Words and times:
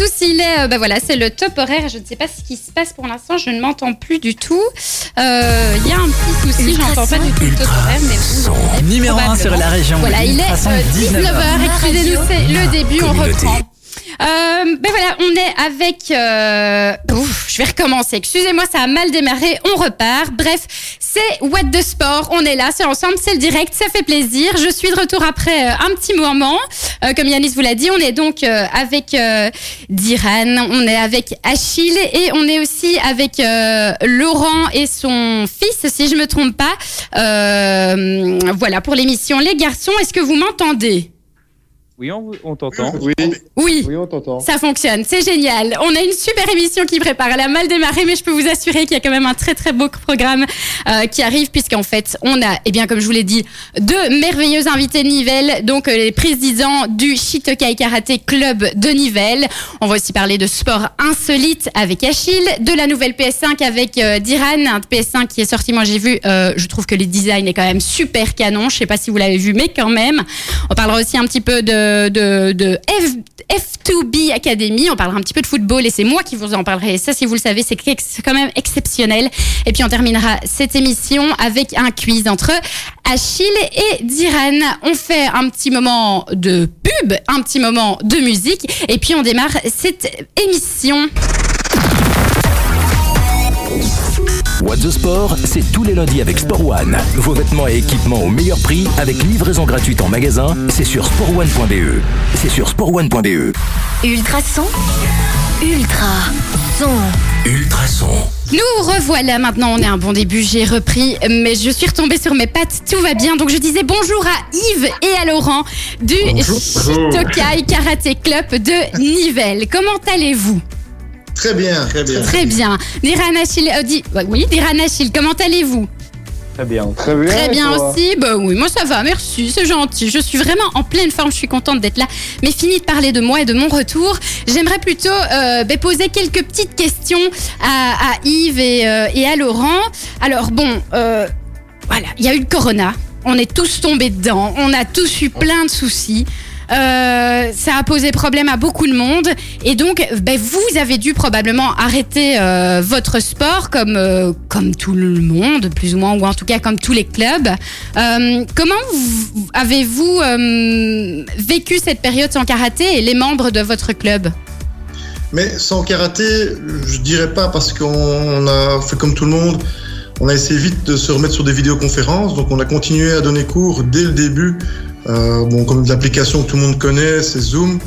tous, 0.00 0.24
il 0.26 0.40
est, 0.40 0.60
euh, 0.60 0.68
bah 0.68 0.78
voilà, 0.78 0.96
c'est 0.98 1.16
le 1.16 1.28
top 1.30 1.58
horaire. 1.58 1.88
Je 1.90 1.98
ne 1.98 2.04
sais 2.04 2.16
pas 2.16 2.26
ce 2.26 2.42
qui 2.46 2.56
se 2.56 2.72
passe 2.72 2.94
pour 2.94 3.06
l'instant, 3.06 3.36
je 3.36 3.50
ne 3.50 3.60
m'entends 3.60 3.92
plus 3.92 4.18
du 4.18 4.34
tout. 4.34 4.62
Euh, 5.18 5.76
Il 5.84 5.90
y 5.90 5.92
a 5.92 5.96
un 5.98 6.08
petit 6.08 6.52
souci, 6.52 6.74
j'entends 6.74 7.06
pas 7.06 7.18
du 7.18 7.30
tout 7.32 7.44
le 7.44 7.54
top 7.54 7.66
horaire, 7.68 8.00
mais 8.08 8.16
bon, 8.46 8.88
Numéro 8.88 9.18
1 9.18 9.36
sur 9.36 9.54
la 9.54 9.68
région. 9.68 9.98
Voilà, 9.98 10.24
il 10.24 10.40
est 10.40 10.42
Ultrason, 10.42 10.70
euh, 10.70 10.82
19 10.94 11.24
heures. 11.26 11.42
19h. 11.42 11.64
Excusez-nous, 11.66 12.20
c'est 12.28 12.48
le 12.48 12.70
début, 12.70 13.02
on 13.04 13.12
reprend. 13.12 13.58
Euh, 14.20 14.76
ben 14.78 14.90
voilà, 14.90 15.16
on 15.20 15.30
est 15.32 15.66
avec. 15.66 16.10
euh, 16.10 16.94
ouf, 17.12 17.46
je 17.48 17.58
vais 17.58 17.64
recommencer. 17.64 18.16
Excusez-moi, 18.16 18.64
ça 18.70 18.80
a 18.80 18.86
mal 18.86 19.10
démarré. 19.10 19.58
On 19.72 19.76
repart. 19.80 20.30
Bref, 20.32 20.60
c'est 20.98 21.40
What 21.42 21.64
the 21.72 21.82
Sport. 21.82 22.28
On 22.32 22.40
est 22.44 22.56
là, 22.56 22.70
c'est 22.74 22.84
ensemble, 22.84 23.14
c'est 23.22 23.32
le 23.32 23.38
direct, 23.38 23.72
ça 23.74 23.86
fait 23.92 24.02
plaisir. 24.02 24.52
Je 24.56 24.70
suis 24.70 24.90
de 24.90 24.96
retour 24.98 25.22
après 25.22 25.68
euh, 25.68 25.86
un 25.86 25.94
petit 25.94 26.14
moment. 26.14 26.58
Euh, 27.04 27.12
comme 27.14 27.26
Yanis 27.28 27.50
vous 27.50 27.60
l'a 27.60 27.74
dit, 27.74 27.90
on 27.90 27.98
est 27.98 28.12
donc 28.12 28.42
euh, 28.42 28.64
avec 28.72 29.16
Diran, 29.88 30.56
on 30.70 30.86
est 30.86 30.96
avec 30.96 31.34
Achille 31.42 31.98
et 32.12 32.30
on 32.32 32.46
est 32.46 32.60
aussi 32.60 32.98
avec 33.08 33.40
Laurent 34.02 34.68
et 34.72 34.86
son 34.86 35.46
fils, 35.46 35.92
si 35.92 36.08
je 36.08 36.16
me 36.16 36.26
trompe 36.26 36.56
pas. 36.56 36.76
Voilà 38.54 38.80
pour 38.80 38.94
l'émission. 38.94 39.38
Les 39.38 39.56
garçons, 39.56 39.92
est-ce 40.00 40.12
que 40.12 40.20
vous 40.20 40.36
m'entendez? 40.36 41.10
Oui, 42.00 42.10
on, 42.10 42.30
on 42.44 42.56
t'entend. 42.56 42.94
Oui, 43.02 43.12
Oui. 43.56 43.84
oui, 43.86 43.94
on 43.94 44.06
t'entend. 44.06 44.40
Ça 44.40 44.56
fonctionne, 44.56 45.04
c'est 45.06 45.22
génial. 45.22 45.76
On 45.82 45.94
a 45.94 46.00
une 46.00 46.12
super 46.14 46.48
émission 46.50 46.86
qui 46.86 46.98
prépare. 46.98 47.28
Elle 47.34 47.40
a 47.40 47.48
mal 47.48 47.68
démarré, 47.68 48.06
mais 48.06 48.16
je 48.16 48.24
peux 48.24 48.30
vous 48.30 48.48
assurer 48.48 48.86
qu'il 48.86 48.92
y 48.92 48.94
a 48.94 49.00
quand 49.00 49.10
même 49.10 49.26
un 49.26 49.34
très 49.34 49.54
très 49.54 49.74
beau 49.74 49.90
programme 50.06 50.46
euh, 50.88 51.04
qui 51.04 51.20
arrive, 51.20 51.50
puisqu'en 51.50 51.82
fait, 51.82 52.16
on 52.22 52.40
a, 52.40 52.56
eh 52.64 52.72
bien, 52.72 52.86
comme 52.86 53.00
je 53.00 53.04
vous 53.04 53.12
l'ai 53.12 53.22
dit, 53.22 53.44
deux 53.78 54.18
merveilleux 54.18 54.66
invités 54.66 55.02
de 55.02 55.08
Nivelles, 55.08 55.62
donc 55.66 55.88
euh, 55.88 55.94
les 55.94 56.10
présidents 56.10 56.86
du 56.88 57.16
Shitokai 57.18 57.74
Karaté 57.74 58.18
Club 58.18 58.64
de 58.76 58.88
Nivelles. 58.88 59.46
On 59.82 59.86
va 59.86 59.96
aussi 59.96 60.14
parler 60.14 60.38
de 60.38 60.46
sport 60.46 60.88
insolite 60.98 61.68
avec 61.74 62.02
Achille, 62.02 62.48
de 62.60 62.72
la 62.72 62.86
nouvelle 62.86 63.12
PS5 63.12 63.62
avec 63.62 63.98
euh, 63.98 64.18
Diran, 64.20 64.64
un 64.66 64.80
PS5 64.80 65.26
qui 65.26 65.42
est 65.42 65.50
sorti. 65.50 65.74
Moi, 65.74 65.84
j'ai 65.84 65.98
vu, 65.98 66.18
euh, 66.24 66.54
je 66.56 66.66
trouve 66.66 66.86
que 66.86 66.94
le 66.94 67.04
design 67.04 67.46
est 67.46 67.52
quand 67.52 67.66
même 67.66 67.82
super 67.82 68.34
canon. 68.34 68.70
Je 68.70 68.78
sais 68.78 68.86
pas 68.86 68.96
si 68.96 69.10
vous 69.10 69.18
l'avez 69.18 69.36
vu, 69.36 69.52
mais 69.52 69.68
quand 69.68 69.90
même. 69.90 70.22
On 70.70 70.74
parlera 70.74 70.98
aussi 70.98 71.18
un 71.18 71.26
petit 71.26 71.42
peu 71.42 71.60
de, 71.60 71.89
de, 72.08 72.52
de 72.52 72.78
F, 72.88 73.14
F2B 73.50 74.32
Academy. 74.32 74.90
On 74.90 74.96
parlera 74.96 75.18
un 75.18 75.20
petit 75.20 75.34
peu 75.34 75.42
de 75.42 75.46
football 75.46 75.84
et 75.86 75.90
c'est 75.90 76.04
moi 76.04 76.22
qui 76.22 76.36
vous 76.36 76.54
en 76.54 76.64
parlerai. 76.64 76.98
Ça, 76.98 77.12
si 77.12 77.26
vous 77.26 77.34
le 77.34 77.40
savez, 77.40 77.62
c'est 77.62 77.76
quand 78.22 78.34
même 78.34 78.50
exceptionnel. 78.54 79.28
Et 79.66 79.72
puis, 79.72 79.84
on 79.84 79.88
terminera 79.88 80.36
cette 80.44 80.76
émission 80.76 81.24
avec 81.38 81.74
un 81.76 81.90
quiz 81.90 82.28
entre 82.28 82.52
Achille 83.10 83.46
et 83.72 84.04
Diran. 84.04 84.58
On 84.82 84.94
fait 84.94 85.26
un 85.26 85.48
petit 85.48 85.70
moment 85.70 86.26
de 86.32 86.68
pub, 86.82 87.14
un 87.28 87.42
petit 87.42 87.58
moment 87.58 87.98
de 88.02 88.16
musique. 88.16 88.66
Et 88.88 88.98
puis, 88.98 89.14
on 89.14 89.22
démarre 89.22 89.56
cette 89.64 90.28
émission. 90.42 91.08
What 94.62 94.76
the 94.76 94.90
Sport, 94.90 95.36
c'est 95.44 95.72
tous 95.72 95.84
les 95.84 95.94
lundis 95.94 96.20
avec 96.20 96.38
Sport 96.38 96.66
One. 96.66 96.96
Vos 97.14 97.32
vêtements 97.32 97.66
et 97.66 97.78
équipements 97.78 98.22
au 98.22 98.28
meilleur 98.28 98.58
prix 98.58 98.86
avec 98.98 99.22
livraison 99.22 99.64
gratuite 99.64 100.00
en 100.02 100.08
magasin, 100.08 100.54
c'est 100.68 100.84
sur 100.84 101.06
sportone.be. 101.06 102.02
C'est 102.34 102.50
sur 102.50 102.68
sportone.be. 102.68 103.52
Ultrason. 104.04 104.66
Ultra. 105.62 106.06
Son. 106.78 106.90
Ultrason. 107.46 108.10
Nous 108.52 108.84
revoilà 108.84 109.38
maintenant, 109.38 109.74
on 109.76 109.78
est 109.78 109.86
à 109.86 109.92
un 109.92 109.98
bon 109.98 110.12
début, 110.12 110.42
j'ai 110.42 110.64
repris, 110.64 111.16
mais 111.28 111.54
je 111.54 111.70
suis 111.70 111.86
retombée 111.86 112.18
sur 112.18 112.34
mes 112.34 112.46
pattes, 112.46 112.82
tout 112.90 113.00
va 113.00 113.14
bien. 113.14 113.36
Donc 113.36 113.50
je 113.50 113.58
disais 113.58 113.82
bonjour 113.82 114.24
à 114.26 114.54
Yves 114.54 114.90
et 115.02 115.22
à 115.22 115.24
Laurent 115.26 115.64
du 116.02 116.16
Shitokai 116.16 117.62
Karaté 117.66 118.14
Club 118.14 118.50
de 118.50 118.98
Nivelles. 118.98 119.66
Comment 119.70 119.98
allez-vous? 120.12 120.60
Très 121.34 121.54
bien, 121.54 121.86
très 121.86 122.04
bien. 122.04 122.20
Très 122.20 122.46
bien. 122.46 122.78
Diran 123.02 123.22
Achille, 123.42 123.70
euh, 123.74 123.82
di- 123.82 124.02
ouais, 124.14 124.24
oui, 124.28 124.46
Diran 124.50 124.78
Achille, 124.84 125.10
comment 125.12 125.32
allez-vous? 125.32 125.88
Très 126.54 126.64
bien. 126.66 126.86
Très 126.94 127.14
bien. 127.14 127.30
Très 127.30 127.48
bien 127.48 127.70
aussi. 127.70 128.16
Bah 128.18 128.36
oui, 128.36 128.54
moi 128.54 128.68
ça 128.68 128.84
va, 128.84 129.02
merci, 129.02 129.50
c'est 129.50 129.64
gentil. 129.64 130.10
Je 130.10 130.18
suis 130.18 130.36
vraiment 130.36 130.64
en 130.74 130.82
pleine 130.82 131.10
forme, 131.10 131.30
je 131.30 131.36
suis 131.36 131.48
contente 131.48 131.80
d'être 131.80 131.96
là. 131.96 132.06
Mais 132.42 132.50
fini 132.52 132.78
de 132.80 132.84
parler 132.84 133.12
de 133.12 133.20
moi 133.22 133.40
et 133.40 133.44
de 133.46 133.54
mon 133.54 133.68
retour. 133.68 134.18
J'aimerais 134.46 134.78
plutôt 134.78 135.08
euh, 135.08 135.64
bah, 135.64 135.76
poser 135.78 136.08
quelques 136.08 136.42
petites 136.44 136.74
questions 136.74 137.20
à, 137.62 138.12
à 138.12 138.14
Yves 138.24 138.58
et, 138.60 138.86
euh, 138.86 139.06
et 139.14 139.24
à 139.26 139.36
Laurent. 139.36 139.80
Alors 140.20 140.50
bon, 140.50 140.82
euh, 140.92 141.26
voilà, 141.86 142.08
il 142.18 142.26
y 142.26 142.28
a 142.28 142.34
eu 142.34 142.40
le 142.40 142.46
corona. 142.46 142.92
On 143.24 143.38
est 143.38 143.50
tous 143.54 143.80
tombés 143.80 144.10
dedans. 144.10 144.54
On 144.58 144.72
a 144.74 144.84
tous 144.84 145.22
eu 145.22 145.30
plein 145.30 145.64
de 145.64 145.70
soucis. 145.70 146.26
Euh, 146.72 147.50
ça 147.52 147.72
a 147.78 147.82
posé 147.82 148.12
problème 148.12 148.48
à 148.48 148.56
beaucoup 148.56 148.86
de 148.86 148.92
monde 148.92 149.28
et 149.64 149.74
donc 149.74 150.06
ben, 150.22 150.38
vous 150.38 150.78
avez 150.78 150.98
dû 150.98 151.14
probablement 151.14 151.74
arrêter 151.74 152.38
euh, 152.38 152.80
votre 152.84 153.18
sport 153.20 153.70
comme 153.70 153.96
euh, 153.96 154.32
comme 154.48 154.74
tout 154.76 154.92
le 154.94 155.18
monde 155.20 155.68
plus 155.74 155.96
ou 155.96 155.98
moins 155.98 156.12
ou 156.14 156.24
en 156.24 156.32
tout 156.34 156.44
cas 156.44 156.60
comme 156.60 156.78
tous 156.78 156.92
les 156.92 157.04
clubs. 157.04 157.48
Comment 158.54 158.82
vous- 158.92 159.48
avez-vous 159.52 160.20
vécu 161.38 161.78
cette 161.82 162.00
période 162.00 162.32
sans 162.32 162.44
karaté 162.44 162.98
et 162.98 163.00
les 163.02 163.14
membres 163.14 163.50
de 163.50 163.60
votre 163.60 163.92
club? 163.92 164.28
Mais 165.32 165.48
sans 165.58 165.82
karaté, 165.82 166.24
je 166.86 166.98
dirais 166.98 167.32
pas 167.32 167.48
parce 167.48 167.72
qu'on 167.72 168.46
a 168.46 168.80
fait 168.82 168.96
comme 168.96 169.14
tout 169.14 169.24
le 169.24 169.30
monde. 169.32 169.62
On 170.20 170.28
a 170.28 170.34
essayé 170.34 170.58
vite 170.60 170.84
de 170.84 170.96
se 170.96 171.12
remettre 171.12 171.32
sur 171.34 171.44
des 171.44 171.52
vidéoconférences, 171.52 172.34
donc 172.34 172.48
on 172.50 172.58
a 172.60 172.64
continué 172.66 173.10
à 173.12 173.20
donner 173.22 173.44
cours 173.44 173.84
dès 173.84 174.02
le 174.02 174.12
début. 174.12 174.58
Euh, 175.08 175.44
bon, 175.46 175.64
comme 175.64 175.86
l'application 175.86 176.42
que 176.42 176.50
tout 176.50 176.56
le 176.56 176.62
monde 176.62 176.78
connaît, 176.78 177.22
c'est 177.22 177.40
Zoom. 177.40 177.78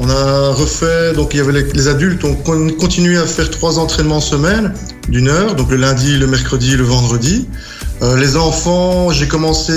On 0.00 0.08
a 0.10 0.50
refait, 0.50 1.12
donc 1.14 1.34
il 1.34 1.36
y 1.36 1.40
avait 1.40 1.64
les, 1.72 1.88
adultes, 1.88 2.24
on 2.24 2.34
con- 2.34 2.70
continué 2.80 3.16
à 3.16 3.26
faire 3.26 3.48
trois 3.50 3.78
entraînements 3.78 4.20
semaine 4.20 4.72
d'une 5.08 5.28
heure, 5.28 5.54
donc 5.54 5.70
le 5.70 5.76
lundi, 5.76 6.16
le 6.18 6.26
mercredi, 6.26 6.76
le 6.76 6.82
vendredi. 6.84 7.46
Euh, 8.02 8.16
les 8.16 8.36
enfants, 8.36 9.10
j'ai 9.10 9.28
commencé 9.28 9.72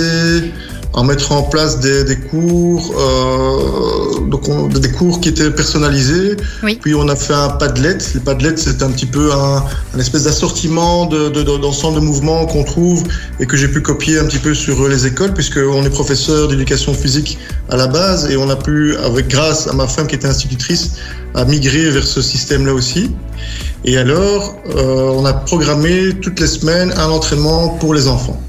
à 0.94 1.02
mettre 1.02 1.30
en 1.32 1.42
place 1.42 1.78
des, 1.80 2.02
des 2.04 2.16
cours, 2.16 2.92
euh, 2.98 4.20
donc 4.26 4.48
on- 4.48 4.66
des 4.68 4.90
cours 4.90 5.20
qui 5.20 5.28
étaient 5.28 5.50
personnalisés. 5.50 6.36
Oui. 6.62 6.78
Puis 6.82 6.94
on 6.94 7.08
a 7.08 7.14
fait 7.16 7.34
un 7.34 7.50
Padlet. 7.50 7.98
Les 8.14 8.20
Padlet, 8.20 8.54
c'est 8.56 8.82
un 8.82 8.90
petit 8.90 9.06
peu 9.06 9.32
un, 9.32 9.62
un 9.94 9.98
espèce 9.98 10.24
d'assortiment 10.24 11.06
de, 11.06 11.28
de, 11.28 11.42
de- 11.42 11.58
d'ensemble 11.58 11.96
de 12.00 12.04
mouvements 12.04 12.46
qu'on 12.46 12.64
trouve 12.64 13.04
et 13.38 13.46
que 13.46 13.56
j'ai 13.56 13.68
pu 13.68 13.80
copier 13.82 14.18
un 14.18 14.24
petit 14.24 14.38
peu 14.38 14.54
sur 14.54 14.88
les 14.88 15.06
écoles, 15.06 15.34
puisque 15.34 15.58
on 15.58 15.84
est 15.84 15.90
professeur 15.90 16.48
d'éducation 16.48 16.92
physique 16.94 17.38
à 17.70 17.76
la 17.76 17.86
base 17.86 18.30
et 18.30 18.36
on 18.36 18.48
a 18.50 18.56
pu, 18.56 18.96
avec 18.96 19.28
grâce 19.28 19.68
à 19.68 19.72
ma 19.74 19.86
femme 19.86 20.06
qui 20.06 20.14
était 20.16 20.28
institutrice, 20.28 20.92
à 21.34 21.44
migrer 21.44 21.90
vers 21.90 22.06
ce 22.06 22.22
système-là 22.22 22.72
aussi. 22.72 23.10
Et 23.84 23.96
alors, 23.98 24.56
euh, 24.74 25.12
on 25.14 25.24
a 25.24 25.32
programmé 25.34 26.14
toutes 26.20 26.40
les 26.40 26.46
semaines 26.48 26.92
un 26.96 27.10
entraînement 27.10 27.68
pour 27.78 27.94
les 27.94 28.08
enfants. 28.08 28.40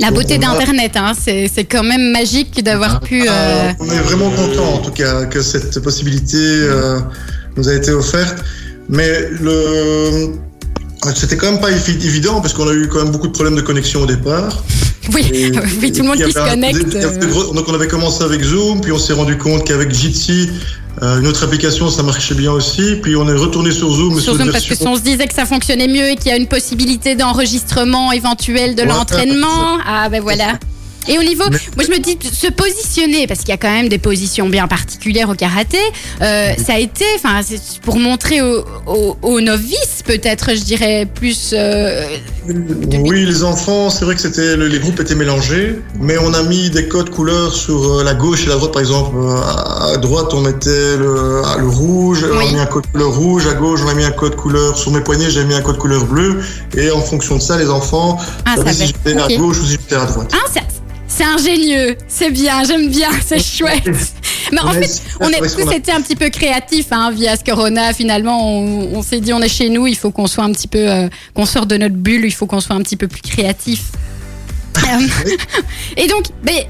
La 0.00 0.10
beauté 0.10 0.34
a- 0.34 0.38
d'Internet, 0.38 0.92
hein, 0.96 1.12
c'est 1.16 1.64
quand 1.64 1.82
même 1.82 2.12
magique 2.12 2.62
d'avoir 2.62 3.00
pu. 3.00 3.24
euh, 3.28 3.70
on 3.80 3.86
est 3.90 3.98
vraiment 4.00 4.30
content 4.30 4.74
en 4.74 4.78
tout 4.78 4.92
cas 4.92 5.24
que 5.26 5.42
cette 5.42 5.78
possibilité 5.80 6.36
euh, 6.38 7.00
nous 7.56 7.68
a 7.68 7.74
été 7.74 7.90
offerte. 7.90 8.44
Mais 8.88 9.28
le 9.40 10.34
c'était 11.14 11.36
quand 11.36 11.50
même 11.52 11.60
pas 11.60 11.70
évi- 11.70 12.04
évident 12.04 12.40
parce 12.40 12.52
qu'on 12.54 12.68
a 12.68 12.72
eu 12.72 12.88
quand 12.88 13.02
même 13.02 13.10
beaucoup 13.12 13.28
de 13.28 13.32
problèmes 13.32 13.54
de 13.56 13.60
connexion 13.60 14.02
au 14.02 14.06
départ. 14.06 14.62
Oui, 15.14 15.26
Et- 15.32 15.50
oui, 15.82 15.92
tout 15.92 16.02
le 16.02 16.08
monde 16.08 16.18
qui 16.22 16.32
se 16.32 16.38
connecte. 16.50 16.94
euh, 16.96 17.26
gros- 17.30 17.54
Donc 17.54 17.66
on 17.68 17.74
avait 17.74 17.86
commencé 17.88 18.22
avec 18.24 18.42
Zoom, 18.42 18.80
puis 18.80 18.92
on 18.92 18.98
s'est 18.98 19.12
rendu 19.14 19.36
compte 19.38 19.64
qu'avec 19.66 19.92
Jitsi, 19.92 20.50
euh, 21.02 21.20
une 21.20 21.26
autre 21.26 21.44
application, 21.44 21.88
ça 21.90 22.02
marchait 22.02 22.34
bien 22.34 22.52
aussi. 22.52 22.96
Puis 23.02 23.16
on 23.16 23.28
est 23.28 23.34
retourné 23.36 23.70
sur 23.70 23.90
Zoom. 23.92 24.20
sur 24.20 24.34
Zoom 24.34 24.50
parce 24.50 24.64
que 24.64 24.70
version- 24.70 24.86
si 24.86 24.92
on 24.92 24.96
se 24.96 25.02
disait 25.02 25.26
que 25.26 25.34
ça 25.34 25.46
fonctionnait 25.46 25.88
mieux 25.88 26.10
et 26.10 26.16
qu'il 26.16 26.28
y 26.28 26.32
a 26.32 26.36
une 26.36 26.46
possibilité 26.48 27.14
d'enregistrement 27.14 28.12
éventuel 28.12 28.74
de 28.74 28.82
Ouais, 28.82 28.88
l'entraînement. 28.88 29.78
Ah 29.86 30.08
ben 30.08 30.20
voilà. 30.22 30.58
Et 31.08 31.18
au 31.18 31.22
niveau, 31.22 31.44
Mais- 31.50 31.58
moi 31.76 31.84
je 31.86 31.90
me 31.90 31.98
dis 31.98 32.18
se 32.30 32.48
positionner 32.48 33.26
parce 33.26 33.40
qu'il 33.40 33.48
y 33.48 33.52
a 33.52 33.56
quand 33.56 33.70
même 33.72 33.88
des 33.88 33.98
positions 33.98 34.48
bien 34.48 34.68
particulières 34.68 35.30
au 35.30 35.34
karaté. 35.34 35.78
euh, 36.20 36.52
ça 36.64 36.74
a 36.74 36.78
été, 36.78 37.04
enfin 37.16 37.40
c'est 37.42 37.60
pour 37.80 37.96
montrer 37.98 38.42
aux, 38.42 38.64
aux- 38.86 39.16
aux 39.22 39.40
novices 39.40 40.02
peut-être, 40.04 40.50
je 40.54 40.62
dirais 40.62 41.06
plus. 41.12 41.50
euh, 41.52 42.04
Oui, 43.04 43.24
les 43.26 43.44
enfants, 43.44 43.90
c'est 43.90 44.04
vrai 44.04 44.14
que 44.14 44.20
c'était 44.20 44.56
le- 44.56 44.68
les 44.68 44.78
groupes 44.78 45.00
étaient 45.00 45.14
mélangés, 45.14 45.78
mais 46.00 46.16
on 46.18 46.32
a 46.34 46.42
mis 46.42 46.70
des 46.70 46.88
codes 46.88 47.10
couleurs 47.10 47.54
sur 47.54 47.98
euh, 47.98 48.04
la 48.04 48.14
gauche 48.14 48.44
et 48.44 48.48
la 48.48 48.54
droite. 48.56 48.72
Par 48.72 48.80
exemple, 48.80 49.16
à 49.92 49.96
droite, 49.98 50.28
on 50.32 50.40
mettait 50.40 50.96
le, 50.96 51.42
ah, 51.44 51.56
le 51.58 51.68
rouge, 51.68 52.24
on 52.30 52.36
Oui. 52.38 52.48
a 52.48 52.52
mis 52.52 52.58
un 52.60 52.66
code 52.66 52.86
couleur 52.92 53.14
rouge. 53.14 53.46
À 53.46 53.54
gauche, 53.54 53.80
on 53.84 53.88
a 53.88 53.94
mis 53.94 54.04
un 54.04 54.10
code 54.12 54.36
couleur 54.36 54.76
sur 54.78 54.90
mes 54.92 55.00
poignets, 55.00 55.30
j'ai 55.30 55.44
mis 55.44 55.54
un 55.54 55.60
code 55.62 55.78
couleur 55.78 56.04
bleu. 56.04 56.40
Et 56.76 56.90
en 56.90 57.00
fonction 57.00 57.36
de 57.36 57.42
ça, 57.42 57.56
les 57.58 57.68
enfants 57.70 58.18
Ah, 58.44 58.56
ça 58.56 58.72
si 58.72 58.86
j'étais 58.86 59.14
Ok. 59.20 59.30
à 59.30 59.36
gauche 59.36 59.58
ou 59.60 59.64
si 59.64 59.72
j'étais 59.72 59.94
à 59.96 60.04
droite. 60.06 60.30
Ah, 60.34 60.46
ça- 60.52 60.60
c'est 61.18 61.24
ingénieux, 61.24 61.96
c'est 62.08 62.30
bien, 62.30 62.62
j'aime 62.64 62.88
bien, 62.88 63.10
c'est 63.26 63.42
chouette. 63.42 63.84
Mais 64.52 64.60
en 64.60 64.68
a 64.68 64.72
fait, 64.74 65.02
on 65.20 65.28
qu'on 65.30 65.64
tous 65.64 65.70
a- 65.70 65.74
été 65.76 65.92
un 65.92 66.00
petit 66.00 66.16
peu 66.16 66.30
créatifs 66.30 66.86
hein, 66.90 67.10
via 67.10 67.36
ce 67.36 67.44
corona. 67.44 67.92
Finalement, 67.92 68.50
on, 68.50 68.94
on 68.96 69.02
s'est 69.02 69.20
dit 69.20 69.32
on 69.32 69.40
est 69.42 69.48
chez 69.48 69.68
nous, 69.68 69.86
il 69.86 69.96
faut 69.96 70.10
qu'on 70.10 70.26
soit 70.26 70.44
un 70.44 70.52
petit 70.52 70.68
peu, 70.68 70.78
euh, 70.90 71.08
qu'on 71.34 71.44
sorte 71.44 71.68
de 71.68 71.76
notre 71.76 71.96
bulle, 71.96 72.24
il 72.24 72.32
faut 72.32 72.46
qu'on 72.46 72.60
soit 72.60 72.74
un 72.76 72.80
petit 72.82 72.96
peu 72.96 73.08
plus 73.08 73.20
créatif. 73.22 73.82
Euh, 74.78 75.06
Et 75.96 76.06
donc, 76.06 76.26
mais 76.44 76.68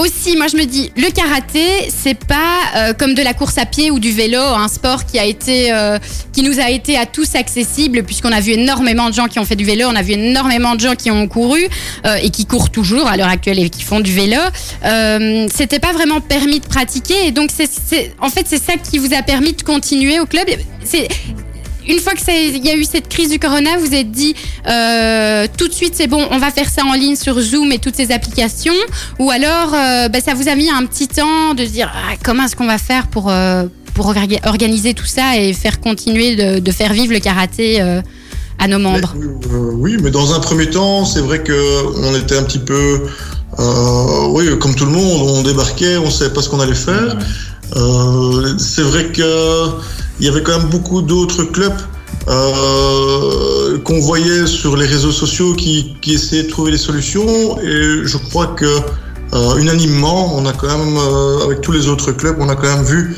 aussi, 0.00 0.36
moi 0.36 0.46
je 0.48 0.56
me 0.56 0.64
dis, 0.64 0.90
le 0.96 1.10
karaté, 1.10 1.88
c'est 1.88 2.18
pas 2.18 2.58
euh, 2.76 2.92
comme 2.92 3.14
de 3.14 3.22
la 3.22 3.34
course 3.34 3.58
à 3.58 3.66
pied 3.66 3.90
ou 3.90 3.98
du 3.98 4.12
vélo, 4.12 4.40
un 4.40 4.68
sport 4.68 5.04
qui 5.04 5.18
a 5.18 5.24
été, 5.24 5.72
euh, 5.72 5.98
qui 6.32 6.42
nous 6.42 6.58
a 6.58 6.70
été 6.70 6.96
à 6.96 7.06
tous 7.06 7.34
accessible, 7.34 8.02
puisqu'on 8.02 8.32
a 8.32 8.40
vu 8.40 8.52
énormément 8.52 9.08
de 9.08 9.14
gens 9.14 9.28
qui 9.28 9.38
ont 9.38 9.44
fait 9.44 9.56
du 9.56 9.64
vélo, 9.64 9.86
on 9.88 9.96
a 9.96 10.02
vu 10.02 10.12
énormément 10.12 10.74
de 10.74 10.80
gens 10.80 10.94
qui 10.94 11.10
ont 11.10 11.28
couru 11.28 11.66
euh, 12.06 12.16
et 12.22 12.30
qui 12.30 12.46
courent 12.46 12.70
toujours 12.70 13.06
à 13.06 13.16
l'heure 13.16 13.28
actuelle 13.28 13.58
et 13.58 13.70
qui 13.70 13.82
font 13.82 14.00
du 14.00 14.12
vélo. 14.12 14.40
C'était 15.54 15.78
pas 15.78 15.92
vraiment 15.92 16.20
permis 16.20 16.60
de 16.60 16.66
pratiquer, 16.66 17.26
et 17.26 17.30
donc 17.30 17.50
en 18.20 18.30
fait 18.30 18.46
c'est 18.46 18.62
ça 18.62 18.74
qui 18.76 18.98
vous 18.98 19.14
a 19.14 19.22
permis 19.22 19.52
de 19.52 19.62
continuer 19.62 20.20
au 20.20 20.26
club. 20.26 20.46
Une 21.88 21.98
fois 21.98 22.12
que 22.14 22.20
ça- 22.20 22.32
il 22.32 22.64
y 22.64 22.70
a 22.70 22.76
eu 22.76 22.84
cette 22.84 23.08
crise 23.08 23.30
du 23.30 23.38
corona, 23.38 23.76
vous 23.78 23.94
êtes 23.94 24.10
dit 24.10 24.34
euh, 24.68 25.46
tout 25.56 25.68
de 25.68 25.72
suite 25.72 25.94
c'est 25.96 26.06
bon, 26.06 26.26
on 26.30 26.38
va 26.38 26.50
faire 26.50 26.68
ça 26.68 26.84
en 26.84 26.94
ligne 26.94 27.16
sur 27.16 27.38
Zoom 27.40 27.72
et 27.72 27.78
toutes 27.78 27.96
ces 27.96 28.12
applications, 28.12 28.74
ou 29.18 29.30
alors 29.30 29.72
euh, 29.74 30.08
bah, 30.08 30.20
ça 30.20 30.34
vous 30.34 30.48
a 30.48 30.54
mis 30.54 30.70
un 30.70 30.84
petit 30.86 31.08
temps 31.08 31.54
de 31.54 31.64
se 31.64 31.70
dire 31.70 31.90
ah, 31.94 32.14
comment 32.24 32.44
est-ce 32.44 32.56
qu'on 32.56 32.66
va 32.66 32.78
faire 32.78 33.06
pour 33.08 33.30
euh, 33.30 33.64
pour 33.94 34.06
orga- 34.12 34.40
organiser 34.48 34.94
tout 34.94 35.04
ça 35.06 35.36
et 35.36 35.52
faire 35.52 35.80
continuer 35.80 36.36
de, 36.36 36.58
de 36.60 36.70
faire 36.72 36.92
vivre 36.92 37.12
le 37.12 37.18
karaté 37.20 37.80
euh, 37.80 38.00
à 38.58 38.68
nos 38.68 38.78
membres? 38.78 39.14
Mais, 39.18 39.26
euh, 39.26 39.70
oui, 39.74 39.96
mais 40.02 40.10
dans 40.10 40.32
un 40.34 40.40
premier 40.40 40.70
temps, 40.70 41.04
c'est 41.04 41.20
vrai 41.20 41.42
que 41.42 41.96
on 42.04 42.14
était 42.14 42.36
un 42.36 42.44
petit 42.44 42.60
peu, 42.60 43.06
euh, 43.58 44.26
oui, 44.28 44.46
comme 44.60 44.74
tout 44.74 44.84
le 44.84 44.92
monde, 44.92 45.22
on 45.28 45.42
débarquait, 45.42 45.96
on 45.96 46.08
savait 46.10 46.32
pas 46.32 46.40
ce 46.42 46.48
qu'on 46.48 46.60
allait 46.60 46.74
faire. 46.74 47.16
Euh, 47.76 48.54
c'est 48.58 48.82
vrai 48.82 49.06
que 49.12 49.66
il 50.18 50.26
y 50.26 50.28
avait 50.28 50.42
quand 50.42 50.58
même 50.58 50.68
beaucoup 50.70 51.02
d'autres 51.02 51.44
clubs 51.44 51.72
euh, 52.28 53.78
qu'on 53.84 54.00
voyait 54.00 54.46
sur 54.46 54.76
les 54.76 54.86
réseaux 54.86 55.12
sociaux 55.12 55.54
qui, 55.54 55.94
qui 56.02 56.14
essayaient 56.14 56.42
de 56.44 56.48
trouver 56.50 56.72
des 56.72 56.78
solutions 56.78 57.58
et 57.60 58.02
je 58.04 58.16
crois 58.16 58.48
que 58.48 58.66
euh, 59.32 59.56
unanimement, 59.58 60.34
on 60.36 60.44
a 60.46 60.52
quand 60.52 60.66
même, 60.76 60.98
avec 61.44 61.60
tous 61.60 61.70
les 61.72 61.86
autres 61.86 62.10
clubs, 62.12 62.36
on 62.40 62.48
a 62.48 62.56
quand 62.56 62.76
même 62.76 62.84
vu 62.84 63.16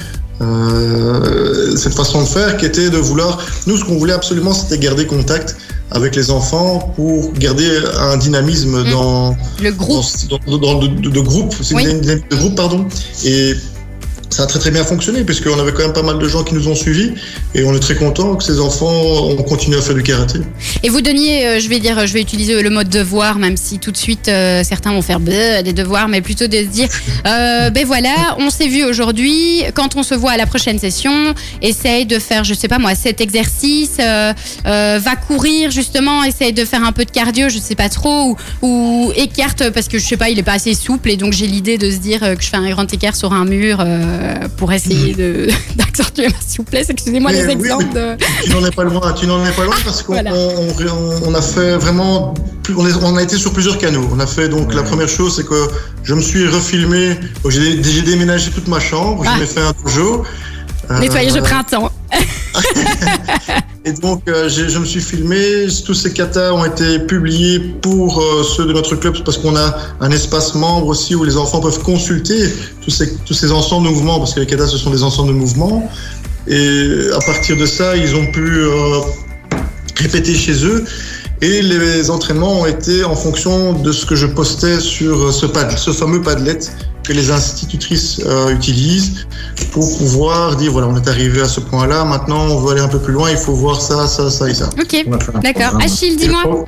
cette 1.76 1.94
façon 1.94 2.20
de 2.22 2.26
faire 2.26 2.56
qui 2.56 2.66
était 2.66 2.90
de 2.90 2.98
vouloir. 2.98 3.38
Nous, 3.66 3.76
ce 3.78 3.84
qu'on 3.84 3.96
voulait 3.96 4.12
absolument, 4.12 4.52
c'était 4.52 4.78
garder 4.78 5.06
contact 5.06 5.56
avec 5.92 6.14
les 6.16 6.30
enfants 6.30 6.92
pour 6.96 7.32
garder 7.34 7.68
un 7.98 8.16
dynamisme 8.16 8.82
Mm. 8.82 8.90
dans, 8.90 9.36
Le 9.62 9.72
groupe. 9.72 10.04
dans, 10.30 10.38
dans- 10.46 10.58
dans- 10.58 10.78
de, 10.80 10.86
de- 10.88 11.10
de 11.10 11.20
groupe, 11.20 11.54
c'est 11.62 11.74
Oui. 11.74 11.84
une 11.90 12.00
dynamique 12.00 12.30
de 12.30 12.36
groupe, 12.36 12.56
pardon. 12.56 12.86
Et 13.24 13.54
ça 14.32 14.44
a 14.44 14.46
très 14.46 14.58
très 14.58 14.70
bien 14.70 14.84
fonctionné 14.84 15.24
puisqu'on 15.24 15.58
avait 15.58 15.72
quand 15.72 15.82
même 15.82 15.92
pas 15.92 16.02
mal 16.02 16.18
de 16.18 16.26
gens 16.26 16.42
qui 16.42 16.54
nous 16.54 16.68
ont 16.68 16.74
suivis 16.74 17.12
et 17.54 17.64
on 17.64 17.74
est 17.74 17.80
très 17.80 17.94
content 17.94 18.34
que 18.36 18.44
ces 18.44 18.60
enfants 18.60 18.90
ont 19.28 19.42
continué 19.42 19.76
à 19.76 19.82
faire 19.82 19.94
du 19.94 20.02
karaté. 20.02 20.40
Et 20.82 20.88
vous 20.88 21.02
donniez, 21.02 21.46
euh, 21.46 21.60
je 21.60 21.68
vais 21.68 21.78
dire, 21.78 22.06
je 22.06 22.12
vais 22.14 22.20
utiliser 22.20 22.60
le 22.60 22.70
mot 22.70 22.82
devoir, 22.82 23.38
même 23.38 23.56
si 23.56 23.78
tout 23.78 23.90
de 23.90 23.96
suite 23.96 24.28
euh, 24.28 24.64
certains 24.64 24.92
vont 24.92 25.02
faire 25.02 25.20
bleu, 25.20 25.62
des 25.62 25.72
devoirs, 25.72 26.08
mais 26.08 26.22
plutôt 26.22 26.46
de 26.46 26.56
se 26.56 26.64
dire, 26.64 26.88
euh, 27.26 27.70
ben 27.70 27.84
voilà, 27.84 28.36
on 28.38 28.48
s'est 28.48 28.68
vu 28.68 28.84
aujourd'hui, 28.84 29.64
quand 29.74 29.96
on 29.96 30.02
se 30.02 30.14
voit 30.14 30.32
à 30.32 30.36
la 30.36 30.46
prochaine 30.46 30.78
session, 30.78 31.34
essaye 31.60 32.06
de 32.06 32.18
faire, 32.18 32.44
je 32.44 32.54
sais 32.54 32.68
pas 32.68 32.78
moi, 32.78 32.94
cet 32.94 33.20
exercice, 33.20 33.98
va 34.64 35.16
courir 35.16 35.70
justement, 35.70 36.24
essaye 36.24 36.52
de 36.52 36.64
faire 36.64 36.84
un 36.84 36.92
peu 36.92 37.04
de 37.04 37.10
cardio, 37.10 37.48
je 37.48 37.58
sais 37.58 37.74
pas 37.74 37.88
trop, 37.88 38.30
ou, 38.30 38.36
ou 38.66 39.12
écarte 39.16 39.70
parce 39.70 39.88
que 39.88 39.98
je 39.98 40.06
sais 40.06 40.16
pas, 40.16 40.30
il 40.30 40.38
est 40.38 40.42
pas 40.42 40.54
assez 40.54 40.74
souple 40.74 41.10
et 41.10 41.16
donc 41.16 41.32
j'ai 41.32 41.46
l'idée 41.46 41.76
de 41.76 41.90
se 41.90 41.96
dire 41.96 42.20
que 42.20 42.42
je 42.42 42.48
fais 42.48 42.56
un 42.56 42.70
grand 42.70 42.90
écart 42.92 43.14
sur 43.14 43.32
un 43.32 43.44
mur 43.44 43.84
euh, 44.22 44.48
pour 44.56 44.72
essayer 44.72 45.14
de 45.14 45.48
d'accentuer 45.76 46.28
ma 46.28 46.40
souplesse. 46.46 46.88
Excusez-moi 46.90 47.30
Mais 47.32 47.38
les 47.42 47.46
oui, 47.46 47.52
exemples. 47.64 47.92
de- 47.94 48.16
Tu 48.44 48.50
n'en 48.50 48.64
es 48.64 48.70
pas 48.70 48.84
loin, 48.84 49.12
tu 49.12 49.26
n'en 49.26 49.44
es 49.44 49.50
pas 49.52 49.64
loin 49.64 49.74
parce 49.84 50.02
qu'on 50.04 50.12
Voilà. 50.14 50.32
on, 50.32 50.68
on- 50.68 51.20
on 51.28 51.34
a 51.34 51.42
fait 51.42 51.76
vraiment, 51.76 52.34
on, 52.76 52.86
est- 52.86 52.94
on 53.02 53.16
a 53.16 53.22
été 53.22 53.36
sur 53.36 53.52
plusieurs 53.52 53.78
canaux. 53.78 54.08
On 54.12 54.20
a 54.20 54.26
fait 54.26 54.48
donc 54.48 54.72
la 54.74 54.82
première 54.82 55.08
chose, 55.08 55.34
c'est 55.36 55.46
que 55.46 55.68
je 56.04 56.14
me 56.14 56.20
suis 56.22 56.46
refilmé. 56.48 57.14
donc 57.42 57.50
J'ai 57.52 57.82
j'ai 57.82 58.02
déménagé 58.02 58.50
toute 58.50 58.68
ma 58.68 58.80
chambre, 58.80 59.24
Ah. 59.26 59.32
je 59.34 59.40
m'ai 59.40 59.46
fait 59.46 59.60
un 59.60 59.72
dojo. 59.84 60.24
Euh, 60.90 60.98
Nettoyage 60.98 61.32
de 61.34 61.40
printemps. 61.40 61.90
Et 63.84 63.92
donc, 63.92 64.22
euh, 64.28 64.48
je 64.48 64.78
me 64.78 64.84
suis 64.84 65.00
filmé. 65.00 65.66
Tous 65.84 65.94
ces 65.94 66.12
katas 66.12 66.52
ont 66.52 66.64
été 66.64 67.00
publiés 67.00 67.58
pour 67.58 68.20
euh, 68.20 68.44
ceux 68.44 68.64
de 68.64 68.72
notre 68.72 68.94
club 68.94 69.16
parce 69.24 69.38
qu'on 69.38 69.56
a 69.56 69.76
un 70.00 70.10
espace 70.12 70.54
membre 70.54 70.86
aussi 70.86 71.16
où 71.16 71.24
les 71.24 71.36
enfants 71.36 71.60
peuvent 71.60 71.82
consulter 71.82 72.48
tous 72.80 72.90
ces, 72.90 73.16
tous 73.24 73.34
ces 73.34 73.50
ensembles 73.50 73.88
de 73.88 73.92
mouvements 73.92 74.20
parce 74.20 74.34
que 74.34 74.40
les 74.40 74.46
katas, 74.46 74.68
ce 74.68 74.78
sont 74.78 74.90
des 74.90 75.02
ensembles 75.02 75.30
de 75.30 75.34
mouvements. 75.34 75.90
Et 76.46 77.08
à 77.12 77.20
partir 77.26 77.56
de 77.56 77.66
ça, 77.66 77.96
ils 77.96 78.14
ont 78.14 78.26
pu 78.30 78.46
euh, 78.46 79.00
répéter 79.96 80.34
chez 80.34 80.64
eux. 80.64 80.84
Et 81.42 81.60
les 81.60 82.08
entraînements 82.08 82.60
ont 82.60 82.66
été 82.66 83.02
en 83.04 83.14
fonction 83.16 83.72
de 83.72 83.90
ce 83.92 84.06
que 84.06 84.14
je 84.14 84.26
postais 84.28 84.78
sur 84.78 85.32
ce 85.32 85.44
pad, 85.46 85.76
ce 85.76 85.90
fameux 85.90 86.22
padlet 86.22 86.58
que 87.02 87.12
les 87.12 87.32
institutrices 87.32 88.20
euh, 88.24 88.50
utilisent 88.54 89.26
pour 89.72 89.82
pouvoir 89.98 90.54
dire 90.56 90.70
voilà, 90.70 90.86
on 90.86 90.96
est 90.96 91.08
arrivé 91.08 91.40
à 91.40 91.48
ce 91.48 91.58
point-là, 91.58 92.04
maintenant 92.04 92.44
on 92.46 92.60
veut 92.60 92.72
aller 92.72 92.80
un 92.80 92.86
peu 92.86 93.00
plus 93.00 93.12
loin, 93.12 93.28
il 93.28 93.36
faut 93.36 93.54
voir 93.54 93.80
ça, 93.80 94.06
ça, 94.06 94.30
ça 94.30 94.48
et 94.48 94.54
ça. 94.54 94.70
Ok, 94.80 95.04
d'accord. 95.42 95.80
Achille, 95.82 96.16
dis-moi. 96.16 96.64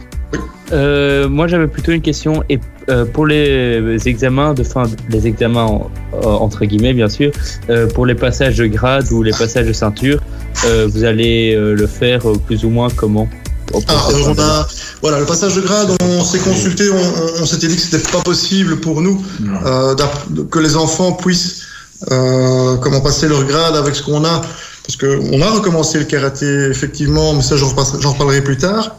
Euh, 0.72 1.28
moi, 1.28 1.46
j'avais 1.46 1.68
plutôt 1.68 1.92
une 1.92 2.00
question. 2.00 2.42
Et 2.48 2.58
euh, 2.88 3.04
pour 3.04 3.26
les 3.26 3.96
examens 4.08 4.54
de 4.54 4.64
fin, 4.64 4.84
les 5.10 5.26
examens 5.28 5.64
en- 5.66 5.90
entre 6.24 6.64
guillemets, 6.64 6.94
bien 6.94 7.08
sûr, 7.08 7.30
euh, 7.70 7.86
pour 7.86 8.06
les 8.06 8.14
passages 8.16 8.56
de 8.56 8.66
grade 8.66 9.06
ou 9.12 9.22
les 9.22 9.30
passages 9.30 9.66
de 9.68 9.72
ceinture, 9.72 10.20
euh, 10.66 10.88
vous 10.90 11.04
allez 11.04 11.54
euh, 11.54 11.74
le 11.74 11.86
faire 11.86 12.28
euh, 12.28 12.36
plus 12.36 12.64
ou 12.64 12.70
moins 12.70 12.88
comment? 12.96 13.28
Ah, 13.88 14.05
cette 14.06 14.16
alors 14.16 14.34
on 14.37 14.40
a, 14.40 14.66
voilà, 15.02 15.19
le 15.20 15.26
passage 15.26 15.55
de 15.56 15.61
grade, 15.61 15.90
on 16.02 16.25
s'est 16.25 16.38
consulté, 16.38 16.84
on, 17.40 17.46
s'était 17.46 17.66
dit 17.66 17.76
que 17.76 17.82
c'était 17.82 18.11
pas 18.11 18.20
possible 18.22 18.81
pour 18.81 19.00
nous 19.00 19.25
euh, 19.66 19.94
que 20.50 20.58
les 20.58 20.76
enfants 20.76 21.12
puissent 21.12 21.62
euh, 22.11 22.76
comment 22.76 23.00
passer 23.00 23.28
leur 23.28 23.44
grade 23.44 23.76
avec 23.76 23.94
ce 23.94 24.02
qu'on 24.02 24.25
a, 24.25 24.43
parce 24.87 24.96
que 24.96 25.19
on 25.32 25.40
a 25.43 25.50
recommencé 25.50 25.99
le 25.99 26.05
karaté 26.05 26.46
effectivement, 26.70 27.34
mais 27.34 27.43
ça 27.43 27.56
j'en 27.56 27.69
reparlerai 27.69 28.43
plus 28.43 28.58
tard. 28.58 28.96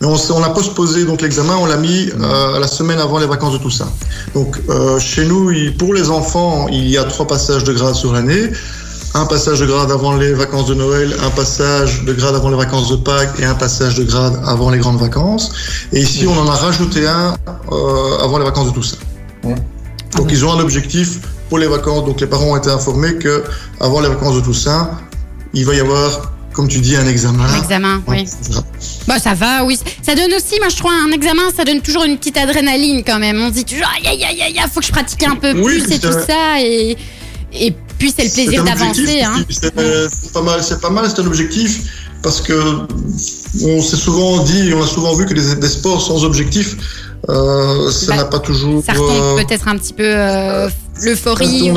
Mais 0.00 0.06
on, 0.06 0.42
a 0.44 0.50
postposé 0.50 1.04
donc 1.04 1.22
l'examen, 1.22 1.56
on 1.56 1.66
l'a 1.66 1.76
mis 1.76 2.08
euh, 2.20 2.54
à 2.54 2.60
la 2.60 2.68
semaine 2.68 3.00
avant 3.00 3.18
les 3.18 3.26
vacances 3.26 3.54
de 3.54 3.58
Toussaint. 3.58 3.90
Donc 4.32 4.56
euh, 4.68 5.00
chez 5.00 5.24
nous, 5.26 5.50
il- 5.50 5.76
pour 5.76 5.92
les 5.92 6.08
enfants, 6.08 6.68
il 6.68 6.88
y 6.88 6.96
a 6.96 7.02
trois 7.04 7.26
passages 7.26 7.64
de 7.64 7.72
grade 7.72 7.96
sur 7.96 8.12
l'année. 8.12 8.50
Un 9.18 9.26
passage 9.26 9.58
de 9.58 9.66
grade 9.66 9.90
avant 9.90 10.14
les 10.14 10.32
vacances 10.32 10.66
de 10.66 10.74
Noël, 10.74 11.12
un 11.24 11.30
passage 11.30 12.04
de 12.04 12.12
grade 12.12 12.36
avant 12.36 12.50
les 12.50 12.56
vacances 12.56 12.88
de 12.88 12.94
Pâques 12.94 13.40
et 13.40 13.44
un 13.44 13.56
passage 13.56 13.96
de 13.96 14.04
grade 14.04 14.40
avant 14.46 14.70
les 14.70 14.78
grandes 14.78 15.00
vacances. 15.00 15.50
Et 15.92 15.98
ici, 15.98 16.24
on 16.28 16.38
en 16.38 16.48
a 16.48 16.54
rajouté 16.54 17.04
un 17.04 17.34
euh, 17.72 18.24
avant 18.24 18.38
les 18.38 18.44
vacances 18.44 18.68
de 18.68 18.70
Toussaint. 18.70 18.98
Ouais. 19.42 19.56
Donc 20.16 20.28
ils 20.30 20.44
ont 20.44 20.52
un 20.52 20.60
objectif 20.60 21.18
pour 21.48 21.58
les 21.58 21.66
vacances. 21.66 22.04
Donc 22.04 22.20
les 22.20 22.28
parents 22.28 22.52
ont 22.52 22.56
été 22.56 22.70
informés 22.70 23.16
que 23.16 23.42
avant 23.80 24.00
les 24.00 24.08
vacances 24.08 24.36
de 24.36 24.40
Toussaint, 24.40 24.90
il 25.52 25.66
va 25.66 25.74
y 25.74 25.80
avoir, 25.80 26.30
comme 26.52 26.68
tu 26.68 26.78
dis, 26.78 26.94
un 26.94 27.08
examen. 27.08 27.44
Un 27.44 27.58
examen, 27.58 28.02
oui. 28.06 28.24
Bah 29.08 29.18
ça 29.18 29.34
va, 29.34 29.64
oui. 29.64 29.80
Ça 30.00 30.14
donne 30.14 30.32
aussi, 30.32 30.60
moi 30.60 30.68
je 30.68 30.76
trouve 30.76 30.92
un 30.92 31.10
examen, 31.10 31.42
ça 31.56 31.64
donne 31.64 31.80
toujours 31.80 32.04
une 32.04 32.18
petite 32.18 32.36
adrénaline 32.36 33.02
quand 33.04 33.18
même. 33.18 33.42
On 33.42 33.48
se 33.48 33.54
dit 33.54 33.64
toujours, 33.64 33.88
aïe 33.96 34.06
aïe 34.06 34.24
aïe 34.24 34.42
aïe, 34.42 34.58
aïe, 34.60 34.70
faut 34.72 34.78
que 34.78 34.86
je 34.86 34.92
pratique 34.92 35.24
un 35.24 35.34
peu 35.34 35.54
Oui, 35.54 35.80
plus 35.82 35.92
et 35.96 35.98
tout 35.98 36.12
ça. 36.12 36.60
Et, 36.60 36.96
et 37.52 37.74
puis 37.98 38.12
c'est 38.16 38.24
le 38.24 38.30
plaisir 38.30 38.64
d'avancer. 38.64 39.22
Hein. 39.22 39.44
C'est 39.50 39.74
pas 40.32 40.42
mal, 40.42 40.62
c'est 40.62 40.80
pas 40.80 40.90
mal, 40.90 41.06
c'est 41.08 41.20
un 41.20 41.26
objectif 41.26 41.82
parce 42.22 42.40
que 42.40 42.54
on 43.64 43.82
s'est 43.82 43.96
souvent 43.96 44.42
dit, 44.44 44.72
on 44.74 44.82
a 44.82 44.86
souvent 44.86 45.14
vu 45.14 45.26
que 45.26 45.34
des, 45.34 45.54
des 45.56 45.68
sports 45.68 46.00
sans 46.02 46.24
objectif, 46.24 46.76
euh, 47.28 47.90
ça 47.90 48.06
Bah, 48.12 48.16
n'a 48.16 48.24
pas 48.26 48.38
toujours. 48.40 48.82
Ça 48.84 48.92
retombe 48.92 49.38
euh, 49.38 49.42
peut-être 49.44 49.68
un 49.68 49.76
petit 49.78 49.92
peu 49.92 50.04
euh, 50.04 50.68
l'euphorie. 51.02 51.72
ou- 51.72 51.76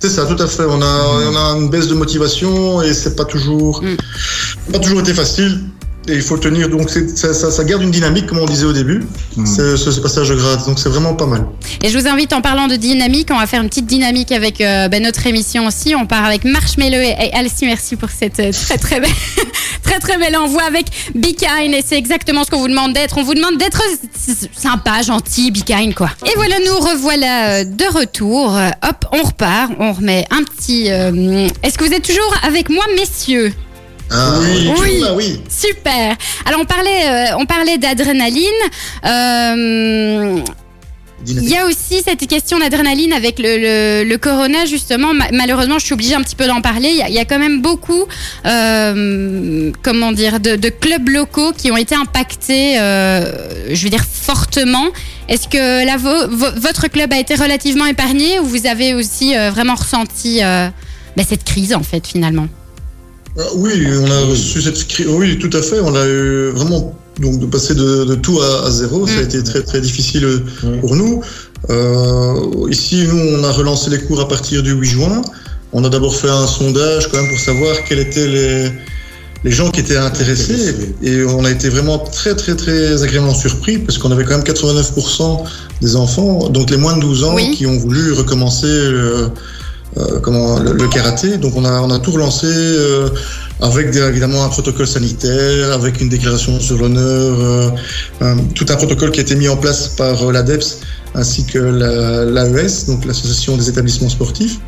C'est 0.00 0.10
ça, 0.10 0.26
tout 0.26 0.40
à 0.42 0.46
fait. 0.46 0.64
On 0.68 0.82
a, 0.82 1.30
on 1.32 1.36
a 1.36 1.58
une 1.58 1.70
baisse 1.70 1.88
de 1.88 1.94
motivation 1.94 2.82
et 2.82 2.92
c'est 2.92 3.16
pas 3.16 3.24
toujours, 3.24 3.82
Mm. 3.82 4.72
pas 4.72 4.78
toujours 4.78 5.00
été 5.00 5.14
facile. 5.14 5.60
Et 6.06 6.14
il 6.14 6.22
faut 6.22 6.34
le 6.34 6.40
tenir. 6.40 6.68
Donc 6.68 6.90
ça, 6.90 7.32
ça, 7.32 7.50
ça 7.50 7.64
garde 7.64 7.82
une 7.82 7.90
dynamique, 7.90 8.26
comme 8.26 8.38
on 8.38 8.44
disait 8.46 8.66
au 8.66 8.72
début, 8.72 9.02
Mm. 9.36 9.46
ce, 9.46 10.00
passage 10.00 10.28
de 10.28 10.34
grade. 10.36 10.64
Donc 10.66 10.78
c'est 10.78 10.88
vraiment 10.88 11.14
pas 11.14 11.26
mal. 11.26 11.44
Et 11.82 11.88
je 11.88 11.98
vous 11.98 12.06
invite, 12.06 12.32
en 12.32 12.40
parlant 12.40 12.68
de 12.68 12.76
dynamique, 12.76 13.28
on 13.32 13.38
va 13.38 13.46
faire 13.46 13.62
une 13.62 13.68
petite 13.68 13.86
dynamique 13.86 14.30
avec 14.32 14.60
euh, 14.60 14.88
ben, 14.88 15.02
notre 15.02 15.26
émission 15.26 15.66
aussi. 15.66 15.94
On 15.94 16.06
part 16.06 16.24
avec 16.24 16.44
Marshmello 16.44 16.98
et, 16.98 17.16
et 17.20 17.32
Alcy. 17.34 17.64
Merci 17.66 17.96
pour 17.96 18.10
cette 18.10 18.38
euh, 18.38 18.52
très 18.52 18.78
très 18.78 19.00
belle, 19.00 19.10
très 19.82 19.98
très 19.98 20.18
belle 20.18 20.36
envoi 20.36 20.62
avec 20.62 20.86
Be 21.14 21.34
Kind. 21.34 21.74
Et 21.74 21.82
c'est 21.84 21.96
exactement 21.98 22.44
ce 22.44 22.50
qu'on 22.50 22.60
vous 22.60 22.68
demande 22.68 22.92
d'être. 22.92 23.18
On 23.18 23.22
vous 23.24 23.34
demande 23.34 23.56
d'être 23.58 23.82
sympa, 24.56 25.02
gentil, 25.02 25.50
Be 25.50 25.64
Kind, 25.64 25.94
quoi. 25.94 26.10
Et 26.26 26.32
voilà, 26.36 26.56
nous 26.66 26.78
revoilà 26.78 27.48
euh, 27.60 27.64
de 27.64 27.98
retour. 27.98 28.56
Hop, 28.88 29.06
on 29.12 29.22
repart. 29.22 29.72
On 29.80 29.92
remet 29.92 30.26
un 30.30 30.42
petit. 30.44 30.90
euh, 30.90 31.48
Est-ce 31.62 31.76
que 31.78 31.84
vous 31.84 31.92
êtes 31.92 32.04
toujours 32.04 32.34
avec 32.46 32.68
moi, 32.68 32.84
messieurs? 32.96 33.52
Ah, 34.10 34.38
Oui. 34.40 34.70
oui, 34.80 35.02
oui. 35.14 35.40
Super. 35.48 36.16
Alors 36.46 36.60
on 36.60 36.64
parlait, 36.66 37.30
euh, 37.32 37.36
on 37.38 37.46
parlait 37.46 37.78
d'adrénaline. 37.78 38.44
Euh, 39.04 40.38
Il 41.26 41.48
y 41.48 41.56
a 41.56 41.64
aussi 41.64 42.02
cette 42.06 42.26
question 42.28 42.58
d'adrénaline 42.58 43.14
avec 43.14 43.38
le, 43.38 43.56
le, 43.56 44.04
le 44.08 44.18
corona, 44.18 44.66
justement. 44.66 45.14
Ma- 45.14 45.30
malheureusement, 45.32 45.78
je 45.78 45.86
suis 45.86 45.94
obligée 45.94 46.14
un 46.14 46.22
petit 46.22 46.36
peu 46.36 46.46
d'en 46.46 46.60
parler. 46.60 46.88
Il 46.90 46.96
y, 46.96 47.02
a- 47.02 47.08
il 47.08 47.14
y 47.14 47.18
a 47.18 47.24
quand 47.24 47.38
même 47.38 47.62
beaucoup, 47.62 48.04
euh, 48.44 49.70
comment 49.82 50.12
dire, 50.12 50.38
de, 50.38 50.56
de 50.56 50.68
clubs 50.68 51.08
locaux 51.08 51.52
qui 51.56 51.70
ont 51.70 51.78
été 51.78 51.94
impactés, 51.94 52.78
euh, 52.78 53.32
je 53.72 53.82
veux 53.84 53.90
dire, 53.90 54.04
fortement. 54.04 54.86
Est-ce 55.30 55.48
que 55.48 55.86
là, 55.86 55.96
vo- 55.96 56.28
vo- 56.28 56.54
votre 56.60 56.88
club 56.88 57.10
a 57.14 57.18
été 57.18 57.36
relativement 57.36 57.86
épargné 57.86 58.38
ou 58.40 58.44
vous 58.44 58.66
avez 58.66 58.92
aussi 58.92 59.34
euh, 59.34 59.50
vraiment 59.50 59.76
ressenti 59.76 60.44
euh, 60.44 60.68
bah, 61.16 61.22
cette 61.26 61.44
crise 61.44 61.72
en 61.72 61.82
fait 61.82 62.06
finalement? 62.06 62.48
Oui, 63.56 63.72
on 64.00 64.10
a 64.10 64.20
reçu 64.30 64.62
cette 64.62 64.86
cri- 64.86 65.06
Oui, 65.08 65.38
tout 65.38 65.50
à 65.56 65.62
fait. 65.62 65.80
On 65.80 65.94
a 65.94 66.06
eu 66.06 66.50
vraiment 66.50 66.96
donc 67.20 67.38
de 67.40 67.46
passer 67.46 67.74
de, 67.74 68.04
de 68.04 68.14
tout 68.14 68.38
à, 68.40 68.66
à 68.66 68.70
zéro. 68.70 69.06
Ça 69.06 69.14
a 69.18 69.22
Mm. 69.22 69.24
été 69.24 69.42
très 69.42 69.62
très 69.62 69.80
difficile 69.80 70.42
pour 70.80 70.94
nous. 70.94 71.20
Euh, 71.70 72.34
ici, 72.70 73.04
nous, 73.08 73.18
on 73.38 73.42
a 73.44 73.50
relancé 73.50 73.90
les 73.90 73.98
cours 74.00 74.20
à 74.20 74.28
partir 74.28 74.62
du 74.62 74.72
8 74.72 74.86
juin. 74.88 75.22
On 75.72 75.82
a 75.84 75.88
d'abord 75.88 76.14
fait 76.14 76.28
un 76.28 76.46
sondage 76.46 77.08
quand 77.10 77.16
même 77.20 77.28
pour 77.30 77.38
savoir 77.40 77.76
quels 77.88 77.98
étaient 78.00 78.28
les 78.28 78.70
les 79.42 79.50
gens 79.50 79.70
qui 79.70 79.80
étaient 79.80 79.98
intéressés 79.98 80.74
et 81.02 81.22
on 81.24 81.44
a 81.44 81.50
été 81.50 81.68
vraiment 81.68 81.98
très 81.98 82.34
très 82.34 82.54
très 82.56 83.02
agréablement 83.02 83.34
surpris 83.34 83.76
parce 83.76 83.98
qu'on 83.98 84.10
avait 84.10 84.24
quand 84.24 84.36
même 84.38 84.42
89% 84.46 85.44
des 85.82 85.96
enfants, 85.96 86.48
donc 86.48 86.70
les 86.70 86.78
moins 86.78 86.96
de 86.96 87.02
12 87.02 87.24
ans, 87.24 87.34
Oui. 87.34 87.54
qui 87.54 87.66
ont 87.66 87.76
voulu 87.76 88.12
recommencer 88.12 88.64
euh, 88.66 89.28
euh, 89.96 90.18
comment, 90.20 90.58
le, 90.58 90.72
le 90.72 90.88
karaté. 90.88 91.38
Donc 91.38 91.54
on 91.56 91.64
a, 91.64 91.80
on 91.80 91.90
a 91.90 91.98
tout 91.98 92.10
relancé 92.12 92.46
euh, 92.48 93.08
avec 93.60 93.90
des- 93.90 94.00
évidemment 94.00 94.44
un 94.44 94.48
protocole 94.48 94.86
sanitaire, 94.86 95.72
avec 95.72 96.00
une 96.00 96.08
déclaration 96.08 96.58
sur 96.60 96.78
l'honneur, 96.78 97.70
euh, 98.22 98.34
tout 98.54 98.66
un 98.68 98.76
protocole 98.76 99.10
qui 99.12 99.20
a 99.20 99.22
été 99.22 99.36
mis 99.36 99.48
en 99.48 99.56
place 99.56 99.88
par 99.88 100.22
euh, 100.28 100.32
l'ADEPS 100.32 100.78
ainsi 101.14 101.44
que 101.44 101.58
la- 101.58 102.24
l'AES, 102.24 102.86
donc 102.88 103.04
l'association 103.04 103.56
des 103.56 103.68
établissements 103.68 104.08
sportifs. 104.08 104.58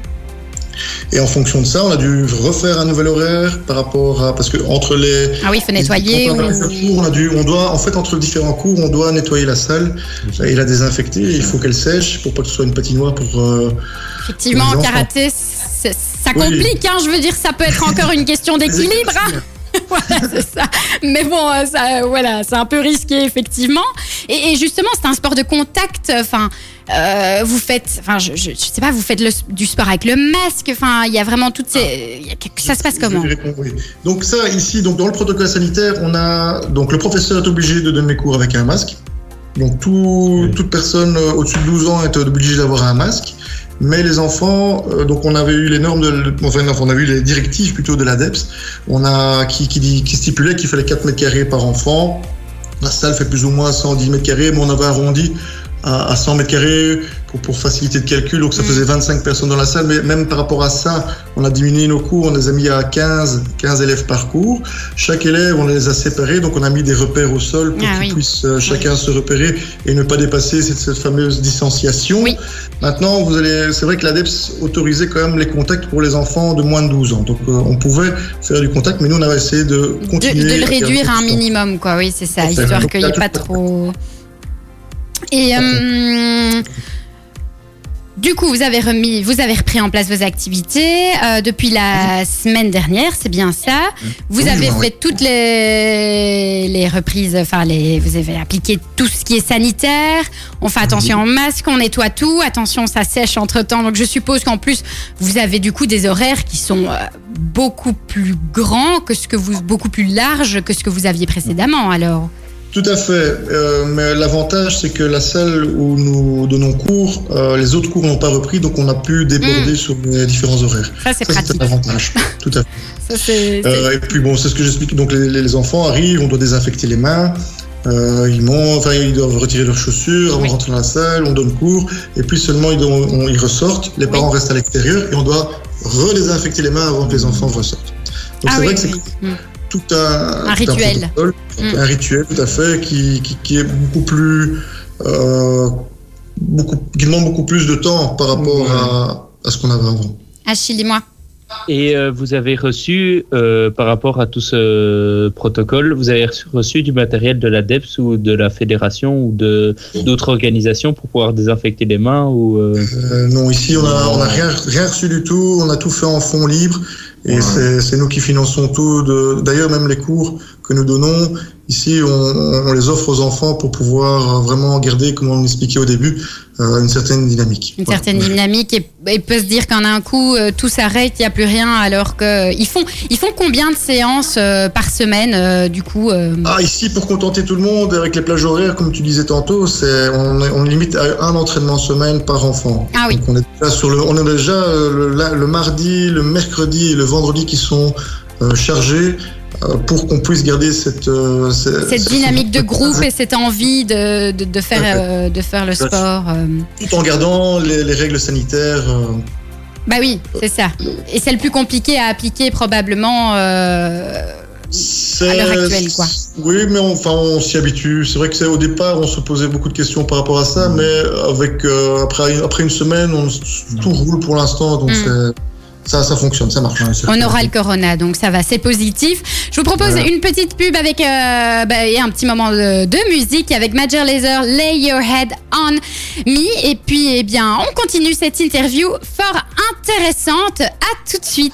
Et 1.13 1.21
en 1.21 1.27
fonction 1.27 1.63
de 1.63 1.67
ça, 1.67 1.85
on 1.85 1.91
a 1.91 1.97
dû 1.97 2.25
refaire 2.43 2.79
un 2.81 2.85
nouvel 2.85 3.07
horaire 3.09 3.59
par 3.67 3.77
rapport 3.77 4.23
à 4.23 4.35
parce 4.35 4.49
que 4.51 4.59
entre 4.67 4.95
les 4.97 5.31
Ah 5.45 5.49
oui, 5.51 5.59
il 5.59 5.65
faut 5.65 5.73
nettoyer. 5.73 6.31
on, 6.31 6.37
cours, 6.37 6.99
on 6.99 7.05
a 7.05 7.11
dû, 7.11 7.31
on 7.35 7.45
doit 7.45 7.71
en 7.71 7.79
fait 7.79 7.97
entre 7.97 8.15
les 8.17 8.21
différents 8.21 8.53
cours, 8.53 8.79
on 8.81 8.89
doit 8.89 9.11
nettoyer 9.13 9.47
la 9.47 9.57
salle 9.57 9.95
et 10.45 10.55
la 10.55 10.65
désinfecter. 10.65 11.21
Il 11.23 11.43
faut 11.43 11.59
qu'elle 11.59 11.75
sèche 11.75 12.23
pour 12.23 12.35
pas 12.35 12.43
que 12.43 12.49
ce 12.49 12.55
soit 12.55 12.65
une 12.65 12.75
patinoire 12.75 13.15
pour 13.15 13.41
euh, 13.41 13.71
Effectivement, 14.29 14.65
en 14.65 14.81
karaté, 14.83 15.31
ça 15.31 15.91
Oui. 16.35 16.43
complique. 16.43 16.85
Hein, 16.85 16.99
je 17.05 17.11
veux 17.11 17.19
dire, 17.21 17.35
ça 17.35 17.53
peut 17.53 17.65
être 17.65 17.89
encore 17.89 18.11
une 18.13 18.25
question 18.25 18.59
d'équilibre. 18.59 19.13
hein. 19.17 19.41
voilà, 19.89 20.21
c'est 20.33 20.41
ça. 20.59 20.65
Mais 21.03 21.23
bon, 21.25 21.51
euh, 21.51 21.67
ça, 21.67 21.99
euh, 22.03 22.07
voilà, 22.07 22.43
c'est 22.43 22.55
un 22.57 22.65
peu 22.65 22.81
risqué, 22.81 23.23
effectivement. 23.25 23.85
Et, 24.29 24.53
et 24.53 24.57
justement, 24.57 24.89
c'est 25.01 25.07
un 25.07 25.13
sport 25.13 25.35
de 25.35 25.43
contact. 25.43 26.11
Enfin, 26.19 26.49
euh, 26.91 27.43
vous 27.45 27.59
faites, 27.59 27.99
enfin, 28.01 28.19
je, 28.19 28.35
je, 28.37 28.53
je 28.53 28.57
sais 28.73 28.81
pas, 28.81 28.91
vous 28.91 29.03
faites 29.03 29.21
le- 29.21 29.31
du 29.53 29.67
sport 29.67 29.87
avec 29.89 30.05
le 30.07 30.17
masque. 30.17 30.71
Enfin, 30.71 31.05
il 31.07 31.13
y 31.13 31.19
a 31.19 31.25
vraiment 31.25 31.51
toutes 31.51 31.69
ces. 31.69 32.21
il 32.23 32.27
y 32.27 32.31
a- 32.31 32.37
ça 32.57 32.75
se 32.75 32.83
passe 32.83 32.95
comment 32.99 33.21
vais 33.21 33.29
répondre, 33.29 33.55
oui. 33.59 33.75
Donc 34.05 34.25
ça 34.25 34.49
ici, 34.49 34.81
donc 34.81 34.97
dans 34.97 35.07
le 35.07 35.13
protocole 35.13 35.47
sanitaire, 35.49 35.95
on 36.01 36.15
a 36.15 36.61
donc 36.69 36.91
le 36.91 36.97
professeur 36.99 37.45
est 37.45 37.49
obligé 37.49 37.83
de 37.83 37.91
donner 37.91 38.17
cours 38.17 38.35
avec 38.35 38.55
un 38.55 38.65
masque. 38.65 38.97
Donc 39.59 39.79
tout, 39.81 40.51
toute 40.57 40.71
personne 40.71 41.17
au-dessus 41.17 41.59
de 41.59 41.65
12 41.65 41.89
ans 41.89 42.03
est 42.05 42.17
obligée 42.17 42.57
d'avoir 42.57 42.83
un 42.83 42.95
masque. 42.95 43.35
Mais 43.81 44.03
les 44.03 44.19
enfants, 44.19 44.87
euh, 44.91 45.05
donc 45.05 45.25
on 45.25 45.35
avait 45.35 45.53
eu 45.53 45.69
les 45.69 45.79
normes 45.79 46.01
de, 46.01 46.35
enfin 46.45 46.61
on 46.81 46.89
a 46.89 46.95
eu 46.95 47.05
les 47.05 47.21
directives 47.21 47.75
plutôt 47.75 47.95
de 47.97 48.05
l'ADEPS, 48.05 48.49
on 48.89 49.05
a 49.05 49.45
qui 49.45 49.69
qui, 49.69 49.81
dit, 49.81 50.03
qui 50.03 50.17
stipulait 50.17 50.57
qu'il 50.57 50.69
fallait 50.69 50.85
4 50.85 51.05
mètres 51.05 51.19
carrés 51.19 51.45
par 51.45 51.65
enfant. 51.65 52.23
La 52.83 52.91
salle 52.91 53.15
fait 53.15 53.25
plus 53.25 53.45
ou 53.45 53.51
moins 53.51 53.73
110 53.73 54.11
mètres 54.11 54.23
carrés, 54.23 54.51
mais 54.53 54.59
on 54.59 54.71
avait 54.71 54.85
arrondi 54.85 55.35
à, 55.87 56.11
à 56.13 56.17
100 56.17 56.35
mètres 56.35 56.51
carrés 56.51 56.99
pour, 57.29 57.41
pour 57.41 57.57
faciliter 57.59 57.99
le 58.01 58.05
calcul, 58.05 58.41
donc 58.41 58.53
ça 58.55 58.63
Mm. 58.63 58.67
faisait 58.67 58.85
25 58.85 59.23
personnes 59.23 59.49
dans 59.49 59.57
la 59.57 59.65
salle. 59.65 59.87
Mais 59.87 60.03
même 60.03 60.27
par 60.27 60.39
rapport 60.39 60.63
à 60.63 60.69
ça, 60.69 61.07
on 61.37 61.45
a 61.45 61.51
diminué 61.51 61.87
nos 61.87 62.01
cours, 62.01 62.27
on 62.27 62.35
les 62.35 62.49
a 62.49 62.53
mis 62.53 62.69
à 62.69 62.83
15, 62.83 63.43
15 63.59 63.81
élèves 63.83 64.05
par 64.07 64.29
cours. 64.29 64.61
Chaque 64.97 65.25
élève, 65.25 65.57
on 65.59 65.67
les 65.67 65.89
a 65.89 65.95
séparés, 65.95 66.41
donc 66.41 66.55
on 66.57 66.63
a 66.63 66.71
mis 66.71 66.83
des 66.83 66.95
repères 66.95 67.33
au 67.33 67.41
sol 67.41 67.75
pour 67.75 67.87
Ah 67.89 68.01
qu'ils 68.01 68.09
oui. 68.09 68.15
puissent 68.15 68.45
euh, 68.45 68.59
chacun 68.61 68.95
se 68.97 69.11
repérer 69.11 69.55
et 69.87 69.95
ne 69.95 70.03
pas 70.03 70.17
dépasser 70.17 70.61
cette, 70.61 70.79
cette 70.79 70.99
fameuse 70.99 71.41
distanciation. 71.41 72.21
Oui. 72.23 72.37
Maintenant, 72.83 73.23
vous 73.23 73.37
allez, 73.37 73.73
c'est 73.73 73.87
vrai 73.87 73.97
que 73.97 74.05
l'ADEPS 74.05 74.55
autorisait 74.61 75.07
quand 75.09 75.21
même 75.29 75.39
les 75.39 75.47
contacts 75.49 75.87
pour 75.87 76.03
les 76.03 76.15
enfants 76.15 76.53
de 76.55 76.63
moins 76.63 76.83
de 76.83 76.89
12 76.89 77.13
ans. 77.15 77.23
Donc, 77.23 77.39
euh, 77.49 77.53
on 77.53 77.77
pouvait 77.77 78.13
faire 78.43 78.61
du 78.61 78.69
contact, 78.71 79.01
mais 79.01 79.09
nous, 79.09 79.17
on 79.17 79.23
avait 79.23 79.37
essayé 79.37 79.65
de 79.65 79.99
continuer. 80.11 80.45
de 80.59 80.61
le 80.61 80.67
réduire 80.67 81.09
à 81.11 81.19
un 81.19 81.23
minimum, 81.23 81.79
quoi. 81.79 81.97
Oui, 81.97 82.13
c'est 82.15 82.27
ça, 82.27 82.45
histoire 82.51 82.87
qu'il 82.89 83.01
n'y 83.01 83.07
ait 83.07 83.13
pas 83.13 83.29
trop. 83.29 83.93
Et 85.33 85.57
euh, 85.57 86.63
du 88.17 88.35
coup, 88.35 88.47
vous 88.49 88.63
avez 88.63 88.81
remis, 88.81 89.23
vous 89.23 89.41
avez 89.43 89.53
repris 89.53 89.79
en 89.81 89.91
place 89.91 90.09
vos 90.09 90.23
activités 90.23 91.11
euh, 91.23 91.43
depuis 91.43 91.69
la 91.69 92.25
semaine 92.25 92.71
dernière, 92.71 93.13
c'est 93.19 93.29
bien 93.29 93.53
ça. 93.53 93.91
Vous 94.31 94.43
Oui, 94.45 94.49
avez 94.49 94.71
oui. 94.71 94.87
fait 94.87 94.91
toutes 94.99 95.21
les, 95.21 96.69
les 96.69 96.89
reprises, 96.89 97.37
enfin 97.37 97.65
les, 97.67 98.01
vous 98.01 98.17
avez 98.17 98.37
appliqué 98.39 98.79
tout 98.97 99.07
ce 99.07 99.23
qui 99.25 99.35
est 99.37 99.47
sanitaire. 99.47 100.23
On 100.63 100.69
fait 100.71 100.81
attention 100.81 101.23
au 101.23 101.27
masque, 101.27 101.67
on 101.69 101.77
nettoie 101.77 102.09
tout. 102.09 102.41
Attention, 102.43 102.87
ça 102.87 103.05
sèche 103.05 103.37
entre 103.37 103.61
temps. 103.61 103.83
Donc 103.83 103.97
je 103.97 104.05
suppose 104.05 104.45
qu'en 104.45 104.57
plus, 104.57 104.83
vous 105.21 105.37
avez 105.37 105.59
du 105.59 105.73
coup 105.73 105.85
des 105.87 106.07
horaires 106.07 106.45
qui 106.45 106.57
sont 106.57 106.87
euh, 106.87 106.97
beaucoup 107.39 107.93
plus 107.93 108.35
grands 108.53 109.01
que 109.01 109.13
ce 109.13 109.29
que 109.29 109.37
vous, 109.37 109.61
beaucoup 109.61 109.91
plus 109.91 110.05
larges 110.07 110.63
que 110.63 110.73
ce 110.73 110.83
que 110.83 110.89
vous 110.91 111.05
aviez 111.05 111.27
précédemment. 111.27 111.91
Alors. 111.91 112.31
Tout 112.77 112.91
à 112.91 112.97
fait. 112.97 113.13
Euh, 113.51 113.87
mais 113.87 114.15
l'avantage, 114.15 114.79
c'est 114.81 114.91
que 114.91 115.03
la 115.03 115.23
salle 115.23 115.65
où 115.65 115.97
nous 115.97 116.47
donnons 116.47 116.75
cours, 116.75 117.25
euh, 117.31 117.57
les 117.57 117.75
autres 117.75 117.89
cours 117.89 118.05
n'ont 118.05 118.19
pas 118.19 118.29
repris, 118.29 118.61
donc 118.61 118.75
on 118.79 118.87
a 118.89 118.95
pu 118.95 119.25
déborder 119.25 119.73
Mm. 119.73 119.77
sur 119.77 119.97
les 120.05 120.27
différents 120.27 120.63
horaires. 120.63 120.91
Ça, 121.03 121.13
c'est 121.17 121.25
c'est 121.33 121.59
l'avantage. 121.59 122.13
Tout 122.39 122.51
à 122.55 122.63
fait. 122.63 122.69
Ça, 123.17 123.33
Euh, 123.71 123.93
et 123.93 123.99
puis 123.99 124.21
bon, 124.21 124.37
c'est 124.37 124.49
ce 124.51 124.55
que 124.55 124.63
j'explique. 124.63 124.95
Donc 124.95 125.11
les, 125.13 125.55
enfants 125.55 125.89
arrivent, 125.89 126.21
on 126.21 126.27
doit 126.29 126.37
désinfecter 126.39 126.87
les 126.87 126.97
mains. 126.97 127.33
Ils 127.87 128.43
montent, 128.43 128.79
enfin 128.81 128.93
ils 128.93 129.13
doivent 129.15 129.39
retirer 129.39 129.65
leurs 129.65 129.79
chaussures 129.79 130.33
avant 130.35 130.43
Oui. 130.43 130.49
de 130.49 130.53
rentrer 130.53 130.73
dans 130.73 130.77
la 130.79 130.83
salle. 130.85 131.25
On 131.25 131.33
donne 131.33 131.53
cours 131.55 131.89
et 132.17 132.23
puis 132.25 132.39
seulement 132.39 132.73
ils, 132.73 132.79
doivent- 132.79 133.09
on- 133.11 133.29
ils 133.29 133.39
ressortent. 133.39 133.93
Les 133.97 134.07
parents 134.09 134.29
restent 134.31 134.51
à 134.51 134.55
l'extérieur 134.55 135.03
et 135.11 135.15
on 135.15 135.23
doit 135.23 135.51
redésinfecter 135.83 136.61
les 136.63 136.71
mains 136.71 136.89
avant 136.89 137.07
que 137.07 137.13
les 137.15 137.25
enfants 137.25 137.47
ressortent. 137.47 137.95
Donc 138.43 138.49
Ah 138.49 138.53
c'est 138.57 138.61
oui, 138.61 138.67
vrai 138.67 138.75
que 138.75 138.81
c'est. 138.81 138.89
Mm. 139.27 139.37
Tout 139.69 139.83
un, 139.93 140.47
Un 140.47 140.55
tout 140.55 140.59
rituel. 140.73 141.01
protocole, 141.15 141.35
Mm. 141.59 141.79
un 141.79 141.85
rituel 141.85 142.27
tout 142.29 142.41
à 142.43 142.47
fait 142.47 142.81
qui, 142.83 143.21
qui, 143.23 143.37
qui 143.43 143.57
est 143.59 143.65
beaucoup 143.65 144.03
plus 144.03 144.59
euh, 145.07 145.71
beaucoup 146.39 146.77
qui 146.99 147.07
demande 147.07 147.25
beaucoup 147.25 147.45
plus 147.47 147.67
de 147.67 147.77
temps 147.77 148.09
par 148.11 148.29
rapport 148.29 148.71
à, 148.71 149.29
à 149.45 149.51
ce 149.51 149.57
qu'on 149.59 149.71
avait 149.71 149.89
avant. 149.89 150.17
Achille, 150.45 150.77
dis-moi. 150.77 151.01
Et 151.69 151.97
euh, 151.97 152.11
vous 152.11 152.35
avez 152.35 152.57
reçu, 152.57 153.25
euh, 153.33 153.71
par 153.71 153.87
rapport 153.87 154.21
à 154.21 154.27
tout 154.27 154.41
ce 154.41 155.29
protocole, 155.29 155.93
vous 155.95 156.09
avez 156.11 156.27
reçu- 156.53 156.83
du 156.83 156.93
matériel 156.93 157.39
de 157.39 157.49
l'ADEPS 157.49 157.99
ou 157.99 158.17
de 158.17 158.33
la 158.33 158.51
fédération 158.51 159.25
ou 159.25 159.33
de 159.33 159.75
d'autres 160.05 160.29
organisations 160.29 160.93
pour 160.93 161.09
pouvoir 161.09 161.33
désinfecter 161.33 161.85
les 161.85 161.99
mains 161.99 162.27
ou 162.27 162.59
euh, 162.59 162.75
Euh, 163.13 163.29
non, 163.29 163.51
ici, 163.51 163.77
on 163.77 163.85
a, 163.87 164.09
on 164.13 164.21
a 164.21 164.27
rien, 164.27 164.49
rien 164.67 164.87
reçu 164.89 165.09
du 165.09 165.23
tout. 165.23 165.61
On 165.63 165.71
a 165.71 165.77
tout 165.77 165.91
fait 165.91 166.07
en 166.07 166.21
fonds 166.21 166.47
libres. 166.47 166.81
Et 167.25 167.41
c'est 167.41 167.81
c'est 167.81 167.97
nous 167.97 168.07
qui 168.07 168.21
finançons 168.21 168.69
tout. 168.69 169.03
D'ailleurs, 169.43 169.69
même 169.71 169.89
les 169.89 169.97
cours 169.97 170.39
que 170.69 170.75
nous 170.75 170.85
donnons, 170.85 171.33
ici, 171.69 172.01
on, 172.05 172.09
on 172.69 172.73
les 172.73 172.89
offre 172.89 173.09
aux 173.09 173.21
enfants 173.21 173.55
pour 173.55 173.71
pouvoir 173.71 174.43
vraiment 174.43 174.79
garder, 174.81 175.15
comme 175.15 175.29
on 175.31 175.41
l'expliquait 175.43 175.79
au 175.79 175.85
début, 175.85 176.21
euh, 176.59 176.81
une 176.81 176.89
certaine 176.89 177.29
dynamique. 177.29 177.75
Une 177.79 177.85
Voilà. 177.85 177.99
certaine 178.03 178.19
dynamique 178.21 178.73
et, 178.75 178.91
et 179.07 179.19
peut 179.21 179.39
se 179.39 179.45
dire 179.45 179.69
qu'en 179.69 179.85
un 179.85 180.01
coup, 180.01 180.35
euh, 180.35 180.51
tout 180.57 180.69
s'arrête, 180.69 181.13
il 181.19 181.23
n'y 181.23 181.27
a 181.27 181.31
plus 181.31 181.45
rien, 181.45 181.69
alors 181.73 182.17
que 182.17 182.53
ils 182.53 182.67
font, 182.67 182.85
ils 183.11 183.17
font 183.17 183.29
combien 183.37 183.71
de 183.71 183.77
séances 183.77 184.35
euh, 184.39 184.69
par 184.69 184.91
semaine, 184.91 185.33
euh, 185.35 185.69
du 185.69 185.85
coup 185.85 186.11
euh, 186.11 186.35
Ah, 186.45 186.61
ici, 186.61 186.89
pour 186.91 187.07
contenter 187.07 187.45
tout 187.45 187.55
le 187.55 187.63
monde, 187.63 187.95
avec 187.95 188.17
les 188.17 188.23
plages 188.23 188.45
horaires, 188.45 188.75
comme 188.75 188.91
tu 188.91 189.03
disais 189.03 189.25
tantôt, 189.25 189.69
c'est 189.69 190.09
on, 190.09 190.65
limite 190.65 190.97
à 190.97 191.25
un 191.27 191.35
entraînement 191.37 191.79
semaine 191.79 192.25
par 192.25 192.45
enfant. 192.45 192.89
Ah 192.95 193.07
oui. 193.09 193.17
Donc 193.19 193.29
on 193.29 193.37
est 193.37 193.45
déjà 193.61 193.71
sur 193.71 193.89
le, 193.91 194.01
on 194.03 194.17
a 194.17 194.23
déjà 194.25 194.51
euh, 194.53 194.91
le, 194.93 195.15
la- 195.15 195.33
le 195.33 195.47
mardi, 195.47 196.11
le 196.11 196.25
mercredi 196.25 196.91
et 196.91 196.95
le 196.97 197.05
vendredi 197.05 197.47
qui 197.47 197.57
sont 197.57 197.95
euh, 198.43 198.55
chargés 198.55 199.17
euh, 199.17 199.17
pour 199.87 200.07
qu'on 200.07 200.21
puisse 200.21 200.45
garder 200.45 200.73
cette 200.73 201.09
euh, 201.09 201.51
ce- 201.51 201.89
cette 201.89 202.01
ce- 202.01 202.09
dynamique 202.09 202.51
de 202.51 202.61
groupe 202.61 203.03
et 203.03 203.11
cette 203.11 203.33
envie 203.35 203.85
de, 203.85 204.31
de, 204.33 204.45
de 204.45 204.61
faire, 204.61 204.83
euh, 204.85 205.29
de 205.31 205.41
faire 205.41 205.65
le 205.67 205.75
sport. 205.75 206.25
euh. 206.29 206.47
tout 206.89 206.95
en 206.95 207.03
gardant 207.03 207.59
les, 207.59 207.83
les 207.85 207.95
règles 207.95 208.21
sanitaires. 208.21 208.85
euh, 208.89 209.07
Bah 209.87 209.97
oui, 210.01 210.21
c'est 210.41 210.49
ça. 210.53 210.69
Et 211.13 211.21
c'est 211.21 211.33
le 211.33 211.39
plus 211.39 211.51
compliqué 211.51 211.99
à 211.99 212.07
appliquer 212.07 212.51
probablement. 212.51 213.35
euh, 213.37 214.23
À 215.21 215.35
l'heure 215.35 215.51
actuelle, 215.63 215.93
quoi. 215.95 216.07
Oui, 216.39 216.67
mais 216.69 216.81
on- 216.81 216.93
enfin, 216.93 217.11
on 217.13 217.41
s'y 217.41 217.57
habitue. 217.57 218.05
C'est 218.05 218.19
vrai 218.19 218.29
que 218.29 218.45
au 218.45 218.57
départ, 218.57 218.99
on 218.99 219.07
se 219.07 219.21
posait 219.21 219.47
beaucoup 219.49 219.69
de 219.69 219.75
questions 219.75 220.05
par 220.05 220.19
rapport 220.19 220.39
à 220.41 220.45
ça, 220.45 220.69
Mm. 220.69 220.75
mais 220.77 221.31
avec 221.31 221.65
euh, 221.65 222.03
après 222.03 222.37
après 222.43 222.63
une 222.65 222.71
semaine, 222.71 223.15
on, 223.15 223.27
tout 223.81 223.91
roule 223.91 224.19
pour 224.21 224.35
l'instant, 224.37 224.77
donc 224.77 224.91
Mm. 224.91 224.95
c'est- 225.05 225.35
ça 225.87 226.03
ça 226.03 226.17
fonctionne, 226.17 226.51
ça 226.51 226.61
marche. 226.61 226.83
On 227.09 227.21
aura 227.23 227.43
le 227.43 227.49
corona, 227.49 227.97
donc 227.97 228.17
ça 228.17 228.31
va, 228.31 228.43
c'est 228.43 228.59
positif. 228.59 229.23
Je 229.53 229.61
vous 229.61 229.65
propose 229.65 229.91
Voilà. 229.93 230.07
une 230.09 230.21
petite 230.21 230.57
pub 230.57 230.75
avec 230.77 231.01
euh, 231.01 231.65
bah, 231.65 231.87
et 231.87 231.99
un 231.99 232.11
petit 232.11 232.27
moment 232.27 232.51
de, 232.51 232.85
de 232.85 233.15
musique 233.15 233.53
avec 233.53 233.73
Major 233.75 234.05
Laser, 234.05 234.43
Lay 234.43 234.79
Your 234.79 235.01
Head 235.01 235.31
on 235.55 235.73
Me. 236.27 236.67
Et 236.67 236.77
puis, 236.77 237.17
eh 237.17 237.23
bien, 237.23 237.57
on 237.61 237.75
continue 237.75 238.13
cette 238.15 238.39
interview 238.41 238.89
fort 239.17 239.43
intéressante. 239.73 240.61
À 240.61 241.11
tout 241.11 241.19
de 241.19 241.25
suite. 241.25 241.53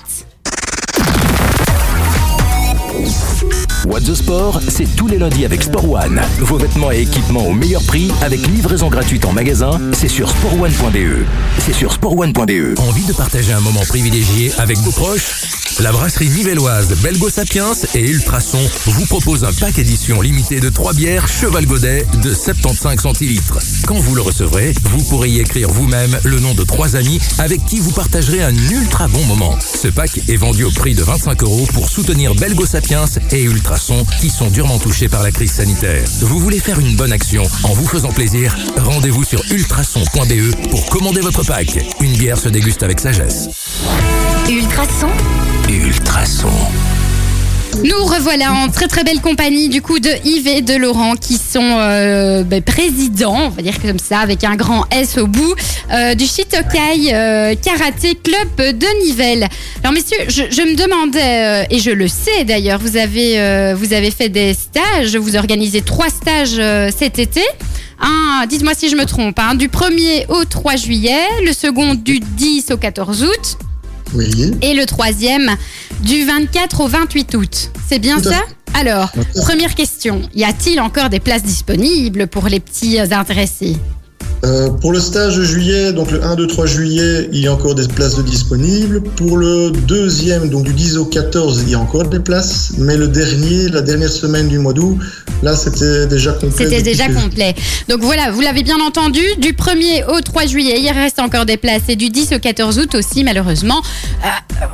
What 3.87 4.03
the 4.03 4.15
Sport 4.15 4.61
c'est 4.69 4.87
tous 4.97 5.09
les 5.09 5.19
lundis 5.19 5.45
avec 5.45 5.63
Sport 5.63 5.91
One. 5.91 6.21
Vos 6.39 6.57
vêtements 6.57 6.93
et 6.93 7.01
équipements 7.01 7.47
au 7.47 7.53
meilleur 7.53 7.83
prix 7.83 8.11
avec 8.23 8.47
livraison 8.47 8.89
gratuite 8.89 9.25
en 9.25 9.33
magasin, 9.33 9.81
c'est 9.93 10.09
sur 10.09 10.31
sportone.be. 10.31 11.27
C'est 11.59 11.73
sur 11.73 11.93
sportone.be. 11.93 12.79
Envie 12.79 13.05
de 13.07 13.13
partager 13.13 13.53
un 13.53 13.61
moment 13.61 13.83
privilégié 13.89 14.53
avec 14.59 14.79
vos 14.79 14.93
proches? 14.93 15.49
La 15.81 15.91
brasserie 15.91 16.29
nivelloise 16.29 16.95
Belgo 17.03 17.31
Sapiens 17.31 17.73
et 17.95 18.01
Ultrason 18.11 18.61
vous 18.87 19.07
propose 19.07 19.43
un 19.43 19.53
pack 19.55 19.79
édition 19.79 20.21
limitée 20.21 20.61
de 20.61 20.69
3 20.69 20.93
bières 20.93 21.27
Cheval 21.27 21.65
Godet 21.65 22.07
de 22.23 22.35
75 22.35 23.01
centilitres. 23.01 23.59
Quand 23.87 23.99
vous 23.99 24.15
le 24.15 24.21
recevrez, 24.21 24.75
vous 24.85 25.03
pourrez 25.05 25.31
y 25.31 25.41
écrire 25.41 25.71
vous-même 25.71 26.19
le 26.25 26.41
nom 26.41 26.53
de 26.53 26.63
trois 26.63 26.95
amis 26.95 27.19
avec 27.39 27.65
qui 27.65 27.81
vous 27.81 27.93
partagerez 27.93 28.43
un 28.43 28.55
ultra 28.55 29.09
bon 29.09 29.25
moment. 29.25 29.57
Ce 29.61 29.89
pack 29.89 30.21
est 30.29 30.37
vendu 30.37 30.65
au 30.65 30.71
prix 30.71 30.95
de 30.95 31.03
25 31.03 31.43
euros 31.43 31.67
pour 31.73 31.89
soutenir 31.89 32.35
Belgo 32.35 32.67
Sapiens 32.67 33.07
et 33.31 33.43
Ultrason 33.43 33.72
qui 34.21 34.29
sont 34.29 34.51
durement 34.51 34.79
touchés 34.79 35.09
par 35.09 35.23
la 35.23 35.31
crise 35.31 35.53
sanitaire. 35.53 36.05
Vous 36.21 36.39
voulez 36.39 36.59
faire 36.59 36.79
une 36.79 36.95
bonne 36.95 37.13
action 37.13 37.43
en 37.65 37.73
vous 37.73 37.87
faisant 37.87 38.11
plaisir? 38.11 38.55
Rendez-vous 38.77 39.25
sur 39.25 39.43
ultrason.be 39.51 40.69
pour 40.71 40.87
commander 40.91 41.21
votre 41.21 41.43
pack. 41.43 41.79
Une 42.01 42.13
bière 42.13 42.39
se 42.39 42.51
déguste 42.51 42.83
avec 42.83 43.01
sagesse. 43.01 43.49
Ultrason, 44.51 45.09
Ultrason. 45.71 46.51
Nous 47.85 48.05
revoilà 48.05 48.53
en 48.53 48.69
très 48.69 48.87
très 48.87 49.03
belle 49.03 49.21
compagnie 49.21 49.69
du 49.69 49.83
coup 49.83 49.99
de 49.99 50.11
Yves 50.25 50.47
et 50.47 50.63
de 50.63 50.75
Laurent 50.75 51.15
qui 51.17 51.35
sont 51.35 51.79
euh, 51.79 52.45
ben, 52.45 52.63
présidents, 52.63 53.47
on 53.47 53.49
va 53.49 53.63
dire 53.63 53.81
comme 53.81 53.99
ça, 53.99 54.21
avec 54.21 54.45
un 54.45 54.55
grand 54.55 54.85
S 54.91 55.19
au 55.19 55.27
bout, 55.27 55.55
euh, 55.93 56.15
du 56.15 56.25
Shitokai 56.25 57.13
euh, 57.13 57.55
Karaté 57.57 58.15
Club 58.15 58.79
de 58.79 59.05
Nivelles. 59.05 59.49
Alors 59.83 59.93
messieurs, 59.93 60.19
je, 60.29 60.63
me 60.63 60.77
demandais, 60.77 61.65
euh, 61.65 61.65
et 61.71 61.81
je 61.81 61.91
le 61.91 62.07
sais 62.07 62.45
d'ailleurs, 62.45 62.79
vous 62.79 62.97
avez, 62.97 63.75
vous 63.75 63.93
avez 63.93 64.11
fait 64.11 64.29
des 64.29 64.55
stages, 64.55 65.17
vous 65.17 65.37
organisez 65.37 65.83
trois 65.83 66.09
stages 66.09 66.61
cet 66.97 67.19
été. 67.19 67.43
Un, 68.01 68.47
dites-moi 68.47 68.75
si 68.75 68.89
je 68.89 68.97
me 68.97 69.07
trompe, 69.07 69.39
hein, 69.39 69.55
du 69.55 69.69
1er 69.69 70.27
au 70.29 70.45
3 70.45 70.77
juillet, 70.77 71.21
le 71.45 71.53
second 71.53 71.95
du 71.95 72.19
10 72.19 72.73
au 72.73 72.77
14 72.77 73.23
août, 73.23 73.59
Oui. 74.15 74.53
et 74.61 74.75
le 74.75 74.85
troisième 74.87 75.57
du 76.03 76.25
24 76.25 76.81
au 76.83 76.89
28 76.89 77.35
août. 77.35 77.71
C'est 77.89 77.99
bien 77.99 78.19
Tout 78.19 78.31
ça 78.31 78.43
Alors, 78.75 79.11
première 79.43 79.75
question. 79.75 80.23
Y 80.35 80.45
a-t-il 80.45 80.81
encore 80.81 81.09
des 81.09 81.21
places 81.21 81.43
disponibles 81.43 82.27
pour 82.27 82.47
les 82.49 82.61
petits 82.61 82.99
euh, 82.99 83.07
intéressés? 83.13 83.77
Euh, 84.45 84.71
pour 84.71 84.91
le 84.93 84.99
stage 84.99 85.37
de 85.37 85.45
juillet, 85.45 85.93
donc 85.93 86.11
le 86.11 86.23
1, 86.25 86.35
2, 86.35 86.49
3 86.49 86.67
juillet, 86.67 87.29
il 87.33 87.39
y 87.41 87.47
a 87.47 87.53
encore 87.53 87.77
des 87.77 87.87
places 87.87 88.17
de 88.17 88.23
disponibles. 88.23 89.01
Pour 89.01 89.37
le 89.37 89.71
deuxième, 89.71 90.49
donc 90.49 90.65
du 90.65 90.73
10 90.73 90.97
au 90.97 91.05
14, 91.05 91.63
il 91.63 91.71
y 91.71 91.75
a 91.77 91.79
encore 91.79 92.05
des 92.05 92.19
places. 92.19 92.73
Mais 92.79 92.97
le 92.97 93.07
dernier, 93.07 93.69
la 93.69 93.83
dernière 93.83 94.11
semaine 94.11 94.49
du 94.49 94.59
mois 94.59 94.73
d'août, 94.73 94.99
là, 95.45 95.55
c'était 95.55 96.09
déjà 96.09 96.33
complet. 96.33 96.65
C'était 96.65 96.83
déjà 96.83 97.07
que- 97.07 97.15
complet. 97.15 97.55
Donc 97.89 98.01
voilà, 98.01 98.33
vous 98.33 98.41
l'avez 98.41 98.65
bien 98.65 98.81
entendu, 98.81 99.21
du 99.39 99.53
1er 99.53 100.05
au 100.13 100.21
3 100.21 100.47
juillet, 100.47 100.81
il 100.81 100.91
reste 100.91 101.21
encore 101.21 101.47
des 101.47 101.57
places. 101.57 101.83
Et 101.89 101.95
du 101.95 102.11
10 102.11 102.33
au 102.35 102.41
14 102.41 102.79
août 102.81 102.97
aussi, 102.97 103.23
malheureusement, 103.23 103.81
euh, 104.25 104.27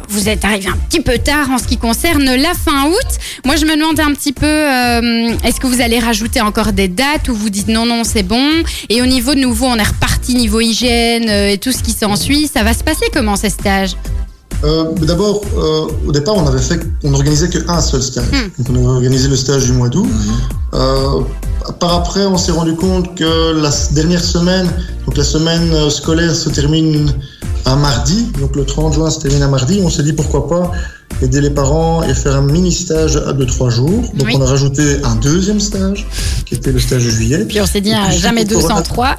vous 0.08 0.30
êtes 0.30 0.46
arrivé 0.46 0.68
un 0.68 0.78
petit 0.88 1.00
peu 1.02 1.18
tard 1.18 1.50
en 1.50 1.58
ce 1.58 1.64
qui 1.64 1.76
concerne 1.76 2.24
la 2.24 2.54
fin 2.54 2.86
août. 2.88 3.18
Moi, 3.44 3.56
je 3.56 3.66
me 3.66 3.76
demande 3.76 4.00
un 4.00 4.14
petit 4.14 4.32
peu, 4.32 4.46
euh, 4.46 5.30
est-ce 5.44 5.60
que 5.60 5.66
vous 5.66 5.82
allez 5.82 5.98
rajouter 5.98 6.40
encore 6.40 6.72
des 6.72 6.88
dates 6.88 7.28
ou 7.28 7.34
vous 7.34 7.50
dites 7.50 7.68
non, 7.68 7.84
non, 7.84 8.02
c'est 8.04 8.22
bon? 8.22 8.48
Et 8.88 9.02
au 9.02 9.06
niveau 9.06 9.34
de 9.34 9.40
nouveau, 9.58 9.72
on 9.74 9.78
est 9.78 9.82
reparti 9.86 10.34
niveau 10.34 10.60
hygiène 10.60 11.28
euh, 11.28 11.50
et 11.52 11.58
tout 11.58 11.72
ce 11.72 11.82
qui 11.82 11.90
s'ensuit. 11.92 12.48
Ça 12.52 12.62
va 12.62 12.72
se 12.74 12.84
passer 12.84 13.06
comment 13.12 13.36
ces 13.36 13.50
stages? 13.50 13.96
Euh, 14.64 14.84
D'abord, 15.02 15.42
euh, 15.56 15.86
au 16.06 16.12
départ, 16.12 16.36
on 16.36 16.46
avait 16.46 16.60
fait, 16.60 16.80
on 17.04 17.12
organisait 17.14 17.48
qu'un 17.48 17.80
seul 17.80 18.02
stage. 18.02 18.24
Hmm. 18.32 18.62
Donc, 18.62 18.70
on 18.70 18.74
avait 18.88 18.94
organisé 18.96 19.28
le 19.28 19.36
stage 19.36 19.64
du 19.66 19.72
mois 19.72 19.88
d'août. 19.88 20.08
Euh, 20.74 21.20
par 21.80 21.94
après, 21.94 22.24
on 22.24 22.36
s'est 22.36 22.52
rendu 22.52 22.74
compte 22.74 23.14
que 23.16 23.60
la 23.60 23.70
dernière 23.92 24.22
semaine, 24.22 24.68
donc 25.06 25.16
la 25.16 25.24
semaine 25.24 25.90
scolaire 25.90 26.34
se 26.34 26.48
termine 26.50 27.12
un 27.66 27.76
mardi, 27.76 28.28
donc 28.40 28.56
le 28.56 28.64
30 28.64 28.94
juin 28.94 29.10
se 29.10 29.20
termine 29.20 29.42
un 29.42 29.48
mardi. 29.48 29.80
On 29.84 29.90
s'est 29.90 30.02
dit 30.02 30.12
pourquoi 30.12 30.48
pas 30.48 30.70
aider 31.20 31.40
les 31.40 31.50
parents 31.50 32.02
et 32.04 32.14
faire 32.14 32.36
un 32.36 32.42
mini 32.42 32.72
stage 32.72 33.14
de 33.14 33.44
trois 33.44 33.70
jours. 33.70 34.02
Donc 34.14 34.26
Oui. 34.28 34.34
on 34.36 34.42
a 34.42 34.46
rajouté 34.46 34.98
un 35.04 35.16
deuxième 35.16 35.58
stage, 35.60 36.06
qui 36.46 36.54
était 36.54 36.70
le 36.72 36.78
stage 36.78 37.04
de 37.04 37.10
juillet. 37.10 37.44
Puis 37.48 37.60
on 37.60 37.66
s'est 37.66 37.80
dit, 37.80 37.92
puis, 38.08 38.18
jamais 38.18 38.42
suite 38.42 38.52
au 38.52 38.60
corona- 38.60 38.74
203. 38.82 39.16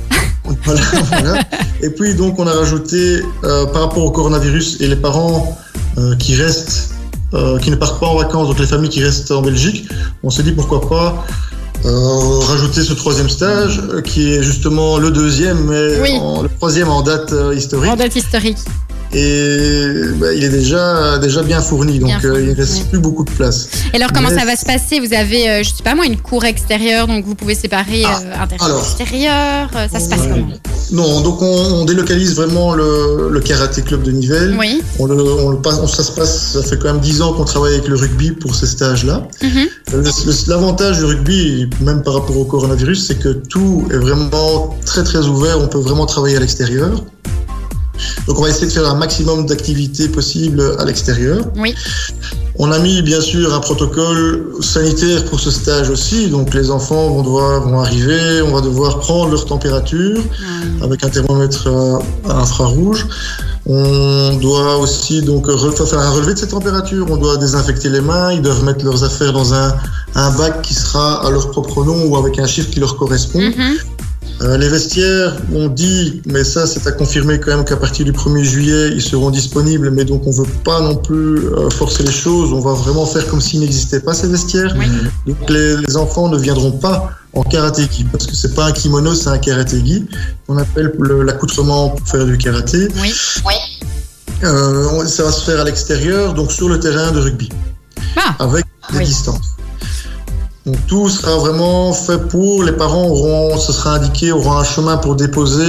Voilà, 0.65 0.81
voilà. 1.11 1.39
Et 1.81 1.89
puis 1.89 2.13
donc 2.15 2.37
on 2.39 2.47
a 2.47 2.51
rajouté 2.53 3.21
euh, 3.43 3.65
par 3.67 3.83
rapport 3.83 4.03
au 4.03 4.11
coronavirus 4.11 4.77
et 4.81 4.87
les 4.87 4.95
parents 4.95 5.57
euh, 5.97 6.15
qui 6.17 6.35
restent, 6.35 6.91
euh, 7.33 7.57
qui 7.59 7.71
ne 7.71 7.75
partent 7.75 7.99
pas 7.99 8.07
en 8.07 8.17
vacances, 8.17 8.47
donc 8.47 8.59
les 8.59 8.67
familles 8.67 8.89
qui 8.89 9.03
restent 9.03 9.31
en 9.31 9.41
Belgique, 9.41 9.87
on 10.23 10.29
s'est 10.29 10.43
dit 10.43 10.51
pourquoi 10.51 10.87
pas 10.87 11.25
euh, 11.85 12.39
rajouter 12.39 12.81
ce 12.83 12.93
troisième 12.93 13.29
stage 13.29 13.81
euh, 13.93 14.01
qui 14.01 14.33
est 14.33 14.43
justement 14.43 14.97
le 14.97 15.11
deuxième, 15.11 15.63
mais 15.65 16.01
Oui. 16.01 16.17
en- 16.21 16.41
le 16.43 16.49
troisième 16.49 16.89
en 16.89 17.01
date 17.01 17.31
euh, 17.31 17.55
historique. 17.55 17.89
En 17.91 17.95
date 17.95 18.15
historique. 18.17 18.57
Et 19.13 19.87
bah, 20.17 20.33
il 20.33 20.43
est 20.43 20.49
déjà 20.49 21.17
déjà 21.17 21.41
bien 21.41 21.61
fourni, 21.61 21.97
donc 21.99 22.09
Bien 22.09 22.19
euh, 22.25 22.41
il 22.41 22.49
ne 22.49 22.55
reste 22.55 22.75
oui. 22.77 22.83
plus 22.91 22.99
beaucoup 22.99 23.23
de 23.23 23.31
place. 23.31 23.67
Et 23.91 23.95
alors, 23.97 24.11
comment 24.13 24.29
Mais- 24.29 24.37
ça 24.39 24.45
va 24.45 24.55
se 24.55 24.65
passer? 24.65 24.99
Vous 24.99 25.13
avez, 25.13 25.49
euh, 25.49 25.63
je 25.63 25.69
sais 25.69 25.83
pas 25.83 25.95
moi, 25.95 26.05
une 26.05 26.17
cour 26.17 26.45
extérieure, 26.45 27.07
donc 27.07 27.25
vous 27.25 27.33
pouvez 27.33 27.55
séparer 27.55 28.03
Ah, 28.05 28.19
euh, 28.23 28.43
intérieur 28.43 28.65
alors. 28.67 28.81
extérieur. 28.83 29.69
euh, 29.75 29.87
ça 29.91 29.99
se 29.99 30.09
passe 30.09 30.21
comment? 30.29 30.47
Non, 30.91 31.21
donc 31.21 31.41
on, 31.41 31.45
on 31.45 31.85
délocalise 31.85 32.35
vraiment 32.35 32.73
le, 32.75 33.29
le 33.31 33.39
karaté 33.39 33.81
club 33.81 34.03
de 34.03 34.11
Nivelles. 34.11 34.55
Oui. 34.59 34.81
On 34.99 35.05
le, 35.07 35.21
on 35.23 35.49
le 35.49 35.57
passe, 35.57 35.79
on- 35.81 35.87
ça 35.87 36.03
se 36.03 36.11
passe, 36.11 36.51
ça 36.53 36.61
fait 36.63 36.77
quand 36.77 36.91
même 36.93 36.99
10 37.01 37.21
ans 37.23 37.33
qu'on 37.33 37.45
travaille 37.45 37.73
avec 37.73 37.87
le 37.87 37.95
rugby 37.95 38.31
pour 38.31 38.53
ces 38.55 38.67
stages-là. 38.67 39.27
Mhm. 39.41 40.03
L'avantage 40.47 40.97
du 40.99 41.05
rugby, 41.05 41.67
même 41.81 42.03
par 42.03 42.13
rapport 42.13 42.37
au 42.37 42.45
coronavirus, 42.45 43.07
c'est 43.07 43.17
que 43.19 43.29
tout 43.29 43.87
est 43.91 43.97
vraiment 43.97 44.77
très 44.85 45.03
très 45.03 45.25
ouvert. 45.25 45.59
On 45.59 45.67
peut 45.67 45.79
vraiment 45.79 46.05
travailler 46.05 46.37
à 46.37 46.39
l'extérieur. 46.39 47.03
Donc 48.27 48.37
on 48.39 48.43
va 48.43 48.49
essayer 48.49 48.67
de 48.67 48.71
faire 48.71 48.89
un 48.89 48.95
maximum 48.95 49.45
d'activités 49.45 50.07
possibles 50.09 50.61
à 50.79 50.85
l'extérieur. 50.85 51.45
Oui. 51.57 51.73
On 52.61 52.71
a 52.73 52.79
mis 52.79 53.01
bien 53.01 53.21
sûr 53.21 53.53
un 53.53 53.59
protocole 53.61 54.51
sanitaire 54.59 55.23
pour 55.25 55.39
ce 55.39 55.49
stage 55.49 55.89
aussi. 55.89 56.27
Donc 56.29 56.53
les 56.53 56.69
enfants 56.71 57.07
vont 57.09 57.23
devoir 57.23 57.61
vont 57.67 57.79
arriver, 57.79 58.41
on 58.41 58.53
va 58.53 58.61
devoir 58.61 58.99
prendre 58.99 59.31
leur 59.31 59.45
température 59.45 60.21
avec 60.81 61.03
un 61.05 61.09
thermomètre 61.09 61.67
euh, 61.67 61.97
infrarouge. 62.29 63.07
On 63.65 64.35
doit 64.41 64.77
aussi 64.77 65.21
donc 65.21 65.47
re- 65.47 65.87
faire 65.87 65.99
un 65.99 66.09
relevé 66.11 66.33
de 66.33 66.39
cette 66.39 66.49
température. 66.49 67.05
On 67.09 67.17
doit 67.17 67.37
désinfecter 67.37 67.89
les 67.89 68.01
mains. 68.01 68.33
Ils 68.33 68.41
doivent 68.41 68.63
mettre 68.63 68.83
leurs 68.83 69.03
affaires 69.03 69.31
dans 69.31 69.53
un, 69.53 69.75
un 70.15 70.31
bac 70.31 70.61
qui 70.61 70.73
sera 70.73 71.25
à 71.25 71.29
leur 71.29 71.51
propre 71.51 71.83
nom 71.85 72.05
ou 72.07 72.17
avec 72.17 72.39
un 72.39 72.47
chiffre 72.47 72.69
qui 72.71 72.79
leur 72.79 72.97
correspond. 72.97 73.39
mhm. 73.39 73.77
Euh, 74.41 74.57
les 74.57 74.69
vestiaires, 74.69 75.35
on 75.53 75.67
dit, 75.67 76.21
mais 76.25 76.45
ça 76.45 76.65
c'est 76.65 76.87
à 76.87 76.93
confirmer 76.93 77.41
quand 77.41 77.51
même 77.55 77.65
qu'à 77.65 77.75
partir 77.75 78.05
du 78.05 78.13
1er 78.13 78.43
juillet, 78.43 78.89
ils 78.93 79.01
seront 79.01 79.31
disponibles, 79.31 79.91
mais 79.91 80.05
donc 80.05 80.25
on 80.25 80.31
veut 80.31 80.47
pas 80.63 80.79
non 80.79 80.95
plus 80.95 81.39
euh, 81.47 81.69
forcer 81.69 82.03
les 82.03 82.11
choses, 82.11 82.53
on 82.53 82.61
va 82.61 82.71
vraiment 82.73 83.05
faire 83.05 83.27
comme 83.27 83.41
s'il 83.41 83.59
n'existait 83.59 83.99
pas 83.99 84.13
ces 84.13 84.27
vestiaires. 84.27 84.73
Oui. 84.79 84.85
Donc 85.27 85.49
les, 85.49 85.75
les 85.77 85.97
enfants 85.97 86.29
ne 86.29 86.37
viendront 86.37 86.71
pas 86.71 87.09
en 87.33 87.43
karaté-gi, 87.43 88.05
parce 88.05 88.25
que 88.27 88.33
c'est 88.33 88.55
pas 88.55 88.67
un 88.67 88.71
kimono, 88.71 89.13
c'est 89.13 89.27
un 89.29 89.37
karaté-gi, 89.37 90.05
qu'on 90.47 90.57
appelle 90.57 90.93
le- 90.99 91.23
l'accoutrement 91.23 91.89
pour 91.89 92.07
faire 92.07 92.25
du 92.25 92.37
karaté. 92.37 92.87
Oui. 93.01 93.11
Euh, 94.45 94.87
on- 94.93 95.05
ça 95.05 95.23
va 95.23 95.31
se 95.33 95.43
faire 95.43 95.59
à 95.59 95.65
l'extérieur, 95.65 96.33
donc 96.33 96.53
sur 96.53 96.69
le 96.69 96.79
terrain 96.79 97.11
de 97.11 97.19
rugby, 97.19 97.49
Ah, 98.15 98.35
avec 98.39 98.65
des 98.91 98.99
Oui. 98.99 99.03
distances. 99.05 99.57
Donc 100.69 100.85
tout 100.85 101.09
sera 101.09 101.35
vraiment 101.37 101.93
fait 101.93 102.19
pour, 102.27 102.61
les 102.63 102.73
parents 102.73 103.07
auront, 103.07 103.57
ce 103.57 103.73
sera 103.73 103.95
indiqué, 103.95 104.31
auront 104.31 104.51
un 104.51 104.63
chemin 104.63 104.97
pour 104.97 105.15
déposer 105.15 105.63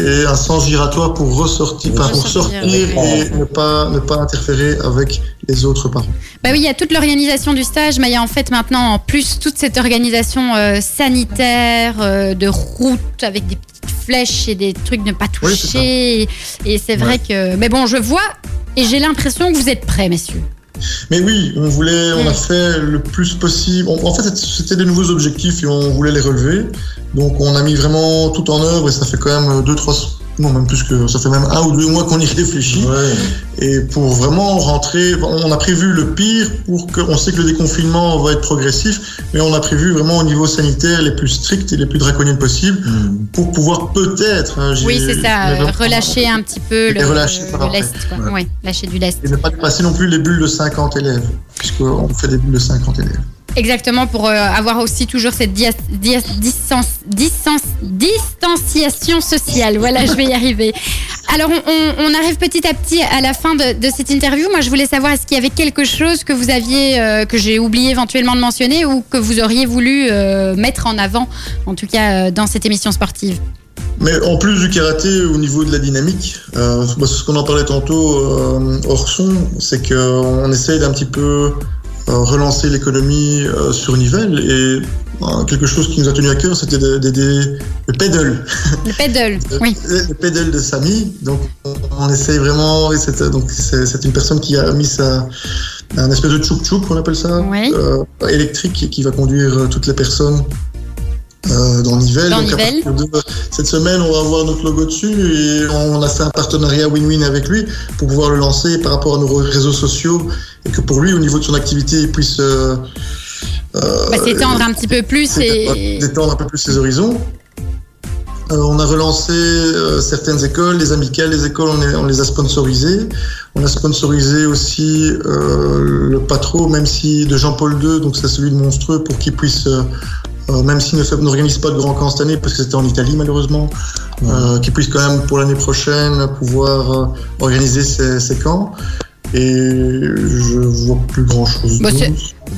et 0.00 0.26
un 0.26 0.34
sens 0.34 0.66
giratoire 0.66 1.14
pour 1.14 1.36
ressortir, 1.36 1.92
enfin 1.94 2.08
pour 2.08 2.26
sortir 2.26 2.64
et 2.64 3.30
ne 3.38 3.44
pas, 3.44 3.88
ne 3.90 4.00
pas 4.00 4.16
interférer 4.16 4.78
avec 4.84 5.22
les 5.46 5.64
autres 5.64 5.88
parents. 5.88 6.08
Bah 6.42 6.50
oui, 6.50 6.58
il 6.58 6.64
y 6.64 6.68
a 6.68 6.74
toute 6.74 6.92
l'organisation 6.92 7.52
du 7.52 7.62
stage, 7.62 8.00
mais 8.00 8.08
il 8.08 8.14
y 8.14 8.16
a 8.16 8.22
en 8.22 8.26
fait 8.26 8.50
maintenant 8.50 8.94
en 8.94 8.98
plus 8.98 9.38
toute 9.38 9.56
cette 9.56 9.78
organisation 9.78 10.56
euh, 10.56 10.80
sanitaire, 10.80 11.94
euh, 12.00 12.34
de 12.34 12.48
route 12.48 13.22
avec 13.22 13.46
des 13.46 13.54
petites 13.54 13.96
flèches 14.04 14.48
et 14.48 14.56
des 14.56 14.72
trucs 14.72 15.04
ne 15.04 15.12
pas 15.12 15.26
Oui, 15.44 15.56
toucher. 15.56 16.22
et 16.22 16.28
et 16.64 16.78
c'est 16.84 16.96
vrai 16.96 17.20
que. 17.20 17.54
Mais 17.54 17.68
bon, 17.68 17.86
je 17.86 17.96
vois 17.96 18.28
et 18.76 18.82
j'ai 18.86 18.98
l'impression 18.98 19.52
que 19.52 19.56
vous 19.56 19.68
êtes 19.68 19.86
prêts, 19.86 20.08
messieurs. 20.08 20.42
Mais 21.10 21.20
oui, 21.20 21.52
on 21.56 21.68
voulait, 21.68 22.12
on 22.14 22.26
a 22.26 22.30
Mm. 22.30 22.34
fait 22.34 22.78
le 22.80 23.02
plus 23.02 23.34
possible. 23.34 23.88
En 23.88 24.14
fait, 24.14 24.36
c'était 24.36 24.76
des 24.76 24.84
nouveaux 24.84 25.10
objectifs 25.10 25.62
et 25.62 25.66
on 25.66 25.90
voulait 25.90 26.12
les 26.12 26.20
relever. 26.20 26.66
Donc, 27.14 27.40
on 27.40 27.54
a 27.56 27.62
mis 27.62 27.74
vraiment 27.74 28.30
tout 28.30 28.48
en 28.50 28.62
œuvre 28.62 28.88
et 28.88 28.92
ça 28.92 29.04
fait 29.04 29.16
quand 29.18 29.40
même 29.40 29.62
deux, 29.64 29.74
trois, 29.74 29.94
non 30.38 30.50
même 30.52 30.66
plus 30.66 30.82
que 30.82 31.06
ça 31.06 31.18
fait 31.18 31.28
même 31.28 31.44
un 31.50 31.62
ou 31.62 31.76
deux 31.76 31.88
mois 31.88 32.04
qu'on 32.04 32.18
y 32.18 32.26
réfléchit. 32.26 32.84
Et 33.60 33.80
pour 33.80 34.08
vraiment 34.14 34.58
rentrer, 34.58 35.14
on 35.22 35.52
a 35.52 35.56
prévu 35.56 35.92
le 35.92 36.14
pire 36.14 36.46
pour 36.66 36.86
que, 36.86 37.00
on 37.02 37.16
sait 37.16 37.32
que 37.32 37.38
le 37.38 37.44
déconfinement 37.52 38.18
va 38.22 38.32
être 38.32 38.40
progressif, 38.40 39.20
mais 39.34 39.40
on 39.40 39.52
a 39.54 39.60
prévu 39.60 39.92
vraiment 39.92 40.18
au 40.18 40.24
niveau 40.24 40.46
sanitaire 40.46 41.02
les 41.02 41.14
plus 41.14 41.28
stricts 41.28 41.72
et 41.72 41.76
les 41.76 41.86
plus 41.86 41.98
draconiennes 41.98 42.38
possibles 42.38 42.78
pour 43.32 43.52
pouvoir 43.52 43.92
peut-être. 43.92 44.58
hein, 44.58 44.74
Oui, 44.86 45.00
c'est 45.04 45.20
ça, 45.20 45.54
relâcher 45.78 46.28
un 46.28 46.40
petit 46.42 46.60
peu 46.60 46.92
le, 46.92 47.06
relâcher 47.06 47.42
par 47.50 47.60
le 47.60 47.66
après. 47.66 47.80
lest. 47.82 47.94
Quoi. 48.08 48.32
Ouais, 48.32 48.46
lâcher 48.64 48.86
du 48.86 48.98
lest. 48.98 49.18
Et 49.24 49.28
ne 49.28 49.36
pas 49.36 49.50
dépasser 49.50 49.82
non 49.82 49.92
plus 49.92 50.08
les 50.08 50.18
bulles 50.18 50.40
de 50.40 50.46
50 50.46 50.96
élèves, 50.96 51.28
puisqu'on 51.58 52.08
fait 52.08 52.28
des 52.28 52.38
bulles 52.38 52.52
de 52.54 52.58
50 52.58 52.98
élèves. 52.98 53.20
Exactement, 53.54 54.06
pour 54.06 54.28
euh, 54.28 54.32
avoir 54.32 54.78
aussi 54.78 55.06
toujours 55.06 55.32
cette 55.32 55.52
distance, 55.52 56.86
distanciation 57.82 59.20
sociale. 59.20 59.76
Voilà, 59.78 60.06
je 60.06 60.12
vais 60.12 60.24
y 60.24 60.32
arriver. 60.32 60.72
Alors, 61.34 61.50
on, 61.50 62.14
arrive 62.14 62.36
petit 62.36 62.66
à 62.66 62.72
petit 62.72 63.02
à 63.02 63.20
la 63.20 63.34
fin 63.34 63.54
de, 63.54 63.88
cette 63.94 64.10
interview. 64.10 64.48
Moi, 64.50 64.60
je 64.60 64.70
voulais 64.70 64.86
savoir, 64.86 65.12
est-ce 65.12 65.26
qu'il 65.26 65.36
y 65.36 65.40
avait 65.40 65.50
quelque 65.50 65.84
chose 65.84 66.24
que 66.24 66.32
vous 66.32 66.50
aviez, 66.50 66.98
euh, 67.00 67.24
que 67.26 67.36
j'ai 67.36 67.58
oublié 67.58 67.90
éventuellement 67.90 68.34
de 68.34 68.40
mentionner 68.40 68.84
ou 68.86 69.02
que 69.08 69.18
vous 69.18 69.40
auriez 69.40 69.66
voulu 69.66 70.08
euh, 70.10 70.54
mettre 70.56 70.86
en 70.86 70.96
avant, 70.96 71.28
en 71.66 71.74
tout 71.74 71.86
cas 71.86 72.30
dans 72.30 72.46
cette 72.46 72.64
émission 72.64 72.90
sportive? 72.90 73.38
Mais 74.00 74.18
en 74.22 74.38
plus 74.38 74.60
du 74.60 74.70
karaté, 74.70 75.08
au 75.22 75.36
niveau 75.36 75.64
de 75.64 75.72
la 75.72 75.78
dynamique, 75.78 76.36
bah, 76.54 77.06
ce 77.06 77.22
qu'on 77.22 77.36
en 77.36 77.44
parlait 77.44 77.64
tantôt 77.64 78.80
hors 78.88 79.08
son, 79.08 79.34
c'est 79.58 79.86
qu'on 79.86 80.50
essaye 80.50 80.80
d'un 80.80 80.90
petit 80.90 81.04
peu 81.04 81.52
relancer 82.06 82.68
l'économie 82.68 83.44
euh, 83.46 83.72
sur 83.72 83.96
Nivelles 83.96 84.38
et 84.38 84.86
euh, 85.24 85.44
quelque 85.44 85.66
chose 85.66 85.88
qui 85.88 86.00
nous 86.00 86.08
a 86.08 86.12
tenu 86.12 86.28
à 86.30 86.34
cœur, 86.34 86.56
c'était 86.56 86.78
d'aider 86.78 87.58
le 87.86 87.92
pédale, 87.92 88.44
Le 88.86 88.92
pedal, 88.92 89.38
oui. 89.60 89.76
le 89.88 90.14
pédale 90.14 90.50
de 90.50 90.58
Samy. 90.58 91.12
Donc 91.22 91.40
on, 91.96 92.08
essaye 92.08 92.38
vraiment, 92.38 92.92
et 92.92 92.98
c'est, 92.98 93.30
donc 93.30 93.50
c'est, 93.50 94.04
une 94.04 94.12
personne 94.12 94.40
qui 94.40 94.56
a 94.56 94.72
mis 94.72 94.84
sa, 94.84 95.28
un 95.96 96.10
espèce 96.10 96.30
de 96.32 96.38
tchouk, 96.38 96.84
on 96.90 96.96
appelle 96.96 97.16
ça, 97.16 97.40
Oui. 97.40 97.72
euh, 97.74 98.04
électrique 98.28 98.90
qui 98.90 99.02
va 99.02 99.10
conduire 99.10 99.56
euh, 99.56 99.66
toutes 99.68 99.86
les 99.86 99.94
personnes 99.94 100.42
euh, 101.50 101.82
dans 101.82 101.96
Nivelles. 101.96 102.30
Dans 102.30 102.42
Donc, 102.42 102.52
à 102.52 102.56
Nivelles. 102.56 102.82
partir 102.82 103.08
de 103.08 103.20
cette 103.50 103.66
semaine, 103.66 104.00
on 104.00 104.12
va 104.12 104.20
avoir 104.20 104.44
notre 104.44 104.64
logo 104.64 104.84
dessus 104.86 105.12
et 105.12 105.66
on 105.70 106.02
a 106.02 106.08
fait 106.08 106.22
un 106.22 106.30
partenariat 106.30 106.88
win-win 106.88 107.22
avec 107.22 107.48
lui 107.48 107.66
pour 107.98 108.08
pouvoir 108.08 108.30
le 108.30 108.36
lancer 108.38 108.78
par 108.78 108.92
rapport 108.92 109.16
à 109.16 109.18
nos 109.18 109.26
réseaux 109.36 109.72
sociaux 109.72 110.28
et 110.64 110.70
que 110.70 110.80
pour 110.80 111.00
lui, 111.00 111.12
au 111.12 111.18
niveau 111.18 111.38
de 111.38 111.44
son 111.44 111.54
activité, 111.54 112.00
il 112.02 112.12
puisse 112.12 112.38
euh, 112.40 112.76
euh, 113.76 114.10
Bah, 114.10 114.18
S'étendre 114.22 114.60
un 114.62 114.72
petit 114.72 114.86
peu 114.88 115.02
plus 115.02 115.38
et. 115.38 115.98
détendre 116.00 116.32
un 116.32 116.36
peu 116.36 116.46
plus 116.46 116.58
ses 116.58 116.76
horizons. 116.78 117.18
Euh, 118.50 118.56
on 118.56 118.78
a 118.78 118.84
relancé 118.84 119.32
euh, 119.32 120.00
certaines 120.02 120.44
écoles, 120.44 120.76
les 120.76 120.92
amicales, 120.92 121.30
les 121.30 121.46
écoles, 121.46 121.70
on, 121.70 121.80
est- 121.82 121.94
on 121.94 122.04
les 122.04 122.20
a 122.20 122.24
sponsorisées. 122.24 123.08
On 123.54 123.64
a 123.64 123.68
sponsorisé 123.68 124.44
aussi 124.46 125.10
euh, 125.24 126.08
le 126.10 126.20
patro, 126.20 126.68
même 126.68 126.84
si 126.86 127.24
de 127.26 127.36
Jean-Paul 127.36 127.82
II, 127.82 128.00
donc 128.00 128.14
c'est 128.16 128.28
celui 128.28 128.50
de 128.50 128.56
Monstreux, 128.56 129.02
pour 129.04 129.16
qu'il 129.18 129.32
puisse, 129.34 129.66
euh, 129.68 130.62
même 130.64 130.80
s'il 130.80 130.98
ne 130.98 131.04
fait- 131.04 131.16
n'organise 131.16 131.56
pas 131.58 131.70
de 131.70 131.76
grand 131.78 131.94
camp 131.94 132.10
cette 132.10 132.20
année, 132.22 132.36
parce 132.36 132.52
que 132.54 132.62
c'était 132.62 132.74
en 132.74 132.84
Italie 132.84 133.16
malheureusement, 133.16 133.70
euh, 134.26 134.58
qu'il 134.58 134.72
puisse 134.74 134.88
quand 134.88 135.08
même 135.08 135.22
pour 135.22 135.38
l'année 135.38 135.54
prochaine 135.54 136.28
pouvoir 136.38 136.92
euh, 136.92 137.06
organiser 137.40 137.82
ces, 137.84 138.20
ces 138.20 138.36
camps. 138.36 138.72
Et 139.34 139.38
je 139.38 140.58
vois 140.58 140.98
plus 141.08 141.24
grand 141.24 141.46
chose. 141.46 141.80
Bah, 141.80 141.90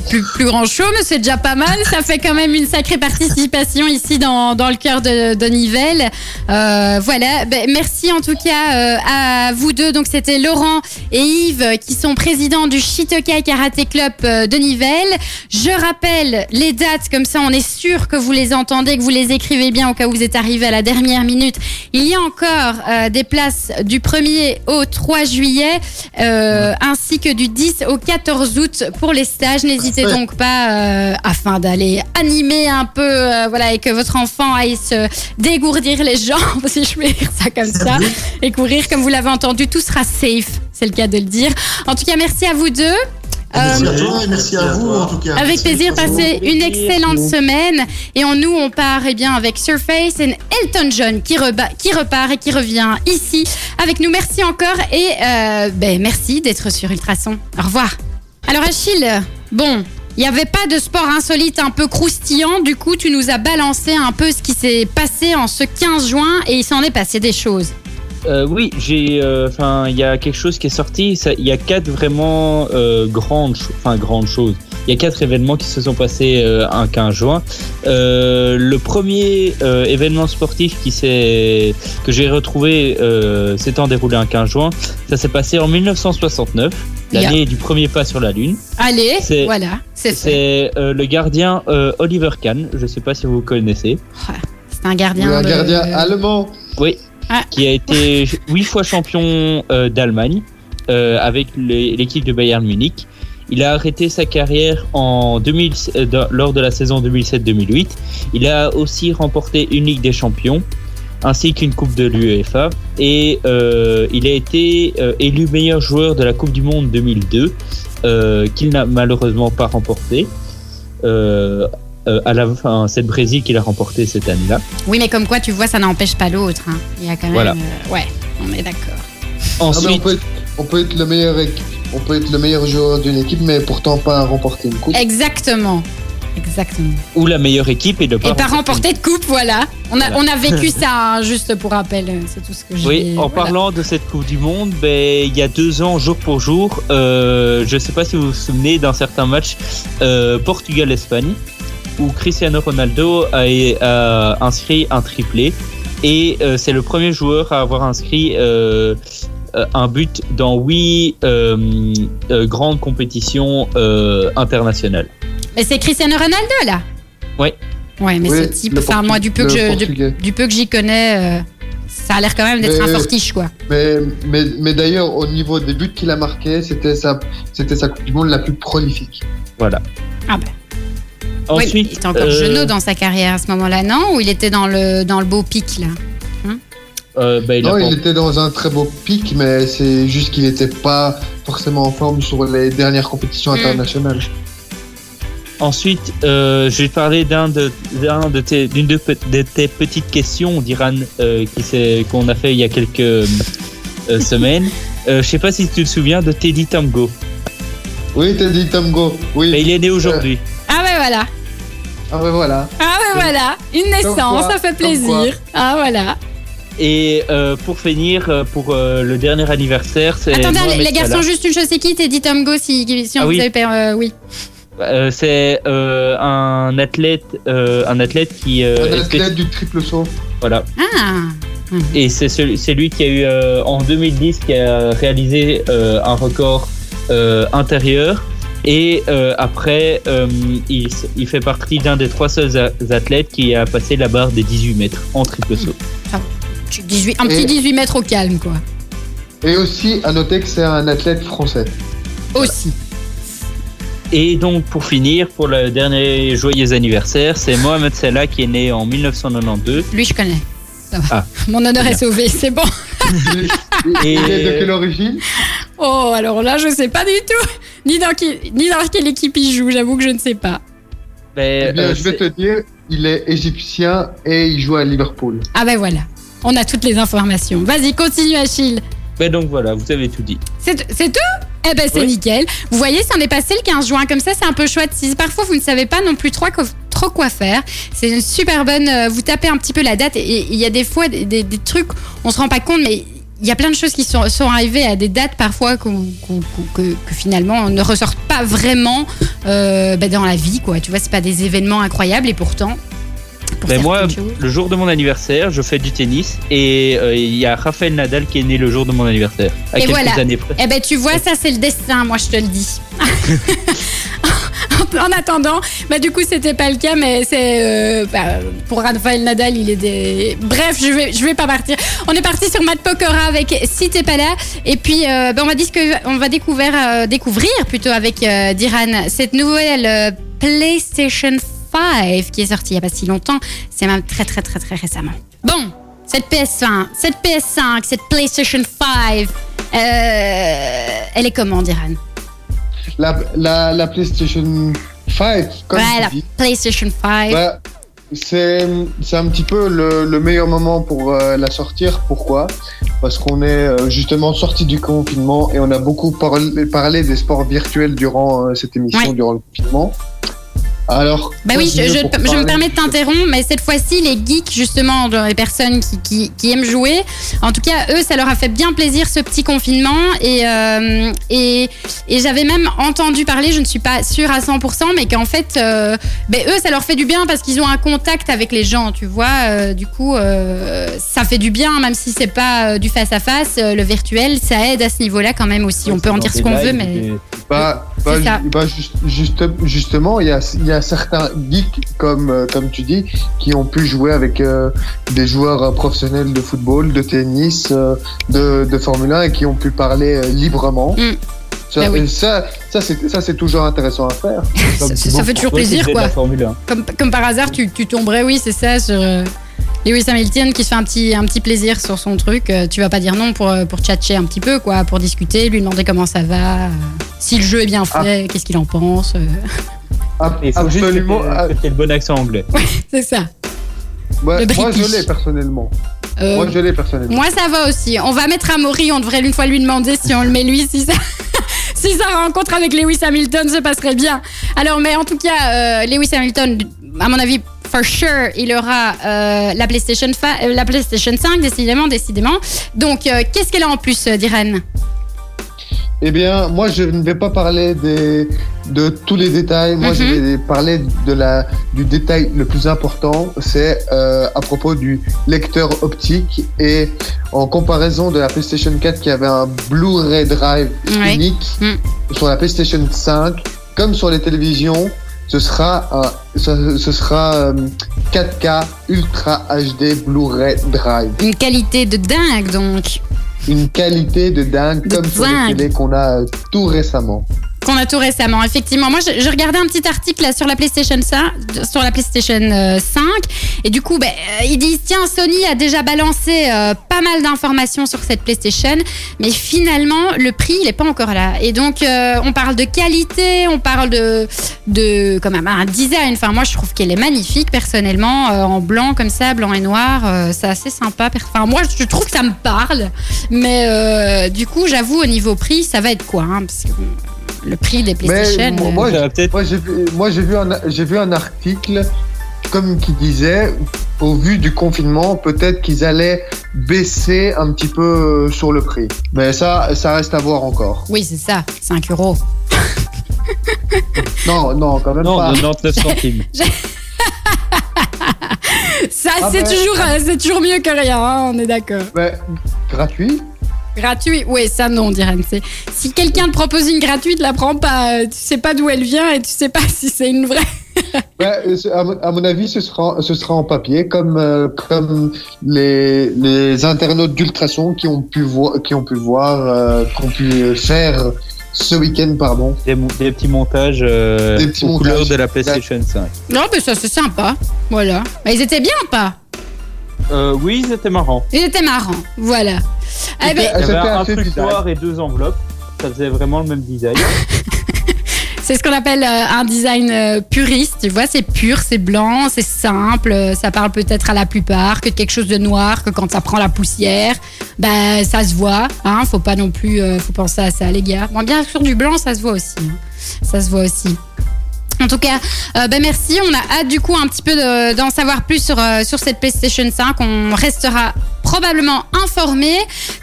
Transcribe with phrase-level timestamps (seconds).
[0.09, 1.76] plus, grand chose, mais c'est déjà pas mal.
[1.90, 6.11] Ça fait quand même une sacrée participation ici dans, dans le cœur de, de Nivelles.
[6.50, 7.44] Euh, voilà.
[7.46, 9.92] Ben, merci en tout cas euh, à vous deux.
[9.92, 10.80] Donc c'était Laurent
[11.12, 15.18] et Yves qui sont présidents du Shitokai Karaté Club euh, de Nivelles.
[15.50, 19.09] Je rappelle les dates, comme ça on est sûr que vous les entendez, que vous
[19.11, 21.57] les écrivez bien au cas où vous êtes arrivé à la dernière minute.
[21.92, 22.74] Il y a encore
[23.11, 25.80] des places du 1er au 3 juillet,
[26.18, 29.62] ainsi que du 10 au 14 août pour les stages.
[29.92, 30.14] Parfait.
[30.14, 34.77] donc pas, euh, afin d'aller animer un peu, euh, voilà, et que votre enfant aille
[34.77, 37.99] se dégourdir les jambes, si je peux dire ça comme ça,
[38.42, 41.51] et courir comme vous l'avez entendu, tout sera safe, c'est le cas de le dire.
[41.87, 42.97] En tout cas, merci à vous deux.
[43.55, 45.37] Merci à toi et merci à vous en tout cas.
[45.37, 47.87] avec plaisir, passez une excellente semaine.
[48.14, 51.37] Et en nous, on part eh bien, avec Surface et Elton John qui,
[51.79, 53.44] qui repart et qui revient ici
[53.83, 54.11] avec nous.
[54.11, 57.38] Merci encore et euh, ben, merci d'être sur Ultrason.
[57.59, 57.90] Au revoir.
[58.49, 59.07] Alors Achille,
[59.55, 59.85] bon,
[60.17, 62.61] il n'y avait pas de sport insolite un peu croustillant.
[62.61, 66.09] Du coup, tu nous as balancé un peu ce qui s'est passé en ce 15
[66.09, 67.73] juin et il s'en est passé des choses.
[68.27, 71.19] Euh, oui, j'ai, euh, enfin, il y a quelque chose qui est sorti.
[71.38, 74.55] Il y a quatre vraiment euh, grandes, enfin grandes choses.
[74.87, 77.43] Il y a quatre événements qui se sont passés un 15 juin.
[77.87, 82.99] Le premier événement sportif qui s'est que j'ai retrouvé
[83.57, 84.71] s'étant déroulé un 15 juin,
[85.09, 86.75] ça s'est passé en 1969,
[87.22, 88.57] l'année du premier pas sur la Lune.
[88.79, 90.12] Allez, C'est- voilà, c'est.
[90.12, 92.68] C'est euh, le gardien euh, Oliver Kahn.
[92.74, 93.98] Je sais pas si vous connaissez.
[94.68, 95.33] C'est un gardien.
[95.33, 96.48] un de- gardien allemand.
[96.79, 96.96] Oui.
[97.29, 97.42] Ah.
[97.50, 100.42] Qui a été huit fois champion euh, d'Allemagne
[100.90, 103.07] euh, avec les- l'équipe de Bayern Munich.
[103.50, 107.88] Il a arrêté sa carrière en 2000, euh, dans- lors de la saison 2007-2008.
[108.33, 110.62] Il a aussi remporté une Ligue des Champions
[111.24, 112.70] ainsi qu'une Coupe de l'UEFA.
[112.98, 117.52] Et euh, il a été euh, élu meilleur joueur de la Coupe du Monde 2002,
[118.04, 120.26] euh, qu'il n'a malheureusement pas remporté.
[122.26, 124.60] À la fin, c'est le Brésil qui l'a remporté cette année-là.
[124.87, 126.62] Oui, mais comme quoi, tu vois, ça n'empêche pas l'autre.
[126.68, 126.76] hein.
[127.00, 127.32] Il y a quand même.
[127.32, 127.52] Voilà.
[127.52, 128.06] euh, ouais,
[128.42, 129.00] on est d'accord.
[129.58, 130.22] Ah, on, Ensuite, peut être,
[130.58, 131.34] on peut être le meilleur
[131.94, 134.96] on peut être le meilleur joueur d'une équipe, mais pourtant pas remporter une coupe.
[134.96, 135.82] Exactement.
[136.37, 136.90] Exactement.
[137.14, 139.66] ou la meilleure équipe et de pas Et pas remporter remporté de coupe, voilà.
[139.90, 140.16] On a, Voilà.
[140.18, 142.09] on a vécu ça, hein, juste pour rappel.
[142.09, 142.87] euh, C'est tout ce que j'ai.
[142.88, 143.35] Oui, en voilà.
[143.44, 146.83] parlant de cette Coupe du Monde, ben, il y a deux ans, jour pour jour,
[146.90, 149.57] euh, je ne sais pas si vous vous souvenez d'un certain match
[150.03, 151.33] euh, Portugal-Espagne,
[151.99, 153.42] où Cristiano Ronaldo a,
[153.81, 155.53] a inscrit un triplé.
[156.03, 158.94] Et euh, c'est le premier joueur à avoir inscrit euh,
[159.55, 161.94] euh, un but dans huit euh,
[162.31, 165.09] euh, grandes compétitions euh, internationales.
[165.57, 166.81] Mais c'est Cristiano Ronaldo, là
[167.38, 167.55] Ouais.
[168.01, 169.75] Ouais, mais Oui, ce type, enfin, moi, du peu, que je,
[170.21, 171.43] du, peu que j'y connais, euh,
[171.87, 173.51] ça a l'air quand même d'être un fortiche, quoi.
[173.71, 177.21] Mais, mais, mais d'ailleurs, au niveau des buts qu'il a marqués, c'était sa,
[177.53, 179.23] c'était sa Coupe du Monde la plus prolifique.
[179.59, 179.81] Voilà.
[180.29, 180.49] Ah ben.
[181.51, 184.14] Oui, Ensuite, il était encore euh, jeune dans sa carrière à ce moment-là, non?
[184.14, 185.87] Ou il était dans le, dans le beau pic, là?
[187.17, 190.09] Euh, ben, il a non, pas- il était dans un très beau pic, mais c'est
[190.09, 193.59] juste qu'il n'était pas forcément en forme sur les dernières compétitions Mm.
[193.59, 194.21] internationales.
[195.61, 197.71] Ensuite, euh, je vais parler d'un de,
[198.03, 198.99] d'un de tes, d'une de,
[199.43, 203.27] tes petites questions, d'Iran, euh, qui s'est- qu'on a fait il y a quelques euh,
[204.21, 204.69] semaines.
[205.07, 207.09] Euh, je sais pas si tu te souviens de Teddy Tamgo.
[208.17, 209.51] Oui, Teddy Tamgo, oui.
[209.53, 210.38] Mais il est né aujourd'hui.
[210.69, 211.27] Ah ouais, voilà.
[212.12, 212.69] Ah ben voilà.
[212.81, 213.57] Ah ben voilà.
[213.73, 215.35] Une naissance, quoi, ça fait plaisir.
[215.53, 216.17] Ah voilà.
[216.79, 220.35] Et euh, pour finir, pour euh, le dernier anniversaire, c'est.
[220.45, 223.23] Attendez, les garçons, juste une chose, c'est qui T'es dit Tom Go si, si on
[223.23, 223.40] Ah vous oui.
[223.57, 224.12] euh, oui.
[224.80, 228.64] Euh, c'est euh, un athlète, euh, un athlète qui.
[228.64, 230.04] euh, Un est athlète du triple saut.
[230.40, 230.64] Voilà.
[230.78, 231.20] Ah.
[231.94, 236.00] Et c'est celui, c'est lui qui a eu euh, en 2010 qui a réalisé euh,
[236.04, 236.68] un record
[237.10, 238.22] euh, intérieur.
[238.66, 240.26] Et euh, après, euh,
[240.68, 244.30] il, il fait partie d'un des trois seuls a- athlètes qui a passé la barre
[244.30, 245.74] des 18 mètres en triple saut.
[246.88, 248.52] 18 un petit Et- 18 mètres au calme, quoi.
[249.44, 251.66] Et aussi, à noter que c'est un athlète français.
[252.34, 252.72] Aussi.
[254.12, 258.71] Et donc pour finir, pour le dernier joyeux anniversaire, c'est Mohamed Salah qui est né
[258.73, 259.85] en 1992.
[259.93, 260.38] Lui, je connais.
[260.90, 261.07] Ça va.
[261.11, 261.27] Ah.
[261.49, 261.93] Mon honneur Bien.
[261.93, 262.62] est sauvé, c'est bon.
[264.05, 265.19] Et- il est de quelle origine?
[265.79, 267.49] Oh, alors là, je sais pas du tout.
[267.87, 270.61] Ni dans, qui, ni dans quelle équipe il joue, j'avoue que je ne sais pas.
[271.37, 272.59] Mais, Eh bien, euh, je vais te dire,
[272.90, 275.40] il est égyptien et il joue à Liverpool.
[275.55, 276.01] Ah ben voilà.
[276.45, 277.61] On a toutes les informations.
[277.64, 278.81] Vas-y, continue, Achille.
[279.19, 280.38] mais donc voilà, vous avez tout dit.
[280.59, 281.47] C'est c'est tout?
[281.70, 282.07] Eh ben c'est Oui.
[282.09, 282.44] nickel.
[282.70, 284.05] Vous voyez, ça en est passé le 15 juin.
[284.07, 284.90] Comme ça, c'est un peu chouette.
[284.94, 287.62] Si parfois vous ne savez pas non plus trop, quoi- trop quoi faire,
[287.94, 288.88] c'est une super bonne.
[288.88, 291.24] euh, vous tapez un petit peu la date et il y a des fois des,
[291.24, 291.88] des- des trucs,
[292.22, 293.05] on se rend pas compte, mais
[293.42, 295.88] il y a plein de choses qui sont, sont arrivées à des dates parfois que
[297.11, 299.07] finalement on ne ressort pas vraiment
[299.46, 300.61] euh, ben, dans la vie.
[300.61, 300.81] quoi.
[300.81, 302.77] Tu vois, c'est pas des événements incroyables et pourtant.
[303.68, 304.02] Mais moi,
[304.38, 307.94] le jour de mon anniversaire, je fais du tennis et euh, il y a Rafael
[307.94, 309.50] Nadal qui est né le jour de mon anniversaire.
[309.72, 310.14] À Et quelques voilà.
[310.16, 310.54] années près.
[310.59, 312.80] Eh ben tu vois, ça c'est le destin, moi je te le dis.
[314.98, 319.24] en attendant, bah du coup c'était pas le cas, mais c'est euh, bah, pour Rafael
[319.24, 320.37] Nadal, il est des.
[320.40, 321.76] Bref, je vais je vais pas partir.
[322.07, 325.42] On est parti sur Matt Pokora avec Si t'es pas là, et puis euh, bah,
[325.44, 328.16] on va disque- on va découvrir euh, découvrir plutôt avec
[328.57, 331.37] Diran cette nouvelle PlayStation
[331.74, 333.38] 5 qui est sortie il y a pas si longtemps.
[333.70, 335.12] C'est même très très très très récemment.
[335.42, 335.70] Bon,
[336.06, 339.26] cette PS5, cette PS5, cette PlayStation 5,
[339.74, 339.76] euh,
[341.14, 341.94] elle est comment, Diran?
[342.98, 344.72] La, la, la PlayStation
[345.08, 347.32] 5, comme tu dis, PlayStation 5.
[347.32, 347.60] bah,
[348.12, 348.64] c'est
[349.02, 352.00] c'est un petit peu le, le meilleur moment pour euh, la sortir.
[352.06, 352.46] Pourquoi?
[353.00, 357.16] Parce qu'on est euh, justement sorti du confinement et on a beaucoup parlé, parlé des
[357.16, 359.14] sports virtuels durant euh, cette émission, Ouais.
[359.14, 359.92] durant le confinement.
[360.87, 361.81] Alors, Bah oui, je,
[362.37, 366.53] me permets de t'interrompre, mais cette fois-ci, les geeks, justement, les personnes qui, qui, qui
[366.53, 367.01] aiment jouer,
[367.42, 369.97] en tout cas, eux, ça leur a fait bien plaisir ce petit confinement.
[370.20, 371.70] Et, euh, et,
[372.09, 375.55] et j'avais même entendu parler, je ne suis pas sûre à 100%, mais qu'en fait,
[375.57, 375.97] euh,
[376.29, 378.92] ben, eux, ça leur fait du bien parce qu'ils ont un contact avec les gens,
[378.92, 379.27] tu vois.
[379.49, 384.38] euh, du coup, ça fait du bien, même si c'est pas du face-à-face, le virtuel,
[384.38, 385.90] ça aide à ce niveau-là quand même aussi.
[385.90, 387.12] On peut en dire ce qu'on veut, mais.
[388.18, 388.40] C'est ça.
[388.66, 392.70] ju- juste- juste- justement, il y a, il y a certains geeks, comme, euh, comme
[392.70, 393.04] tu dis,
[393.38, 394.70] qui ont pu jouer avec euh,
[395.12, 397.96] des joueurs euh, professionnels de football, de tennis, euh,
[398.28, 400.94] de, de Formule 1 et qui ont pu parler euh, librement.
[400.98, 401.16] Mm.
[401.70, 402.08] Ça, oui.
[402.08, 404.42] ça, ça, c'est, ça, c'est toujours intéressant à faire.
[404.78, 406.02] Ça, ça fait toujours plaisir, quoi.
[406.02, 406.56] La Formule 1.
[406.66, 409.24] Comme, comme par hasard, tu, tu tomberais, oui, c'est ça, sur euh,
[409.84, 412.48] Lewis Hamilton qui se fait un petit, un petit plaisir sur son truc.
[412.48, 415.48] Euh, tu vas pas dire non pour, pour tchatcher un petit peu, quoi, pour discuter,
[415.48, 416.68] lui demander comment ça va, euh,
[417.18, 419.14] si le jeu est bien fait, qu'est-ce qu'il en pense.
[420.18, 421.20] Faut juste Absolument.
[421.20, 422.44] que ah, tu aies le bon accent anglais.
[422.90, 423.24] c'est ça.
[424.22, 424.92] ouais, le moi, je British.
[424.98, 425.70] l'ai personnellement.
[426.20, 427.16] Euh, Moi, je l'ai personnellement.
[427.16, 427.98] moi, ça va aussi.
[428.03, 430.66] On va mettre Amaury, on devrait une fois lui demander si on le met lui,
[430.70, 430.92] si ça.
[431.74, 434.22] Si sa rencontre avec Lewis Hamilton se passerait bien.
[434.57, 436.57] Alors, mais en tout cas, euh, Lewis Hamilton,
[436.98, 441.87] à mon avis, for sure, il aura euh, la, PlayStation euh, la PlayStation 5, décidément,
[441.87, 442.38] décidément.
[442.74, 444.53] Donc, euh, qu'est-ce qu'elle a en plus, euh, Diran
[446.02, 448.28] Eh bien, moi, je ne vais pas parler des,
[448.68, 449.76] de tous les détails.
[449.76, 450.24] Moi, je Mhm.
[450.24, 453.33] vais parler de la, du détail le plus important.
[453.40, 456.90] C'est euh, à propos du lecteur optique et
[457.33, 461.14] en comparaison de la PlayStation 4 qui avait un Blu-ray Drive Ouais.
[461.14, 461.76] unique Mhm.
[462.12, 463.37] sur la PlayStation 5,
[463.76, 464.90] comme sur les télévisions,
[465.28, 467.52] ce sera un, ce, ce sera euh,
[468.12, 471.12] 4K Ultra HD Blu-ray Drive.
[471.22, 473.00] Une qualité de dingue, donc.
[473.46, 477.26] Une qualité de dingue, De comme sur les télés qu'on a euh, tout récemment.
[477.64, 478.90] Qu'on a tout récemment, effectivement.
[478.90, 483.03] Moi, je, regardais un petit article sur la PlayStation 5, sur la PlayStation euh, 5,
[483.64, 487.87] et du coup, euh, ils disent tiens, Sony a déjà balancé euh, pas mal d'informations
[487.87, 488.77] sur cette PlayStation,
[489.18, 491.35] mais finalement, le prix, il est pas encore là.
[491.40, 494.29] Et donc, euh, on parle de qualité, on parle de,
[494.66, 496.14] de un design.
[496.14, 499.61] Enfin, moi, je trouve qu'elle est magnifique personnellement, euh, en blanc comme ça, blanc et
[499.61, 500.03] noir.
[500.05, 501.11] euh, c'est assez sympa.
[501.14, 502.90] Enfin, moi, je trouve que ça me parle,
[503.31, 506.70] mais euh, du coup, j'avoue, au niveau prix, ça va être quoi hein, parce que,
[507.46, 508.52] le prix des Mais PlayStation.
[508.57, 509.33] moi, euh, moi, j'ai- peut-être-
[509.94, 511.83] moi, j'ai vu, un, j'ai vu un article
[512.50, 513.52] comme qui disait,
[514.00, 518.87] au vu du confinement, peut-être qu'ils allaient baisser un petit peu euh, sur le prix.
[519.12, 520.85] Mais ça, ça reste à voir encore.
[520.88, 522.16] Oui, c'est ça, 5 euros.
[524.26, 525.33] Non, non, quand même Non, pas.
[525.33, 526.22] 99 centimes.
[528.90, 531.83] Ça, Ah c'est ben, toujours, euh, c'est toujours mieux que rien, hein, on est d'accord.
[531.94, 532.12] Mais
[532.70, 533.22] gratuit?
[533.76, 535.20] Gratuit Oui, ça non, Diren.
[535.28, 537.98] c'est- Si quelqu'un te propose une gratuite, la prends pas.
[538.00, 540.38] euh, Tu sais pas d'où elle vient et tu sais pas si c'est une vraie.
[541.20, 545.12] Ouais, euh, à, mon- avis, ce sera, ce sera en papier, comme, euh, comme
[545.46, 550.08] les, les internautes d'Ultrason qui ont pu voir, qui ont pu voir, euh, qui ont
[550.10, 551.10] pu faire
[551.52, 552.56] ce week-end, pardon.
[552.66, 554.92] Des, petits montages euh, Des petits aux montages.
[554.92, 556.02] couleurs de la PlayStation 5.
[556.30, 557.37] Non, mais ça, c'est sympa.
[557.70, 558.02] Voilà.
[558.24, 559.14] Bah, ils étaient bien, pas?
[560.11, 561.25] Euh, oui, c'était marrant.
[561.33, 561.93] Ils étaient marrants.
[562.17, 562.59] Voilà.
[563.21, 564.27] Ben, Il y avait un truc
[564.67, 565.37] et deux enveloppes.
[565.81, 566.95] Ça faisait vraiment le même design.
[568.43, 570.77] c'est ce qu'on appelle euh, un design euh, puriste.
[570.83, 573.33] Tu vois, c'est pur, c'est blanc, c'est simple.
[573.40, 576.21] Ça parle peut-être à la plupart que de quelque chose de noir, que quand ça
[576.21, 577.17] prend la poussière,
[577.59, 578.69] bah, ça se voit.
[578.85, 581.09] Hein, faut pas non plus, euh, faut penser à ça, les gars.
[581.12, 582.55] Bon, bien sûr, du blanc, ça se voit aussi.
[582.61, 582.75] hein.
[583.23, 583.97] Ça se voit aussi.
[584.85, 585.18] En tout cas,
[585.57, 586.18] euh, ben merci.
[586.23, 588.99] On a hâte du coup un petit peu de- d'en savoir plus sur, euh, sur
[588.99, 589.97] cette PlayStation 5.
[590.01, 590.92] On restera
[591.23, 592.55] probablement informé.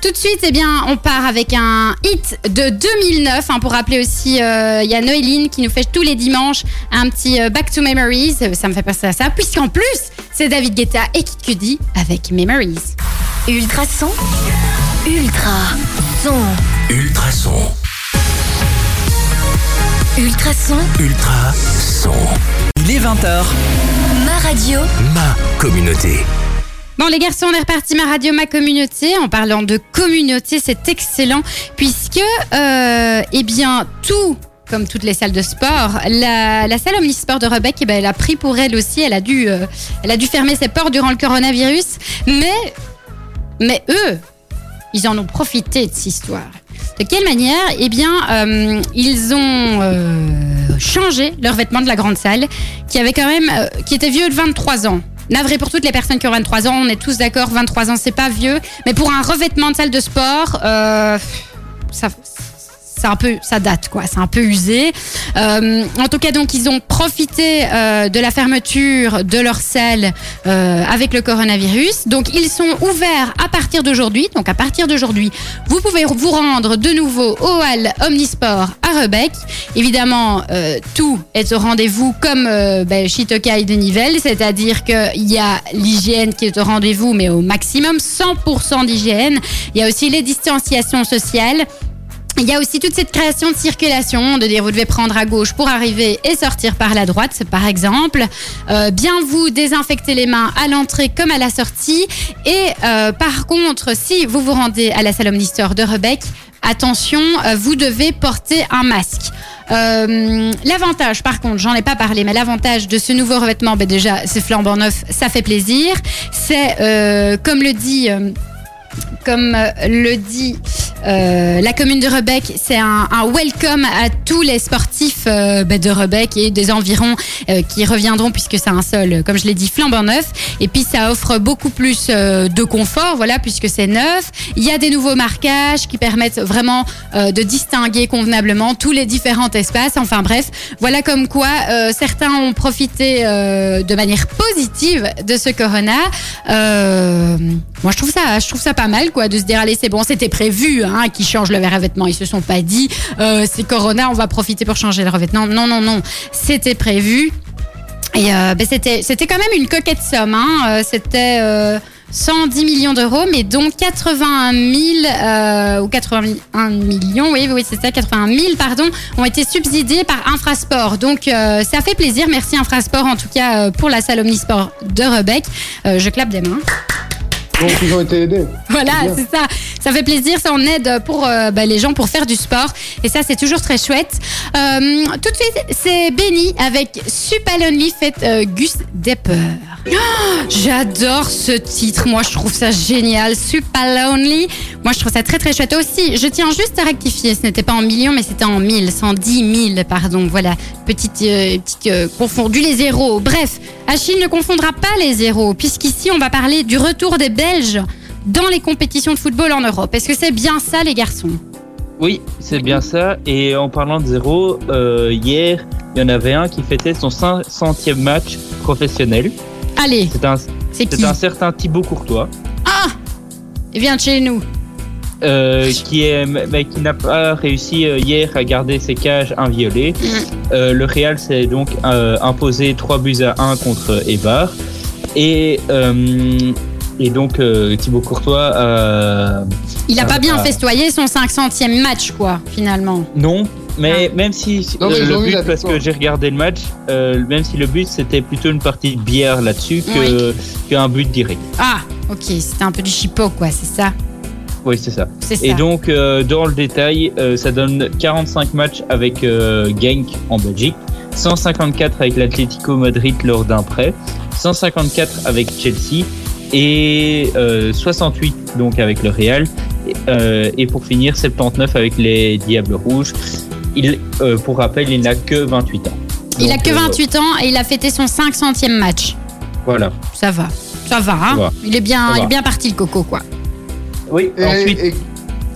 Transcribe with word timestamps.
Tout 0.02 0.12
de 0.12 0.16
suite, 0.18 0.40
eh 0.44 0.52
bien, 0.52 0.84
on 0.88 0.96
part 0.96 1.26
avec 1.26 1.54
un 1.54 1.96
hit 2.04 2.38
de 2.50 2.70
2009. 2.70 3.46
hein, 3.50 3.60
pour 3.60 3.72
rappeler 3.72 4.00
aussi, 4.00 4.42
euh, 4.42 4.84
il 4.84 4.92
y 4.92 4.96
a 4.96 5.02
Noéline 5.02 5.50
qui 5.50 5.62
nous 5.64 5.72
fait 5.72 5.86
tous 5.92 6.04
les 6.04 6.16
dimanches 6.16 6.64
un 6.92 7.10
petit 7.10 7.42
euh, 7.42 7.50
Back 7.50 7.72
to 7.72 7.82
Memories. 7.82 8.36
Ça 8.54 8.68
me 8.68 8.74
fait 8.74 8.84
penser 8.84 9.08
à 9.08 9.12
ça, 9.14 9.30
puisqu'en 9.32 9.68
plus, 9.68 9.84
c'est 10.34 10.50
David 10.50 10.76
Guetta 10.76 11.02
et 11.16 11.24
Kid 11.24 11.42
Cudi 11.44 11.80
avec 12.00 12.32
Memories. 12.32 12.78
Ultrason. 13.48 14.12
Ultra. 15.08 15.50
Son. 16.24 16.36
Ultrason. 16.90 16.92
Ultrason. 16.92 17.72
Ultra 20.18 20.54
son. 20.54 20.76
Il 22.76 22.92
est 22.92 23.00
20h. 23.00 23.44
Ma 24.26 24.38
radio. 24.40 24.80
Ma 25.14 25.36
communauté. 25.58 26.20
Bon 26.98 27.08
les 27.08 27.18
garçons, 27.18 27.46
on 27.50 27.54
est 27.54 27.60
reparti 27.60 27.96
ma 27.96 28.04
radio, 28.04 28.34
ma 28.34 28.46
communauté. 28.46 29.18
En 29.18 29.30
parlant 29.30 29.64
de 29.64 29.80
communauté, 29.94 30.60
c'est 30.64 30.90
excellent 30.90 31.42
puisque, 31.78 32.20
euh, 32.54 33.22
eh 33.32 33.44
bien, 33.44 33.88
tout 34.06 34.36
comme 34.70 34.88
toutes 34.88 35.04
les 35.04 35.14
salles 35.14 35.32
de 35.32 35.42
sport, 35.42 36.00
la, 36.08 36.68
la 36.68 36.78
salle 36.78 36.96
Omnisport 36.98 37.40
de 37.40 37.48
Rebec, 37.48 37.76
eh 37.82 37.86
ben, 37.86 37.98
elle 37.98 38.06
a 38.06 38.14
pris 38.14 38.36
pour 38.36 38.58
elle 38.58 38.76
aussi, 38.76 39.02
elle 39.02 39.14
a 39.14 39.22
dû, 39.22 39.48
euh, 39.50 39.66
elle 40.04 40.12
a 40.12 40.18
dû 40.18 40.28
fermer 40.28 40.56
ses 40.56 40.68
portes 40.70 40.92
durant 40.92 41.10
le 41.10 41.18
coronavirus, 41.18 41.98
mais, 42.28 42.74
mais 43.60 43.84
eux, 43.90 44.18
ils 44.94 45.08
en 45.08 45.18
ont 45.18 45.26
profité 45.26 45.88
de 45.88 45.94
cette 45.94 46.06
histoire. 46.06 46.52
De 47.02 47.08
quelle 47.08 47.24
manière 47.24 47.58
Eh 47.80 47.90
bien, 47.90 48.12
euh, 48.30 48.80
ils 48.94 49.34
ont 49.34 49.82
euh, 49.82 50.28
changé 50.78 51.34
leurs 51.42 51.56
vêtements 51.56 51.82
de 51.82 51.88
la 51.88 51.96
grande 51.96 52.16
salle, 52.16 52.46
qui 52.88 53.00
avait 53.00 53.12
quand 53.12 53.26
même, 53.26 53.50
euh, 53.50 53.66
qui 53.88 53.96
était 53.96 54.12
vieux 54.12 54.30
de 54.30 54.34
23 54.36 54.86
ans. 54.86 55.02
Navré 55.32 55.58
pour 55.58 55.72
toutes 55.72 55.84
les 55.84 55.92
personnes 55.92 56.20
qui 56.20 56.28
ont 56.28 56.32
23 56.32 56.68
ans, 56.68 56.76
on 56.76 56.88
est 56.88 57.02
tous 57.02 57.18
d'accord, 57.18 57.50
23 57.50 57.90
ans 57.90 57.96
c'est 57.98 58.12
pas 58.12 58.30
vieux, 58.30 58.60
mais 58.86 58.94
pour 58.94 59.12
un 59.12 59.24
revêtement 59.24 59.72
de 59.72 59.76
salle 59.78 59.90
de 59.90 60.00
sport, 60.00 60.60
ça, 60.62 62.10
c'est 63.02 63.08
un 63.08 63.16
peu, 63.16 63.38
ça 63.42 63.60
date 63.60 63.90
quoi, 63.90 64.04
c'est 64.06 64.20
un 64.20 64.28
peu 64.28 64.42
usé. 64.42 64.94
Euh, 65.36 65.86
en 66.00 66.08
tout 66.08 66.20
cas, 66.20 66.32
donc 66.32 66.54
ils 66.54 66.70
ont 66.70 66.80
profité 66.80 67.64
euh, 67.66 68.10
de 68.10 68.20
la 68.20 68.30
fermeture 68.30 69.24
de 69.24 69.40
leur 69.40 69.56
salle 69.56 70.14
euh, 70.46 70.84
avec 70.86 71.14
le 71.14 71.22
coronavirus. 71.22 72.08
Donc 72.08 72.28
ils 72.36 72.48
sont 72.48 72.70
ouverts 72.82 73.34
à 73.44 73.50
partir 73.50 73.82
d'aujourd'hui. 73.82 74.28
Donc 74.36 74.50
à 74.50 74.54
partir 74.54 74.88
d'aujourd'hui, 74.88 75.32
vous 75.68 75.82
pouvez 75.82 76.06
vous 76.06 76.30
rendre 76.30 76.76
de 76.76 76.90
nouveau 76.90 77.36
au 77.40 77.62
hall 77.62 77.92
Omnisport 78.06 78.70
à 78.84 79.02
Rebec. 79.02 79.32
Évidemment, 79.76 80.44
tout 80.94 81.20
est 81.34 81.52
au 81.54 81.60
rendez-vous 81.60 82.14
comme 82.22 82.44
ben, 82.44 83.08
chez 83.08 83.26
Tokai 83.26 83.64
de 83.64 83.74
Nivelles, 83.74 84.18
c'est-à-dire 84.22 84.84
qu'il 84.84 85.32
y 85.32 85.38
a 85.38 85.62
l'hygiène 85.74 86.34
qui 86.34 86.46
est 86.46 86.58
au 86.58 86.64
rendez-vous, 86.64 87.14
mais 87.14 87.30
au 87.30 87.42
maximum 87.42 87.98
100% 87.98 88.86
d'hygiène. 88.86 89.40
Il 89.74 89.82
y 89.82 89.84
a 89.84 89.88
aussi 89.88 90.10
les 90.10 90.22
distanciations 90.22 91.04
sociales. 91.04 91.66
Il 92.42 92.50
y 92.50 92.56
a 92.56 92.60
aussi 92.60 92.80
toute 92.80 92.96
cette 92.96 93.12
création 93.12 93.52
de 93.52 93.56
circulation, 93.56 94.40
de 94.40 94.48
dire 94.48 94.64
vous 94.64 94.72
devez 94.72 94.86
prendre 94.86 95.16
à 95.16 95.26
gauche 95.26 95.54
pour 95.54 95.70
arriver 95.70 96.20
et 96.24 96.36
sortir 96.36 96.74
par 96.74 96.96
la 96.96 97.06
droite, 97.06 97.44
par 97.52 97.68
exemple. 97.68 98.26
Euh, 98.68 98.90
bien 98.90 99.14
vous 99.30 99.52
désinfecter 99.52 100.16
les 100.16 100.26
mains 100.26 100.52
à 100.60 100.68
l'entrée 100.68 101.10
comme 101.16 101.30
à 101.30 101.38
la 101.38 101.52
sortie. 101.52 102.08
Et 102.48 102.66
euh, 102.84 103.12
par 103.12 103.46
contre, 103.46 103.96
si 103.96 104.26
vous 104.26 104.42
vous 104.42 104.54
rendez 104.54 104.90
à 104.90 105.04
la 105.04 105.14
salle 105.14 105.28
Omnistor 105.28 105.76
de 105.76 105.84
Rebec, 105.84 106.22
attention, 106.64 107.22
euh, 107.46 107.56
vous 107.56 107.76
devez 107.76 108.12
porter 108.12 108.66
un 108.72 108.82
masque. 108.82 109.32
L'avantage, 109.70 111.22
par 111.22 111.42
contre, 111.42 111.60
j'en 111.60 111.76
ai 111.76 111.84
pas 111.84 111.96
parlé, 111.96 112.24
mais 112.24 112.34
l'avantage 112.34 112.88
de 112.88 112.98
ce 112.98 113.14
nouveau 113.14 113.40
revêtement, 113.40 113.78
ben 113.78 113.88
déjà, 113.88 114.26
c'est 114.26 114.42
flambant 114.42 114.76
neuf, 114.76 115.04
ça 115.12 115.30
fait 115.30 115.44
plaisir. 115.44 115.96
C'est, 116.32 117.40
comme 117.44 117.62
le 117.62 117.74
dit... 117.74 118.10
comme 119.24 119.56
euh, 119.56 119.72
le 119.88 120.16
dit 120.18 120.56
euh, 121.06 121.62
la 121.62 121.74
commune 121.74 122.00
de 122.00 122.08
Rebec, 122.08 122.44
c'est 122.62 122.78
un, 122.78 123.08
welcome 123.34 123.86
à 123.86 124.10
tous 124.26 124.42
les 124.42 124.60
sportifs 124.60 125.24
euh, 125.26 125.64
bah, 125.64 125.80
de 125.80 125.90
Rebec 125.90 126.38
et 126.38 126.52
des 126.52 126.72
environs 126.72 127.16
qui 127.68 127.86
reviendront 127.86 128.32
puisque 128.32 128.58
c'est 128.58 128.70
un 128.70 128.82
sol, 128.82 129.24
comme 129.26 129.38
je 129.38 129.46
l'ai 129.46 129.54
dit, 129.54 129.68
flambant 129.68 130.04
neuf. 130.04 130.26
Et 130.60 130.68
puis 130.68 130.86
ça 130.90 131.12
offre 131.12 131.38
beaucoup 131.38 131.70
plus 131.70 132.08
de 132.08 132.64
confort, 132.64 133.16
voilà, 133.18 133.40
puisque 133.40 133.68
c'est 133.68 133.88
neuf. 133.88 134.32
Il 134.56 134.64
y 134.64 134.72
a 134.72 134.78
des 134.78 134.90
nouveaux 134.90 135.16
marquages 135.16 135.88
qui 135.88 135.98
permettent 135.98 136.40
vraiment 136.40 136.86
de 137.14 137.42
distinguer 137.42 138.08
convenablement 138.08 138.76
tous 138.76 138.92
les 138.92 139.06
différents 139.06 139.50
espaces. 139.50 139.98
Enfin 139.98 140.22
bref, 140.22 140.50
voilà 140.80 141.02
comme 141.02 141.28
quoi 141.28 141.50
certains 141.98 142.34
ont 142.34 142.54
profité 142.54 143.24
de 143.24 143.96
manière 143.96 144.28
positive 144.28 145.10
de 145.26 145.36
ce 145.36 145.50
corona. 145.50 145.98
Moi, 147.84 147.92
je 147.92 147.98
trouve 147.98 148.12
ça, 148.12 148.40
je 148.40 148.48
trouve 148.48 148.62
ça 148.62 148.76
pas 148.76 148.88
mal, 148.88 149.11
de 149.16 149.38
se 149.38 149.44
dire 149.44 149.60
allez, 149.60 149.78
c'est 149.80 149.90
bon, 149.90 150.04
c'était 150.04 150.30
prévu, 150.30 150.84
hein, 150.84 151.10
qu'ils 151.14 151.26
changent 151.26 151.52
le 151.52 151.58
revêtement. 151.58 152.08
Ils 152.08 152.14
se 152.14 152.26
sont 152.26 152.42
pas 152.42 152.62
dit 152.62 152.90
euh, 153.20 153.46
c'est 153.52 153.64
corona, 153.64 154.10
on 154.10 154.14
va 154.14 154.28
profiter 154.28 154.66
pour 154.66 154.76
changer 154.76 155.04
le 155.04 155.10
revêtement. 155.10 155.48
Non, 155.48 155.68
non, 155.68 155.82
non, 155.82 156.02
c'était 156.32 156.76
prévu. 156.76 157.32
Et 158.16 158.34
euh, 158.34 158.56
ben, 158.56 158.68
c'était, 158.70 159.02
c'était 159.04 159.28
quand 159.28 159.38
même 159.38 159.58
une 159.58 159.68
coquette 159.68 160.02
somme. 160.02 160.34
Hein. 160.34 160.66
Euh, 160.68 160.84
C'était 160.86 161.40
euh, 161.42 161.80
110 162.12 162.66
millions 162.66 162.94
d'euros, 162.94 163.26
mais 163.32 163.44
dont 163.44 163.70
81 163.72 164.52
000 164.52 164.66
euh, 165.06 165.80
ou 165.80 165.88
81 165.88 166.70
millions, 166.72 167.32
oui, 167.32 167.48
oui, 167.50 167.66
c'est 167.68 167.80
ça, 167.82 167.92
81 167.92 168.28
000, 168.28 168.56
pardon, 168.58 168.84
ont 169.18 169.24
été 169.24 169.46
subsidiés 169.46 170.04
par 170.04 170.18
Infrasport. 170.34 170.98
Donc 170.98 171.22
ça 171.24 171.82
fait 171.82 171.96
plaisir. 171.96 172.28
Merci 172.30 172.58
Infrasport 172.58 173.06
en 173.06 173.16
tout 173.16 173.30
cas 173.34 173.72
pour 173.72 173.90
la 173.90 174.02
salle 174.02 174.20
Omnisport 174.20 174.72
de 174.94 175.04
Rebec. 175.04 175.46
Je 175.86 176.10
clappe 176.10 176.30
des 176.30 176.42
mains. 176.42 176.60
Donc 177.60 177.72
ils 177.82 177.94
ont 177.94 178.02
été 178.02 178.24
aidés. 178.24 178.46
Voilà, 178.70 178.94
C'est 179.16 179.30
ça. 179.30 179.48
Ça 179.80 179.92
fait 179.92 180.04
plaisir, 180.04 180.40
ça 180.40 180.54
en 180.54 180.60
aide 180.60 181.02
pour 181.06 181.26
euh, 181.26 181.52
bah, 181.52 181.66
les 181.66 181.80
gens 181.80 181.94
pour 181.94 182.08
faire 182.08 182.26
du 182.26 182.36
sport. 182.36 182.68
Et 183.04 183.10
ça, 183.10 183.22
c'est 183.26 183.36
toujours 183.36 183.62
très 183.62 183.78
chouette. 183.78 184.14
Euh, 184.56 185.06
tout 185.22 185.30
de 185.32 185.36
suite, 185.36 185.66
c'est 185.72 186.12
Benny 186.12 186.54
avec 186.58 187.02
Super 187.08 187.58
Lonely 187.60 187.94
fait 188.00 188.16
euh, 188.24 188.46
Gus 188.46 188.78
Depper. 188.94 189.34
J'adore 190.50 191.26
ce 191.26 191.54
titre. 191.54 192.08
Moi, 192.08 192.22
je 192.24 192.32
trouve 192.32 192.54
ça 192.54 192.72
génial. 192.72 193.36
Super 193.36 193.86
Lonely. 193.86 194.48
Moi, 194.84 194.94
je 194.94 195.00
trouve 195.00 195.12
ça 195.12 195.24
très, 195.24 195.40
très 195.40 195.54
chouette 195.54 195.74
aussi. 195.74 196.18
Je 196.18 196.28
tiens 196.28 196.52
juste 196.52 196.78
à 196.80 196.84
rectifier. 196.84 197.36
Ce 197.36 197.44
n'était 197.44 197.64
pas 197.64 197.74
en 197.74 197.82
millions, 197.82 198.12
mais 198.14 198.24
c'était 198.24 198.46
en 198.46 198.60
mille. 198.60 198.92
110 198.92 199.74
000, 199.76 199.84
pardon. 199.88 200.28
Voilà. 200.30 200.56
Petite, 200.86 201.22
euh, 201.24 201.58
petite 201.58 201.88
euh, 201.88 202.08
confondu 202.18 202.60
les 202.60 202.76
zéros. 202.76 203.20
Bref, 203.20 203.60
Achille 203.88 204.20
ne 204.22 204.28
confondra 204.28 204.72
pas 204.72 204.88
les 205.00 205.14
zéros, 205.14 205.54
puisqu'ici, 205.54 206.12
on 206.14 206.18
va 206.18 206.30
parler 206.30 206.64
du 206.64 206.78
retour 206.78 207.18
des 207.18 207.30
Belges 207.30 207.82
dans 208.26 208.48
les 208.50 208.60
compétitions 208.60 209.14
de 209.14 209.20
football 209.20 209.52
en 209.52 209.62
Europe. 209.62 209.94
Est-ce 209.96 210.08
que 210.08 210.16
c'est 210.16 210.32
bien 210.32 210.60
ça, 210.60 210.84
les 210.84 210.94
garçons? 210.94 211.32
Oui, 212.00 212.22
c'est 212.40 212.60
bien 212.60 212.82
ça. 212.82 213.18
Et 213.26 213.56
en 213.56 213.70
parlant 213.70 214.00
de 214.00 214.06
zéro, 214.08 214.60
euh, 214.70 215.12
hier, 215.12 215.66
il 215.96 216.00
y 216.00 216.04
en 216.04 216.10
avait 216.10 216.34
un 216.34 216.48
qui 216.48 216.64
fêtait 216.64 216.94
son 216.94 217.10
500e 217.10 217.96
match 217.96 218.38
professionnel. 218.64 219.32
Allez, 219.84 220.10
C'est 220.12 220.26
un, 220.26 220.36
c'est 220.72 221.14
certain 221.16 221.52
Thibaut 221.52 221.82
Courtois. 221.82 222.28
Ah 222.66 222.88
Il 223.74 223.82
vient 223.82 223.96
de 223.96 224.02
chez 224.02 224.20
nous. 224.20 224.42
euh, 225.24 225.72
qui 225.72 226.04
est 226.04 226.26
mais 226.26 226.66
qui 226.66 226.82
n'a 226.82 226.94
pas 226.96 227.36
réussi 227.36 227.86
euh, 227.86 227.98
hier 228.00 228.30
à 228.36 228.44
garder 228.44 228.80
ses 228.80 228.96
cages 228.96 229.34
inviolées. 229.38 229.94
Mm. 229.94 230.06
Euh, 230.54 230.74
le 230.74 230.86
Real 230.86 231.18
s'est 231.20 231.46
donc 231.46 231.70
euh, 231.86 232.18
imposé 232.22 232.74
3 232.76 232.98
buts 232.98 233.22
à 233.24 233.36
1 233.42 233.56
contre 233.58 234.02
Eibar 234.10 234.52
et 235.16 235.60
et 237.00 237.10
donc 237.10 237.40
Thibaut 237.80 238.02
Courtois 238.02 238.52
Il 239.88 240.00
a 240.00 240.04
Ah, 240.04 240.06
pas 240.06 240.20
bien 240.20 240.38
festoyé 240.44 240.92
son 240.92 241.06
500e 241.06 241.82
match, 241.82 242.12
quoi, 242.12 242.40
finalement. 242.52 243.04
non 243.16 243.44
mais 243.82 244.12
même 244.16 244.32
si 244.34 244.66
Non, 244.80 244.90
mais 244.90 245.02
euh, 245.02 245.06
le 245.06 245.26
but 245.26 245.38
parce 245.46 245.64
que 245.64 245.80
j'ai 245.80 245.92
regardé 245.92 246.30
le 246.30 246.38
match 246.38 246.60
euh, 246.90 247.24
même 247.28 247.44
si 247.44 247.58
le 247.58 247.68
but 247.68 247.88
c'était 247.88 248.22
plutôt 248.22 248.50
une 248.52 248.60
partie 248.60 248.96
de 248.96 249.02
bière 249.02 249.42
là-dessus 249.42 249.84
que 249.84 250.34
qu'un 250.70 250.88
but 250.90 251.10
direct 251.12 251.40
Ah, 251.60 251.80
ok, 252.10 252.22
c'était 252.22 252.64
un 252.64 252.72
peu 252.72 252.82
du 252.82 252.92
chipot, 252.92 253.30
quoi, 253.30 253.48
c'est 253.52 253.66
ça? 253.82 253.94
oui 254.64 254.78
c'est 254.78 254.92
ça 254.92 255.08
C'est 255.22 255.38
ça. 255.38 255.46
Et 255.46 255.54
donc, 255.56 255.90
euh, 255.90 256.22
dans 256.24 256.46
le 256.46 256.54
détail, 256.54 257.12
euh, 257.18 257.36
ça 257.36 257.52
donne 257.52 257.90
45 257.98 258.54
matchs 258.54 258.84
avec 258.90 259.24
euh, 259.24 259.72
Genk 259.82 260.06
en 260.30 260.38
Belgique, 260.38 260.76
154 261.16 261.96
avec 262.00 262.16
l'Atlético 262.16 262.78
Madrid 262.78 263.16
lors 263.24 263.44
d'un 263.44 263.64
prêt, 263.64 263.92
154 264.38 265.22
avec 265.26 265.50
Chelsea 265.52 266.06
et 266.54 267.32
euh, 267.36 267.74
68 267.74 268.54
donc 268.58 268.78
avec 268.80 269.02
le 269.04 269.10
Real. 269.10 269.46
Et, 269.88 269.94
euh, 270.10 270.52
et 270.60 270.68
pour 270.68 270.86
finir, 270.86 271.18
79 271.18 271.76
avec 271.76 271.98
les 271.98 272.38
Diables 272.38 272.76
Rouges. 272.76 273.14
Il, 273.76 274.00
euh, 274.22 274.38
pour 274.38 274.58
rappel, 274.58 274.90
il 274.90 275.02
n'a 275.02 275.16
que 275.16 275.36
28 275.36 275.88
ans. 275.88 275.92
il 276.40 276.52
a 276.52 276.56
Donc, 276.56 276.64
que 276.64 276.70
euh, 276.72 276.74
28 276.74 277.16
ans 277.16 277.38
et 277.44 277.48
il 277.50 277.58
a 277.58 277.64
fêté 277.64 277.90
son 277.90 278.06
500e 278.06 278.78
match. 278.78 279.16
voilà. 279.66 279.92
Ça 280.14 280.32
va. 280.32 280.48
Ça 280.88 281.00
va, 281.00 281.14
hein 281.14 281.30
Ça 281.32 281.36
va. 281.36 281.54
Il 281.64 281.76
est 281.76 281.82
bien, 281.82 282.10
Ça 282.14 282.20
il 282.20 282.24
est 282.24 282.28
bien 282.28 282.42
parti 282.44 282.70
le 282.70 282.76
coco, 282.76 283.04
quoi. 283.04 283.22
Oui, 284.10 284.32
Et, 284.38 284.44
ensuite. 284.46 284.80
et- 284.80 284.94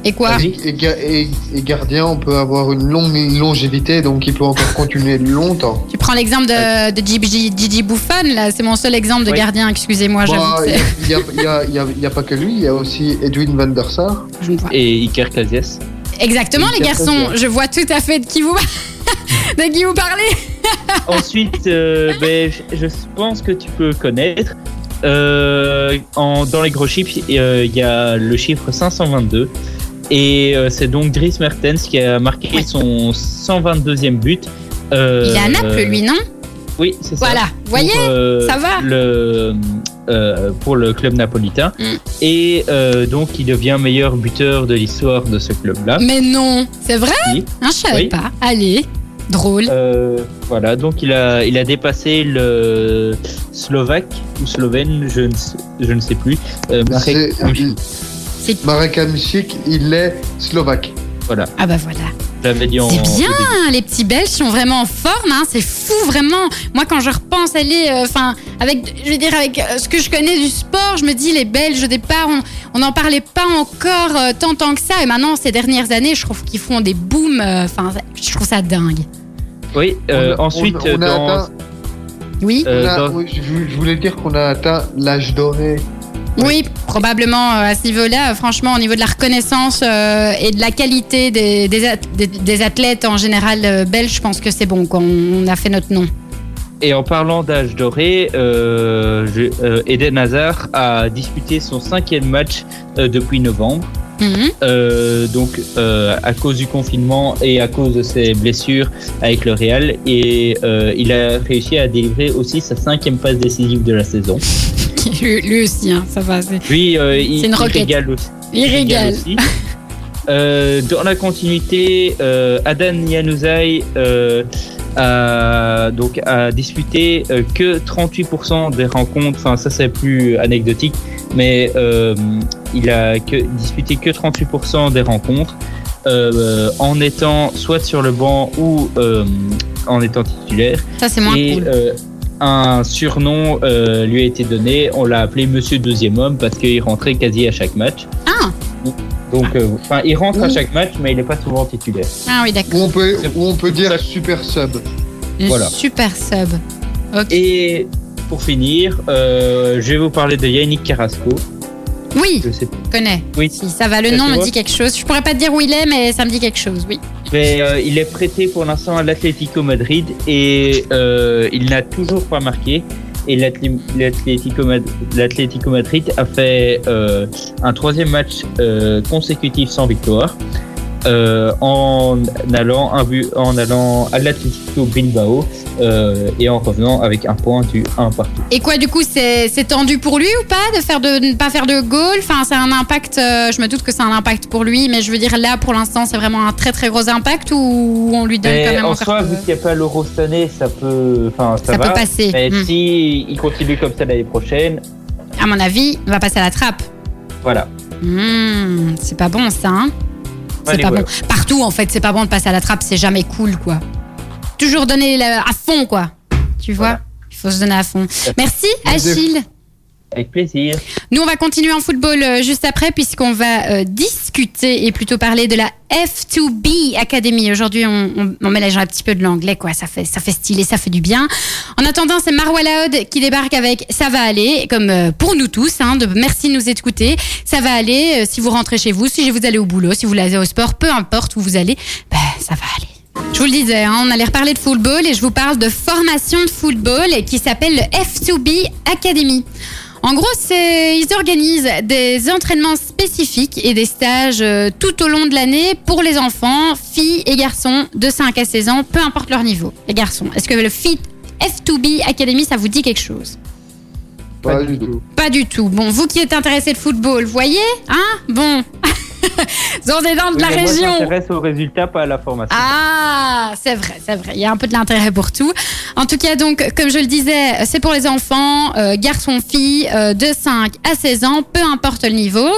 Et 0.07 0.13
quoi 0.13 0.37
et 0.39 0.73
ga- 0.73 0.95
et- 0.99 1.27
et 1.55 1.61
gardien, 1.63 2.05
on 2.05 2.15
peut 2.17 2.37
avoir 2.37 2.71
une 2.71 2.83
longue 2.87 3.15
longévité, 3.39 4.03
donc 4.03 4.27
il 4.27 4.35
peut 4.35 4.43
encore 4.45 4.73
continuer 4.75 5.17
longtemps. 5.17 5.83
Tu 5.89 5.97
prends 5.97 6.13
l'exemple 6.13 6.45
de, 6.45 6.91
de 6.91 7.01
Gigi, 7.05 7.51
Gigi 7.57 7.81
Buffon, 7.81 8.21
là, 8.35 8.51
c'est 8.51 8.61
mon 8.61 8.75
seul 8.75 8.93
exemple 8.93 9.25
de 9.25 9.31
Oui. 9.31 9.37
gardien, 9.37 9.67
excusez-moi, 9.67 10.25
Bah, 10.27 10.57
Il 10.63 11.37
n'y 11.39 11.47
a, 11.47 12.07
a- 12.07 12.09
pas 12.11 12.21
que 12.21 12.35
lui, 12.35 12.53
il 12.53 12.59
y 12.59 12.67
a 12.67 12.73
aussi 12.75 13.17
Edwin 13.23 13.57
van 13.57 13.65
der 13.65 13.89
Sar. 13.89 14.27
Et 14.71 15.01
Iker 15.05 15.31
Casillas. 15.31 15.79
Exactement, 16.19 16.67
les 16.77 16.83
garçons, 16.85 17.29
je 17.35 17.45
vois 17.47 17.67
tout 17.67 17.85
à 17.89 17.99
fait 17.99 18.19
de 18.19 18.25
qui 18.25 18.41
vous, 18.41 18.55
de 19.57 19.71
qui 19.73 19.83
vous 19.83 19.93
parlez. 19.93 20.23
Ensuite, 21.07 21.67
euh, 21.67 22.13
ben, 22.19 22.51
je 22.71 22.87
pense 23.15 23.41
que 23.41 23.51
tu 23.51 23.69
peux 23.77 23.93
connaître. 23.93 24.55
Euh, 25.03 25.97
en, 26.15 26.45
dans 26.45 26.63
les 26.63 26.71
gros 26.71 26.87
chiffres, 26.87 27.19
euh, 27.29 27.63
il 27.65 27.75
y 27.75 27.81
a 27.81 28.17
le 28.17 28.37
chiffre 28.37 28.71
522. 28.71 29.49
Et 30.09 30.55
euh, 30.55 30.69
c'est 30.69 30.87
donc 30.87 31.11
Dries 31.11 31.35
Mertens 31.39 31.81
qui 31.89 31.99
a 31.99 32.19
marqué 32.19 32.49
Ouais. 32.55 32.63
son 32.63 33.11
122e 33.11 34.17
but. 34.17 34.47
Euh, 34.93 35.25
Il 35.27 35.35
est 35.35 35.39
à 35.39 35.49
Naples, 35.49 35.81
lui, 35.83 36.01
non? 36.01 36.13
Oui, 36.79 36.95
c'est 37.01 37.15
ça. 37.17 37.25
Voilà, 37.25 37.41
vous 37.65 37.69
voyez 37.69 37.91
euh, 38.07 38.47
ça 38.47 38.57
va. 38.57 38.81
le, 38.83 39.53
euh, 40.09 40.51
Pour 40.61 40.75
le 40.75 40.93
club 40.93 41.13
napolitain. 41.13 41.71
Mm. 41.79 41.83
Et 42.21 42.65
euh, 42.69 43.05
donc, 43.05 43.37
il 43.39 43.45
devient 43.45 43.77
meilleur 43.79 44.15
buteur 44.17 44.67
de 44.67 44.73
l'histoire 44.75 45.23
de 45.23 45.39
ce 45.39 45.53
club-là. 45.53 45.97
Mais 46.01 46.21
non, 46.21 46.67
c'est 46.81 46.97
vrai 46.97 47.13
Oui. 47.33 47.45
Hein, 47.61 47.67
Je 47.69 47.73
savais 47.73 47.95
Oui. 48.03 48.07
pas. 48.09 48.31
Allez, 48.41 48.85
drôle. 49.29 49.65
Euh, 49.69 50.17
voilà, 50.47 50.75
donc 50.75 51.01
il 51.01 51.11
a, 51.11 51.43
il 51.45 51.57
a 51.57 51.63
dépassé 51.63 52.23
le 52.23 53.13
Slovaque 53.51 54.13
ou 54.41 54.45
Slovène, 54.45 55.07
je 55.13 55.21
ne 55.21 55.33
sais, 55.35 55.57
je 55.79 55.91
ne 55.93 55.99
sais 55.99 56.15
plus. 56.15 56.37
Euh, 56.71 56.83
Marek 56.89 57.33
C'est- 57.33 57.43
Hamšík. 57.43 58.63
Marek 58.65 58.97
Hamšík, 58.99 59.55
il 59.67 59.91
est 59.93 60.15
slovaque. 60.37 60.91
Voilà, 61.27 61.45
Ah 61.57 61.65
bah 61.65 61.77
voilà. 61.77 62.05
J'avais 62.45 62.67
dit 62.67 62.79
en. 62.79 62.89
C'est 62.89 63.01
bien, 63.17 63.71
les 63.71 63.81
petits 63.81 64.03
Belges 64.03 64.27
sont 64.29 64.49
vraiment 64.49 64.81
en 64.81 64.85
forme, 64.85 65.31
hein, 65.31 65.43
c'est 65.49 65.61
fou 65.61 65.93
vraiment. 66.05 66.47
Moi 66.73 66.85
quand 66.87 66.99
je 66.99 67.09
repense 67.09 67.55
à 67.55 67.61
les, 67.63 67.87
euh, 67.89 68.03
enfin 68.03 68.35
avec, 68.59 69.01
je 69.05 69.11
veux 69.11 69.17
dire 69.17 69.33
avec 69.35 69.57
euh, 69.59 69.77
ce 69.77 69.89
que 69.89 69.99
je 69.99 70.09
connais 70.09 70.37
du 70.37 70.47
sport, 70.49 70.97
je 70.97 71.05
me 71.05 71.13
dis 71.13 71.31
les 71.33 71.45
Belges 71.45 71.83
au 71.83 71.87
départ, 71.87 72.27
on 72.73 72.79
n'en 72.79 72.91
parlait 72.91 73.21
pas 73.21 73.45
encore 73.57 74.15
euh, 74.15 74.31
tant 74.39 74.53
tant 74.55 74.75
que 74.75 74.81
ça, 74.81 75.01
et 75.01 75.05
maintenant 75.05 75.35
ces 75.35 75.51
dernières 75.51 75.91
années, 75.91 76.15
je 76.15 76.21
trouve 76.21 76.43
qu'ils 76.43 76.59
font 76.59 76.81
des 76.81 76.93
booms, 76.93 77.41
euh, 77.41 77.65
enfin 77.65 77.91
je 78.15 78.31
trouve 78.31 78.47
ça 78.47 78.61
dingue. 78.61 78.99
Oui, 79.75 79.97
euh, 80.11 80.35
On 80.39 80.43
ensuite, 80.45 80.75
on, 80.85 80.93
on 80.95 80.97
dans, 80.97 81.27
atteint, 81.39 81.49
Oui, 82.41 82.63
euh, 82.67 82.85
dans- 83.09 83.25
je 83.27 83.75
voulais 83.75 83.95
dire 83.97 84.15
qu'on 84.15 84.33
a 84.33 84.43
atteint 84.49 84.83
l'âge 84.97 85.33
doré. 85.33 85.77
Oui, 86.37 86.63
probablement 86.87 87.51
euh, 87.53 87.71
à 87.71 87.75
ce 87.75 87.83
niveau-là, 87.85 88.35
franchement 88.35 88.75
au 88.75 88.79
niveau 88.79 88.93
de 88.95 88.99
la 88.99 89.05
reconnaissance 89.05 89.81
euh, 89.83 90.33
et 90.39 90.51
de 90.51 90.59
la 90.59 90.71
qualité 90.71 91.31
des, 91.31 91.67
des, 91.67 91.85
at- 91.87 91.95
des- 92.17 92.27
des 92.27 92.61
athlètes 92.61 93.05
en 93.05 93.17
général 93.17 93.59
euh, 93.63 93.85
belges, 93.85 94.13
je 94.15 94.21
pense 94.21 94.39
que 94.41 94.51
c'est 94.51 94.65
bon, 94.65 94.85
quoi. 94.85 94.99
On, 94.99 95.43
on 95.43 95.47
a 95.47 95.55
fait 95.55 95.69
notre 95.69 95.91
nom. 95.93 96.05
et 96.81 96.93
en 96.93 97.03
parlant 97.03 97.41
d'âge 97.41 97.75
doré, 97.75 98.29
euh, 98.35 99.25
je- 99.33 99.49
euh, 99.63 99.81
Eden 99.87 100.17
Hazard 100.17 100.67
a 100.73 101.09
disputé 101.09 101.59
son 101.61 101.79
cinquième 101.79 102.25
match 102.25 102.65
euh, 102.97 103.07
depuis 103.07 103.39
novembre. 103.39 103.87
Mhm. 104.21 104.51
Donc 105.33 105.59
à 106.23 106.33
cause 106.33 106.55
du 106.57 106.67
confinement 106.67 107.35
et 107.41 107.59
à 107.59 107.67
cause 107.67 107.93
de 107.95 108.01
ses 108.01 108.33
blessures 108.33 108.89
avec 109.21 109.43
le 109.43 109.51
Real 109.53 109.95
et 110.05 110.55
il 110.95 111.11
a 111.11 111.37
réussi 111.39 111.77
à 111.77 111.89
délivrer 111.89 112.31
aussi 112.31 112.61
sa 112.61 112.77
cinquième 112.77 113.17
passe 113.17 113.35
décisive 113.35 113.83
de 113.83 113.93
la 113.93 114.05
saison. 114.05 114.37
lui, 115.21 115.41
lui 115.41 115.63
aussi, 115.63 115.91
hein, 115.91 116.03
ça 116.09 116.21
va. 116.21 116.41
c'est- 116.41 116.67
Lui, 116.69 116.97
euh, 116.97 117.17
il, 117.19 117.45
une 117.45 117.51
il 117.51 117.55
roquette. 117.55 117.73
régale 117.73 118.09
aussi. 118.09 118.27
Il 118.53 118.65
régale. 118.69 119.13
aussi. 119.13 119.35
Euh, 120.27 120.81
dans 120.81 121.03
la 121.03 121.15
continuité, 121.15 122.15
euh, 122.19 122.57
Adan 122.65 122.95
Januzaj 123.07 123.81
euh, 123.95 124.43
a, 124.95 125.91
donc, 125.91 126.19
a 126.25 126.51
disputé 126.51 127.21
euh, 127.29 127.43
que 127.53 127.77
38% 127.77 128.75
des 128.75 128.87
rencontres, 128.87 129.37
enfin 129.39 129.55
ça 129.55 129.69
c'est 129.69 129.89
plus 129.89 130.35
anecdotique, 130.37 130.95
mais 131.35 131.71
euh, 131.75 132.15
il 132.73 132.89
a 132.89 133.19
que, 133.19 133.35
disputé 133.55 133.97
que 133.97 134.09
38% 134.09 134.91
des 134.93 135.01
rencontres 135.01 135.55
euh, 136.07 136.71
en 136.79 136.99
étant 137.01 137.51
soit 137.53 137.83
sur 137.85 138.01
le 138.01 138.11
banc 138.11 138.51
ou 138.57 138.89
euh, 138.97 139.25
en 139.85 140.01
étant 140.01 140.23
titulaire. 140.23 140.79
Ça, 140.97 141.07
c'est 141.07 141.21
moins 141.21 141.35
Et 141.35 141.53
cool. 141.53 141.67
euh, 141.67 141.93
un 142.41 142.83
surnom 142.83 143.59
euh, 143.63 144.05
lui 144.05 144.21
a 144.21 144.25
été 144.25 144.43
donné, 144.43 144.89
on 144.93 145.05
l'a 145.05 145.21
appelé 145.21 145.47
Monsieur 145.47 145.79
Deuxième 145.79 146.17
Homme 146.17 146.37
parce 146.37 146.57
qu'il 146.57 146.81
rentrait 146.81 147.15
quasi 147.15 147.47
à 147.47 147.51
chaque 147.51 147.75
match. 147.75 148.07
Ah, 148.25 148.51
Donc, 149.31 149.55
euh, 149.55 149.67
enfin, 149.81 150.01
il 150.03 150.15
rentre 150.15 150.41
à 150.43 150.49
chaque 150.49 150.73
match, 150.73 150.93
mais 150.99 151.11
il 151.11 151.17
n'est 151.17 151.23
pas 151.23 151.37
souvent 151.41 151.65
titulaire. 151.65 152.05
ah 152.27 152.41
oui, 152.43 152.49
Ou 152.49 152.53
d'accord. 152.53 152.81
on 152.83 152.89
peut, 152.89 153.17
ou 153.35 153.45
on 153.47 153.55
peut 153.55 153.71
dire 153.71 153.97
super 153.99 154.43
sub. 154.43 154.71
Le 155.39 155.47
voilà. 155.47 155.67
Super 155.67 156.15
sub. 156.15 156.49
Ok. 157.17 157.27
Et 157.31 157.87
pour 158.29 158.41
finir, 158.41 158.99
euh, 159.09 159.79
je 159.81 159.91
vais 159.91 159.97
vous 159.97 160.09
parler 160.09 160.37
de 160.37 160.47
Yannick 160.47 160.83
Carrasco. 160.83 161.29
Oui, 162.17 162.41
Je 162.45 162.51
sais, 162.51 162.67
je 162.85 162.91
connais. 162.91 163.23
Oui. 163.37 163.49
Si 163.51 163.69
ça 163.69 163.87
va, 163.89 164.01
le 164.01 164.09
Ça, 164.09 164.15
nom 164.17 164.27
me 164.29 164.41
dit 164.43 164.51
quelque 164.51 164.71
chose. 164.71 164.97
Je 164.97 165.05
pourrais 165.05 165.21
pas 165.21 165.31
te 165.33 165.37
dire 165.37 165.53
où 165.53 165.59
il 165.59 165.71
est, 165.73 165.85
mais 165.85 166.13
ça 166.13 166.23
me 166.23 166.29
dit 166.29 166.39
quelque 166.39 166.57
chose, 166.59 166.85
oui. 166.89 166.99
Mais 167.31 167.61
euh, 167.61 167.79
il 167.79 167.97
est 167.97 168.11
prêté 168.11 168.47
pour 168.47 168.65
l'instant 168.65 168.97
à 168.97 169.03
l'Atlético 169.03 169.63
Madrid 169.63 170.05
et 170.27 170.85
euh, 170.91 171.49
il 171.51 171.69
n'a 171.69 171.81
toujours 171.81 172.23
pas 172.25 172.39
marqué. 172.39 172.83
Et 173.27 173.37
l'Atlético 173.37 174.63
Madrid 175.71 176.13
a 176.15 176.25
fait 176.25 176.81
euh, 176.85 177.25
un 177.63 177.73
troisième 177.73 178.09
match 178.09 178.43
euh, 178.59 179.01
consécutif 179.09 179.69
sans 179.69 179.87
victoire. 179.87 180.37
Euh, 181.05 181.51
en 181.61 182.17
allant 182.53 182.93
un 182.93 183.03
but, 183.03 183.27
en 183.35 183.57
allant 183.57 184.07
à 184.11 184.19
l'Atlético 184.19 184.85
Bilbao 184.85 185.45
euh, 185.81 186.29
et 186.39 186.49
en 186.49 186.59
revenant 186.59 187.01
avec 187.01 187.25
un 187.25 187.33
point 187.35 187.61
du 187.61 187.83
1 187.97 188.11
partout. 188.11 188.41
Et 188.51 188.59
quoi, 188.59 188.77
du 188.77 188.87
coup, 188.87 189.01
c'est 189.07 189.47
c'est 189.49 189.65
tendu 189.65 189.97
pour 189.99 190.17
lui 190.19 190.27
ou 190.41 190.47
pas 190.47 190.77
de 190.77 190.81
faire 190.83 190.99
de 190.99 191.19
ne 191.19 191.33
pas 191.35 191.49
faire 191.49 191.65
de 191.65 191.81
goal? 191.81 192.17
Enfin, 192.19 192.43
c'est 192.47 192.55
un 192.55 192.71
impact. 192.71 193.17
euh, 193.17 193.51
je 193.51 193.61
me 193.61 193.67
doute 193.67 193.81
que 193.83 193.91
c'est 193.91 194.01
un 194.03 194.11
impact 194.11 194.47
pour 194.47 194.63
lui, 194.63 194.87
mais 194.89 195.01
je 195.01 195.11
veux 195.11 195.17
dire 195.17 195.37
là, 195.37 195.57
pour 195.57 195.73
l'instant, 195.73 196.05
c'est 196.05 196.17
vraiment 196.17 196.47
un 196.47 196.53
très 196.53 196.71
très 196.71 196.89
gros 196.89 197.07
impact 197.09 197.51
ou 197.51 198.11
on 198.13 198.25
lui 198.25 198.39
donne 198.39 198.51
quand 198.51 198.57
Mais 198.57 198.75
même 198.75 198.85
en 198.85 198.89
encore. 198.91 199.03
soi, 199.05 199.19
peu- 199.19 199.25
vu 199.25 199.35
qu'il 199.45 199.53
n'y 199.53 199.59
a 199.59 199.63
pas 199.63 199.75
l'Euro 199.75 200.03
cette 200.05 200.19
année, 200.19 200.49
ça 200.57 200.67
peut, 200.69 201.31
enfin, 201.33 201.55
ça, 201.57 201.73
ça 201.73 201.77
va. 201.77 201.87
peut 201.89 201.93
passer. 201.93 202.29
Mais 202.33 202.49
Hmm. 202.49 202.63
si 202.65 203.25
il 203.29 203.39
continue 203.39 203.77
comme 203.77 203.91
ça 203.97 204.05
l'année 204.05 204.23
prochaine, 204.23 204.81
À 205.41 205.45
mon 205.47 205.59
avis, 205.59 205.97
il 206.05 206.09
va 206.11 206.19
passer 206.19 206.39
à 206.39 206.43
la 206.43 206.51
trappe. 206.51 206.81
voilà. 207.43 207.67
Hmm, 208.01 208.95
c'est 209.01 209.17
pas 209.17 209.29
bon 209.29 209.49
ça. 209.49 209.69
Hein 209.69 209.89
c'est 210.65 210.77
pas 210.79 210.91
bon. 210.91 211.03
Partout 211.27 211.63
en 211.63 211.71
fait, 211.71 211.91
c'est 211.91 211.99
pas 211.99 212.11
bon 212.11 212.23
de 212.23 212.29
passer 212.29 212.49
à 212.49 212.51
la 212.51 212.61
trappe, 212.61 212.83
c'est 212.83 212.97
jamais 212.97 213.23
cool 213.23 213.57
quoi. 213.57 213.79
Toujours 214.57 214.85
donner 214.85 215.21
à 215.23 215.51
fond 215.53 215.85
quoi. 215.85 216.11
Tu 216.61 216.73
vois? 216.73 216.87
Voilà. 216.87 217.01
Il 217.31 217.37
faut 217.37 217.51
se 217.51 217.59
donner 217.59 217.75
à 217.75 217.83
fond. 217.83 218.07
Merci 218.37 218.67
Achille. 218.85 219.43
Avec 220.15 220.31
plaisir. 220.31 220.77
Nous, 221.11 221.21
on 221.21 221.25
va 221.25 221.35
continuer 221.35 221.73
en 221.73 221.81
football 221.81 222.23
euh, 222.23 222.41
juste 222.41 222.63
après, 222.63 222.91
puisqu'on 222.91 223.33
va 223.33 223.69
euh, 223.69 223.83
discuter 223.83 224.85
et 224.85 224.91
plutôt 224.93 225.17
parler 225.17 225.47
de 225.47 225.55
la 225.55 225.69
F2B 225.91 226.97
Academy. 226.97 227.51
Aujourd'hui, 227.51 227.85
on, 227.85 228.49
mélange 228.49 228.77
un 228.77 228.85
petit 228.85 229.03
peu 229.03 229.13
de 229.13 229.21
l'anglais, 229.21 229.57
quoi. 229.57 229.73
Ça 229.73 229.87
fait, 229.87 230.05
ça 230.05 230.21
fait 230.21 230.31
stylé, 230.31 230.63
ça 230.63 230.77
fait 230.77 230.89
du 230.89 231.01
bien. 231.01 231.27
En 231.77 231.85
attendant, 231.85 232.15
c'est 232.23 232.31
Marwa 232.31 232.63
Laoud 232.63 233.09
qui 233.09 233.19
débarque 233.19 233.53
avec 233.53 233.85
Ça 233.89 234.07
va 234.09 234.21
aller, 234.21 234.67
comme 234.69 234.89
euh, 234.89 235.11
pour 235.11 235.35
nous 235.35 235.49
tous. 235.49 235.81
Hein, 235.81 235.97
merci 236.15 236.47
de 236.47 236.53
nous 236.53 236.69
écouter. 236.69 237.17
Ça 237.43 237.59
va 237.59 237.73
aller 237.73 238.25
si 238.25 238.39
vous 238.39 238.51
rentrez 238.51 238.77
chez 238.77 238.93
vous, 238.93 239.07
si 239.07 239.29
vous 239.31 239.45
allez 239.45 239.57
au 239.57 239.65
boulot, 239.65 239.93
si 239.93 240.05
vous 240.05 240.17
allez 240.17 240.37
au 240.37 240.45
sport, 240.45 240.75
peu 240.75 240.89
importe 240.89 241.35
où 241.35 241.41
vous 241.41 241.57
allez, 241.57 241.75
ben, 242.09 242.17
ça 242.39 242.55
va 242.55 242.63
aller. 242.77 242.95
Je 243.33 243.39
vous 243.39 243.45
le 243.45 243.51
disais, 243.51 243.83
hein, 243.83 243.95
on 244.01 244.11
allait 244.11 244.23
reparler 244.23 244.53
de 244.53 244.59
football 244.59 245.05
et 245.05 245.13
je 245.13 245.21
vous 245.21 245.31
parle 245.31 245.57
de 245.57 245.69
formation 245.69 246.41
de 246.43 246.49
football 246.49 247.25
qui 247.25 247.37
s'appelle 247.37 247.75
le 247.75 247.81
F2B 247.81 248.65
Academy. 248.91 249.43
En 250.05 250.13
gros, 250.13 250.27
ils 250.51 251.07
organisent 251.15 251.67
des 251.81 252.29
entraînements 252.29 252.75
spécifiques 252.75 253.59
et 253.65 253.73
des 253.73 253.85
stages 253.85 254.39
euh, 254.39 254.69
tout 254.77 255.01
au 255.01 255.07
long 255.07 255.25
de 255.25 255.33
l'année 255.33 255.73
pour 255.87 256.03
les 256.03 256.19
enfants, 256.19 256.75
filles 256.75 257.23
et 257.25 257.35
garçons 257.35 257.87
de 257.95 258.11
5 258.11 258.37
à 258.37 258.45
16 258.45 258.69
ans, 258.69 258.83
peu 258.83 258.99
importe 258.99 259.31
leur 259.31 259.41
niveau. 259.41 259.73
Les 259.87 259.95
garçons, 259.95 260.27
est-ce 260.35 260.47
que 260.47 260.53
le 260.53 260.69
Fit 260.69 260.99
F2B 261.41 262.07
Academy, 262.07 262.45
ça 262.45 262.55
vous 262.55 262.67
dit 262.67 262.83
quelque 262.83 263.01
chose? 263.01 263.39
Pas 264.43 264.63
du 264.63 264.77
tout. 264.77 265.01
Pas 265.15 265.31
du 265.31 265.47
tout. 265.47 265.69
Bon, 265.69 265.89
vous 265.89 266.05
qui 266.05 266.19
êtes 266.19 266.33
intéressé 266.33 266.73
de 266.73 266.77
football, 266.77 267.25
voyez 267.25 267.57
Hein? 267.89 268.19
Bon. 268.29 268.63
Vous 269.83 270.07
êtes 270.07 270.17
dans 270.17 270.31
de 270.31 270.41
la 270.41 270.49
mais 270.49 270.55
moi, 270.55 270.71
région. 270.71 270.93
Je 270.95 271.03
m'intéresse 271.03 271.29
aux 271.29 271.39
résultats, 271.39 271.87
pas 271.87 272.03
à 272.03 272.05
la 272.05 272.17
formation. 272.17 272.55
Ah, 272.57 273.53
c'est 273.61 273.75
vrai, 273.75 273.99
c'est 274.05 274.15
vrai. 274.15 274.33
Il 274.35 274.41
y 274.41 274.45
a 274.45 274.51
un 274.51 274.57
peu 274.57 274.67
de 274.67 274.73
l'intérêt 274.73 275.11
pour 275.11 275.31
tout. 275.31 275.51
En 275.95 276.05
tout 276.05 276.17
cas, 276.17 276.35
donc, 276.35 276.67
comme 276.75 276.89
je 276.89 276.99
le 276.99 277.05
disais, 277.05 277.65
c'est 277.65 277.79
pour 277.79 277.93
les 277.93 278.07
enfants, 278.07 278.75
euh, 278.75 278.95
garçons, 278.97 279.39
filles, 279.47 279.89
euh, 279.93 280.13
de 280.13 280.27
5 280.27 280.73
à 280.89 280.95
16 280.95 281.23
ans, 281.23 281.41
peu 281.41 281.61
importe 281.61 282.03
le 282.03 282.09
niveau. 282.09 282.49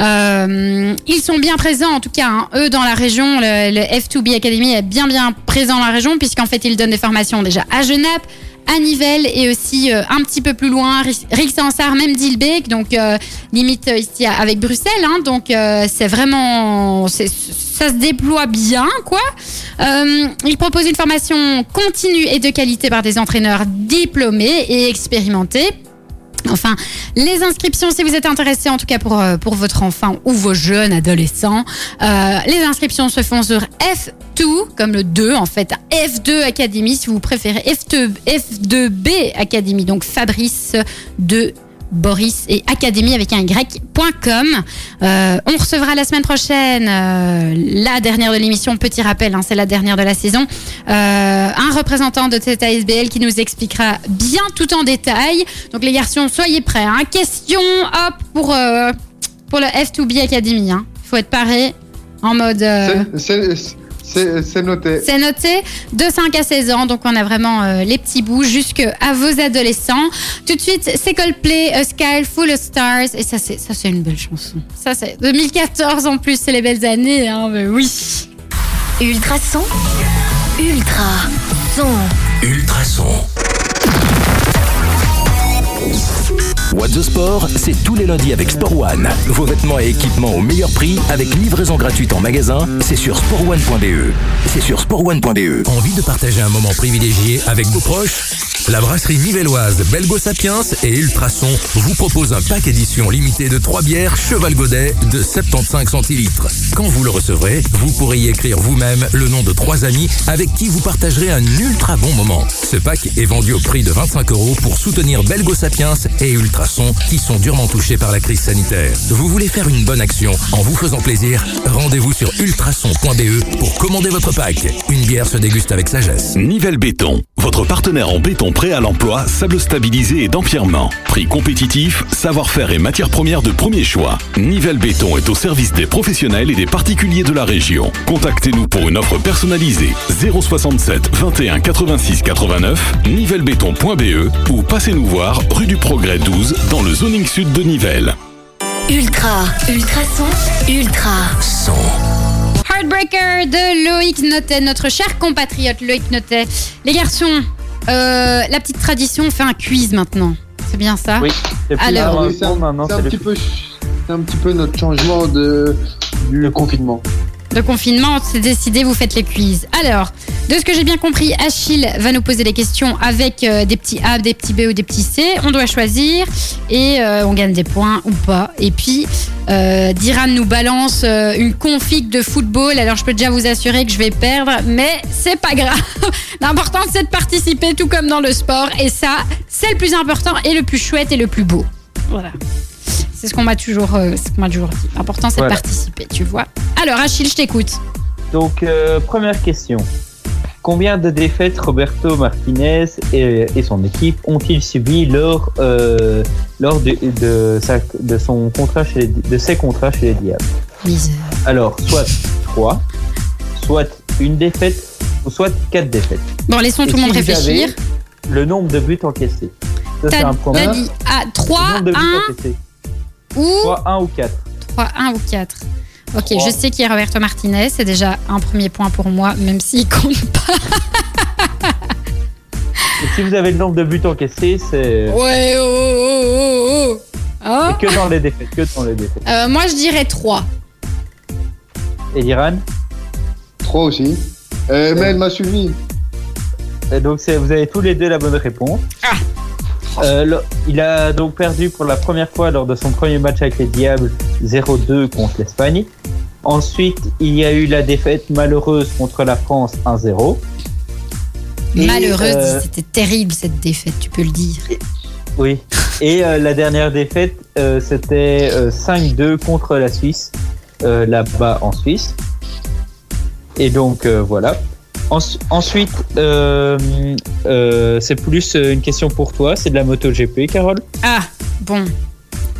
Euh, 0.00 0.94
ils 1.06 1.20
sont 1.20 1.38
bien 1.38 1.56
présents, 1.56 1.92
en 1.92 2.00
tout 2.00 2.10
cas, 2.10 2.28
hein, 2.28 2.48
eux, 2.56 2.70
dans 2.70 2.82
la 2.82 2.94
région. 2.94 3.40
Le, 3.40 3.74
le 3.74 3.80
F2B 3.80 4.36
Academy 4.36 4.74
est 4.74 4.82
bien, 4.82 5.06
bien 5.06 5.32
présent 5.46 5.78
dans 5.78 5.86
la 5.86 5.92
région, 5.92 6.18
puisqu'en 6.18 6.46
fait, 6.46 6.64
ils 6.64 6.76
donnent 6.76 6.90
des 6.90 6.98
formations 6.98 7.42
déjà 7.42 7.64
à 7.70 7.82
Genappe, 7.82 8.26
à 8.66 8.78
Nivelles 8.78 9.26
et 9.34 9.50
aussi 9.50 9.92
euh, 9.92 10.02
un 10.08 10.22
petit 10.22 10.40
peu 10.40 10.54
plus 10.54 10.68
loin, 10.68 11.02
Ri- 11.02 11.26
Rixensart, 11.30 11.94
même 11.94 12.14
Dilbeek, 12.16 12.68
donc 12.68 12.92
euh, 12.94 13.16
limite 13.52 13.88
euh, 13.88 13.98
ici 13.98 14.26
avec 14.26 14.58
Bruxelles. 14.58 15.04
Hein, 15.04 15.18
donc 15.24 15.44
c'est 15.48 16.08
vraiment, 16.08 17.06
ça 17.08 17.88
se 17.88 17.94
déploie 17.94 18.46
bien, 18.46 18.88
quoi. 19.04 19.20
Il 19.80 20.56
propose 20.58 20.86
une 20.86 20.94
formation 20.94 21.64
continue 21.72 22.24
et 22.26 22.38
de 22.38 22.50
qualité 22.50 22.90
par 22.90 23.02
des 23.02 23.18
entraîneurs 23.18 23.62
diplômés 23.66 24.64
et 24.68 24.88
expérimentés. 24.88 25.68
Enfin, 26.50 26.76
les 27.16 27.42
inscriptions, 27.42 27.90
si 27.90 28.02
vous 28.02 28.14
êtes 28.14 28.26
intéressé, 28.26 28.68
en 28.68 28.76
tout 28.76 28.86
cas 28.86 28.98
pour, 28.98 29.18
euh, 29.18 29.36
pour 29.36 29.54
votre 29.54 29.82
enfant 29.82 30.16
ou 30.24 30.32
vos 30.32 30.54
jeunes 30.54 30.92
adolescents, 30.92 31.64
euh, 32.02 32.38
les 32.46 32.62
inscriptions 32.62 33.08
se 33.08 33.22
font 33.22 33.42
sur 33.42 33.60
F2, 33.80 34.44
comme 34.76 34.92
le 34.92 35.04
2 35.04 35.34
en 35.34 35.46
fait, 35.46 35.72
F2 35.90 36.42
Academy 36.42 36.96
si 36.96 37.08
vous 37.08 37.20
préférez, 37.20 37.62
F2, 37.66 38.10
F2B 38.26 39.32
Academy, 39.36 39.84
donc 39.84 40.04
Fabrice 40.04 40.76
de 41.18 41.54
Boris 41.92 42.44
et 42.48 42.64
Académie 42.66 43.14
avec 43.14 43.32
un 43.32 43.40
y.com. 43.40 44.46
Euh, 45.02 45.38
on 45.46 45.56
recevra 45.56 45.94
la 45.94 46.04
semaine 46.04 46.22
prochaine 46.22 46.86
euh, 46.88 47.54
la 47.56 48.00
dernière 48.00 48.32
de 48.32 48.38
l'émission. 48.38 48.76
Petit 48.76 49.02
rappel, 49.02 49.34
hein, 49.34 49.40
c'est 49.46 49.54
la 49.54 49.66
dernière 49.66 49.96
de 49.96 50.02
la 50.02 50.14
saison. 50.14 50.46
Euh, 50.88 51.48
un 51.56 51.76
représentant 51.76 52.28
de 52.28 52.38
cette 52.40 52.62
ASBL 52.62 53.08
qui 53.08 53.20
nous 53.20 53.40
expliquera 53.40 53.98
bien 54.08 54.42
tout 54.56 54.72
en 54.74 54.82
détail. 54.82 55.44
Donc 55.72 55.84
les 55.84 55.92
garçons, 55.92 56.28
soyez 56.28 56.60
prêts. 56.60 56.84
Hein. 56.84 57.02
Question, 57.10 57.60
hop, 57.60 58.14
pour, 58.32 58.54
euh, 58.54 58.90
pour 59.48 59.60
le 59.60 59.66
F2B 59.66 60.22
Academy. 60.22 60.70
Il 60.70 61.08
faut 61.08 61.16
être 61.16 61.30
paré 61.30 61.74
en 62.22 62.34
mode... 62.34 62.64
c'est 64.04 64.62
noté. 64.62 65.00
c'est 65.04 65.18
noté 65.18 65.62
de 65.92 66.04
5 66.04 66.34
à 66.36 66.42
16 66.42 66.70
ans, 66.70 66.86
donc 66.86 67.00
on 67.04 67.16
a 67.16 67.24
vraiment 67.24 67.62
euh, 67.62 67.84
les 67.84 67.98
petits 67.98 68.22
bouts 68.22 68.44
jusqu'à 68.44 68.94
vos 69.14 69.40
adolescents. 69.40 70.10
Tout 70.46 70.54
de 70.54 70.60
suite, 70.60 70.90
c'est 71.02 71.14
Coldplay, 71.14 71.72
A 71.72 71.84
Sky 71.84 72.24
Full 72.24 72.50
of 72.50 72.60
Stars, 72.60 73.14
et 73.14 73.22
ça 73.22 73.38
c'est 73.38 73.58
ça 73.58 73.74
c'est 73.74 73.88
une 73.88 74.02
belle 74.02 74.18
chanson. 74.18 74.56
Ça 74.80 74.94
c'est 74.94 75.16
2014 75.20 76.06
en 76.06 76.18
plus, 76.18 76.38
c'est 76.40 76.52
les 76.52 76.62
belles 76.62 76.84
années, 76.84 77.28
hein, 77.28 77.48
mais 77.50 77.66
oui. 77.66 77.90
Ultrason. 79.00 79.64
Ultra. 80.58 81.28
Son. 81.76 82.46
Ultrason. 82.46 83.24
What 86.74 86.88
the 86.88 87.02
Sport, 87.02 87.48
c'est 87.54 87.84
tous 87.84 87.94
les 87.94 88.04
lundis 88.04 88.32
avec 88.32 88.50
Sport 88.50 88.76
One. 88.76 89.08
Vos 89.28 89.44
vêtements 89.44 89.78
et 89.78 89.90
équipements 89.90 90.34
au 90.34 90.40
meilleur 90.40 90.70
prix 90.72 90.98
avec 91.08 91.32
livraison 91.36 91.76
gratuite 91.76 92.12
en 92.12 92.20
magasin, 92.20 92.66
c'est 92.80 92.96
sur 92.96 93.16
sportone.be. 93.16 94.12
C'est 94.52 94.60
sur 94.60 94.80
sportone.be. 94.80 95.68
Envie 95.68 95.94
de 95.94 96.02
partager 96.02 96.40
un 96.40 96.48
moment 96.48 96.72
privilégié 96.76 97.40
avec 97.46 97.66
vos 97.68 97.80
proches? 97.80 98.32
La 98.68 98.80
brasserie 98.80 99.18
nivelloise 99.18 99.84
Belgo 99.90 100.18
Sapiens 100.18 100.62
et 100.82 100.98
Ultrason 100.98 101.50
vous 101.74 101.94
propose 101.94 102.32
un 102.32 102.40
pack 102.40 102.66
édition 102.66 103.10
limitée 103.10 103.50
de 103.50 103.58
3 103.58 103.82
bières 103.82 104.16
Cheval 104.16 104.54
Godet 104.54 104.94
de 105.12 105.22
75 105.22 105.90
centilitres. 105.90 106.48
Quand 106.74 106.88
vous 106.88 107.04
le 107.04 107.10
recevrez, 107.10 107.62
vous 107.72 107.92
pourrez 107.92 108.18
y 108.18 108.28
écrire 108.28 108.58
vous-même 108.58 109.06
le 109.12 109.28
nom 109.28 109.42
de 109.42 109.52
trois 109.52 109.84
amis 109.84 110.08
avec 110.28 110.52
qui 110.54 110.68
vous 110.68 110.80
partagerez 110.80 111.30
un 111.30 111.44
ultra 111.44 111.96
bon 111.96 112.12
moment. 112.14 112.46
Ce 112.48 112.76
pack 112.78 113.10
est 113.18 113.26
vendu 113.26 113.52
au 113.52 113.60
prix 113.60 113.82
de 113.82 113.92
25 113.92 114.32
euros 114.32 114.56
pour 114.62 114.78
soutenir 114.78 115.22
Belgo 115.24 115.54
Sapiens 115.54 115.94
et 116.20 116.30
Ultrason 116.30 116.63
qui 117.10 117.18
sont 117.18 117.38
durement 117.38 117.66
touchés 117.66 117.98
par 117.98 118.10
la 118.10 118.20
crise 118.20 118.40
sanitaire. 118.40 118.90
Vous 119.10 119.28
voulez 119.28 119.48
faire 119.48 119.68
une 119.68 119.84
bonne 119.84 120.00
action 120.00 120.32
en 120.52 120.62
vous 120.62 120.74
faisant 120.74 120.98
plaisir? 120.98 121.44
Rendez-vous 121.66 122.12
sur 122.12 122.30
ultrason.be 122.40 123.58
pour 123.58 123.74
commander 123.74 124.08
votre 124.08 124.32
pack. 124.32 124.66
Une 124.88 125.04
bière 125.04 125.26
se 125.26 125.36
déguste 125.36 125.72
avec 125.72 125.88
sagesse. 125.88 126.36
Nivelle 126.36 126.78
Béton, 126.78 127.22
votre 127.36 127.66
partenaire 127.66 128.08
en 128.08 128.18
béton 128.18 128.50
prêt 128.50 128.72
à 128.72 128.80
l'emploi, 128.80 129.26
sable 129.26 129.60
stabilisé 129.60 130.24
et 130.24 130.28
d'empierrement. 130.28 130.88
Prix 131.04 131.26
compétitif, 131.26 132.02
savoir-faire 132.12 132.70
et 132.70 132.78
matières 132.78 133.10
premières 133.10 133.42
de 133.42 133.50
premier 133.50 133.84
choix. 133.84 134.16
Nivelle 134.38 134.78
Béton 134.78 135.18
est 135.18 135.28
au 135.28 135.34
service 135.34 135.72
des 135.72 135.86
professionnels 135.86 136.50
et 136.50 136.54
des 136.54 136.66
particuliers 136.66 137.24
de 137.24 137.32
la 137.32 137.44
région. 137.44 137.92
Contactez-nous 138.06 138.68
pour 138.68 138.88
une 138.88 138.96
offre 138.96 139.18
personnalisée 139.18 139.92
067 140.18 141.14
21 141.14 141.60
86 141.60 142.22
89 142.22 142.94
nivellebéton.be 143.06 144.50
ou 144.50 144.62
passez-nous 144.62 145.04
voir 145.04 145.42
rue 145.50 145.66
du 145.66 145.76
Progrès 145.76 146.18
12 146.18 146.53
dans 146.70 146.82
le 146.82 146.94
zoning 146.94 147.26
sud 147.26 147.52
de 147.52 147.62
Nivelles. 147.62 148.14
Ultra. 148.90 149.44
Ultrason. 149.68 150.24
Ultra. 150.68 151.10
Son. 151.40 151.72
Heartbreaker 152.70 153.46
de 153.46 153.88
Loïc 153.88 154.18
Notet, 154.22 154.60
notre 154.60 154.90
cher 154.90 155.18
compatriote 155.18 155.80
Loïc 155.80 156.10
Notet. 156.10 156.46
Les 156.84 156.92
garçons, 156.92 157.42
euh, 157.88 158.40
la 158.50 158.60
petite 158.60 158.78
tradition, 158.78 159.24
on 159.26 159.30
fait 159.30 159.42
un 159.42 159.54
quiz 159.54 159.92
maintenant. 159.92 160.34
C'est 160.70 160.76
bien 160.76 160.96
ça 160.96 161.18
Oui, 161.22 161.30
c'est 161.68 161.78
Alors- 161.78 162.22
un 162.22 162.62
un, 162.62 162.78
un 162.80 163.02
petit 163.02 163.16
peu, 163.18 163.34
c'est 163.36 164.12
un 164.12 164.20
petit 164.20 164.36
peu 164.36 164.52
notre 164.52 164.78
changement 164.78 165.26
de, 165.26 165.76
du 166.30 166.50
confinement. 166.50 167.02
De 167.54 167.60
confinement, 167.60 168.18
c'est 168.20 168.40
décidé, 168.40 168.84
vous 168.84 168.94
faites 168.94 169.14
les 169.14 169.22
quiz. 169.22 169.66
Alors, 169.80 170.12
de 170.48 170.54
ce 170.54 170.62
que 170.62 170.74
j'ai 170.74 170.84
bien 170.84 170.96
compris, 170.96 171.32
Achille 171.34 171.88
va 171.98 172.10
nous 172.12 172.20
poser 172.20 172.42
des 172.42 172.52
questions 172.52 172.96
avec 173.00 173.44
euh, 173.44 173.64
des 173.64 173.76
petits 173.76 174.00
A, 174.04 174.18
des 174.18 174.34
petits 174.34 174.52
B 174.52 174.62
ou 174.68 174.72
des 174.72 174.82
petits 174.82 175.02
C. 175.02 175.22
On 175.44 175.52
doit 175.52 175.66
choisir 175.66 176.26
et 176.68 177.00
euh, 177.00 177.26
on 177.26 177.32
gagne 177.32 177.52
des 177.52 177.64
points 177.64 178.02
ou 178.04 178.10
pas. 178.10 178.50
Et 178.58 178.72
puis, 178.72 179.06
euh, 179.48 179.92
Diran 179.92 180.26
nous 180.26 180.44
balance 180.44 181.02
euh, 181.04 181.34
une 181.36 181.54
config 181.54 182.08
de 182.08 182.22
football. 182.22 182.78
Alors, 182.78 182.96
je 182.96 183.04
peux 183.04 183.14
déjà 183.14 183.30
vous 183.30 183.46
assurer 183.46 183.86
que 183.86 183.92
je 183.92 183.98
vais 183.98 184.10
perdre, 184.10 184.52
mais 184.66 185.00
c'est 185.10 185.38
pas 185.38 185.54
grave. 185.54 185.80
L'important, 186.40 186.80
c'est 186.92 187.04
de 187.04 187.08
participer, 187.08 187.74
tout 187.74 187.86
comme 187.86 188.08
dans 188.08 188.20
le 188.20 188.32
sport. 188.32 188.68
Et 188.82 188.88
ça, 188.88 189.18
c'est 189.48 189.70
le 189.70 189.78
plus 189.78 189.94
important 189.94 190.34
et 190.44 190.54
le 190.54 190.62
plus 190.62 190.78
chouette 190.78 191.12
et 191.12 191.16
le 191.16 191.28
plus 191.28 191.44
beau. 191.44 191.64
Voilà. 192.08 192.32
C'est 193.24 193.30
ce 193.30 193.34
qu'on 193.34 193.42
m'a 193.42 193.56
toujours, 193.56 193.94
euh, 193.94 194.14
ce 194.22 194.30
qu'on 194.32 194.42
m'a 194.42 194.50
toujours 194.50 194.68
dit. 194.68 194.76
L'important, 194.94 195.30
c'est 195.30 195.38
Voilà. 195.38 195.54
de 195.56 195.60
participer, 195.62 196.06
tu 196.12 196.24
vois. 196.24 196.44
Alors, 196.82 196.98
Achille, 197.00 197.26
je 197.26 197.34
t'écoute. 197.34 197.72
Donc, 198.34 198.62
euh, 198.62 199.00
première 199.00 199.40
question. 199.40 199.78
Combien 200.60 200.98
de 200.98 201.08
défaites 201.08 201.58
Roberto 201.58 202.16
Martinez 202.18 202.84
et, 203.14 203.46
et 203.56 203.62
son 203.62 203.82
équipe 203.82 204.18
ont-ils 204.26 204.62
subi 204.62 205.06
lors, 205.06 205.50
euh, 205.58 206.22
lors 206.60 206.80
de, 206.80 206.98
de, 207.18 207.60
sa- 207.62 207.78
de 207.98 208.18
son 208.18 208.50
contrat 208.50 208.84
chez 208.84 208.98
les- 209.00 209.06
de 209.06 209.38
ses 209.38 209.56
contrats 209.56 209.90
chez 209.90 210.08
les 210.08 210.14
Diables? 210.14 210.44
Misère. 210.84 211.14
Alors, 211.46 211.76
soit 211.86 212.04
3, 212.44 212.82
soit 213.64 213.88
une 214.20 214.36
défaite, 214.36 214.76
ou 215.24 215.30
soit 215.30 215.50
4 215.70 215.88
défaites. 215.88 216.20
Bon, 216.46 216.58
laissons 216.58 216.82
Et 216.82 216.88
tout 216.88 216.96
le 216.96 217.00
monde 217.00 217.12
vous 217.12 217.16
réfléchir. 217.16 217.68
avez 217.70 217.74
Le 218.28 218.44
nombre 218.44 218.68
de 218.70 218.80
buts 218.80 218.98
encaissés. 219.02 219.50
Ça, 220.02 220.10
c'est 220.10 220.20
T'as 220.20 220.28
un 220.28 220.34
t'as 220.34 220.34
point. 220.34 220.72
dit 220.74 220.90
Le 221.24 221.32
3, 221.32 221.68
nombre 221.72 221.84
de 221.84 221.90
buts 221.92 221.96
1 221.98 222.32
encaissés. 222.32 222.54
Ou 223.36 223.46
Soit 223.62 223.82
1 223.86 223.98
ou 223.98 224.06
4. 224.08 224.32
3, 224.68 224.88
1 224.96 225.12
ou 225.12 225.20
4. 225.30 225.56
Ok, 226.16 226.26
je 226.30 226.50
sais 226.50 226.70
qui 226.70 226.82
est 226.82 226.86
Roberto 226.86 227.18
Martinez. 227.18 227.68
C'est 227.70 227.84
déjà 227.84 228.16
un 228.28 228.38
premier 228.38 228.68
point 228.68 228.90
pour 228.90 229.08
moi, 229.08 229.34
même 229.34 229.60
s'il 229.60 229.88
compte 229.88 230.24
pas. 230.30 230.54
Et 233.02 233.06
si 233.16 233.22
vous 233.22 233.34
avez 233.34 233.50
le 233.50 233.58
nombre 233.58 233.74
de 233.74 233.82
buts 233.84 234.00
encaissés, 234.04 234.58
c'est. 234.58 235.10
Ouais, 235.10 235.56
oh, 235.58 235.64
oh, 235.66 235.94
oh, 235.96 236.26
oh, 236.26 236.94
oh. 236.94 237.00
Oh. 237.46 237.70
Et 237.70 237.86
que 237.86 237.94
dans 237.94 238.08
les 238.08 238.20
défaites, 238.20 238.48
que 238.50 238.62
dans 238.74 238.84
les 238.84 238.94
défaites. 238.94 239.22
Euh, 239.28 239.48
moi, 239.48 239.66
je 239.66 239.74
dirais 239.74 240.04
3. 240.04 240.44
Et 242.16 242.22
l'Iran 242.22 242.54
3 243.58 243.84
aussi. 243.84 244.16
Euh, 244.70 244.94
mais 244.94 245.08
elle 245.08 245.18
m'a 245.18 245.28
suivi. 245.28 245.70
Et 246.92 247.00
donc 247.00 247.18
vous 247.18 247.52
avez 247.52 247.66
tous 247.66 247.80
les 247.80 247.94
deux 247.94 248.08
la 248.08 248.18
bonne 248.18 248.34
réponse. 248.36 248.80
Ah. 249.02 249.16
Euh, 250.02 250.24
le- 250.24 250.40
il 250.66 250.80
a 250.80 251.12
donc 251.12 251.34
perdu 251.36 251.70
pour 251.70 251.84
la 251.84 251.96
première 251.96 252.28
fois 252.28 252.50
lors 252.50 252.66
de 252.66 252.74
son 252.74 252.90
premier 252.90 253.18
match 253.18 253.42
avec 253.42 253.58
les 253.58 253.66
Diables 253.66 254.10
0-2 254.44 255.08
contre 255.08 255.34
l'Espagne. 255.38 255.84
Ensuite, 256.42 256.98
il 257.20 257.34
y 257.34 257.44
a 257.44 257.52
eu 257.52 257.66
la 257.66 257.82
défaite 257.82 258.28
malheureuse 258.30 258.88
contre 258.98 259.24
la 259.24 259.36
France 259.36 259.72
1-0. 259.86 260.38
Et, 261.76 261.86
Malheureuse, 261.86 262.34
euh, 262.36 262.60
c'était 262.60 262.82
terrible 262.82 263.32
cette 263.32 263.58
défaite, 263.60 263.94
tu 264.00 264.10
peux 264.10 264.22
le 264.22 264.30
dire. 264.30 264.56
Oui. 265.38 265.58
Et 266.00 266.24
euh, 266.24 266.38
la 266.38 266.54
dernière 266.54 266.92
défaite, 266.92 267.36
c'était 267.56 268.50
euh, 268.52 268.70
5-2 268.70 269.36
contre 269.38 269.76
la 269.76 269.88
Suisse, 269.88 270.30
là-bas 270.82 271.58
en 271.62 271.72
Suisse. 271.72 272.14
Et 273.56 273.70
donc 273.70 274.06
voilà. 274.06 274.56
Ens- 275.10 275.38
ensuite, 275.50 275.90
euh, 276.16 276.78
euh, 277.46 278.00
c'est 278.00 278.16
plus 278.20 278.56
euh, 278.56 278.72
une 278.72 278.80
question 278.80 279.08
pour 279.08 279.32
toi, 279.32 279.54
c'est 279.54 279.70
de 279.70 279.74
la 279.74 279.84
MotoGP, 279.84 280.46
Carole. 280.50 280.78
Ah, 281.02 281.20
bon. 281.60 281.84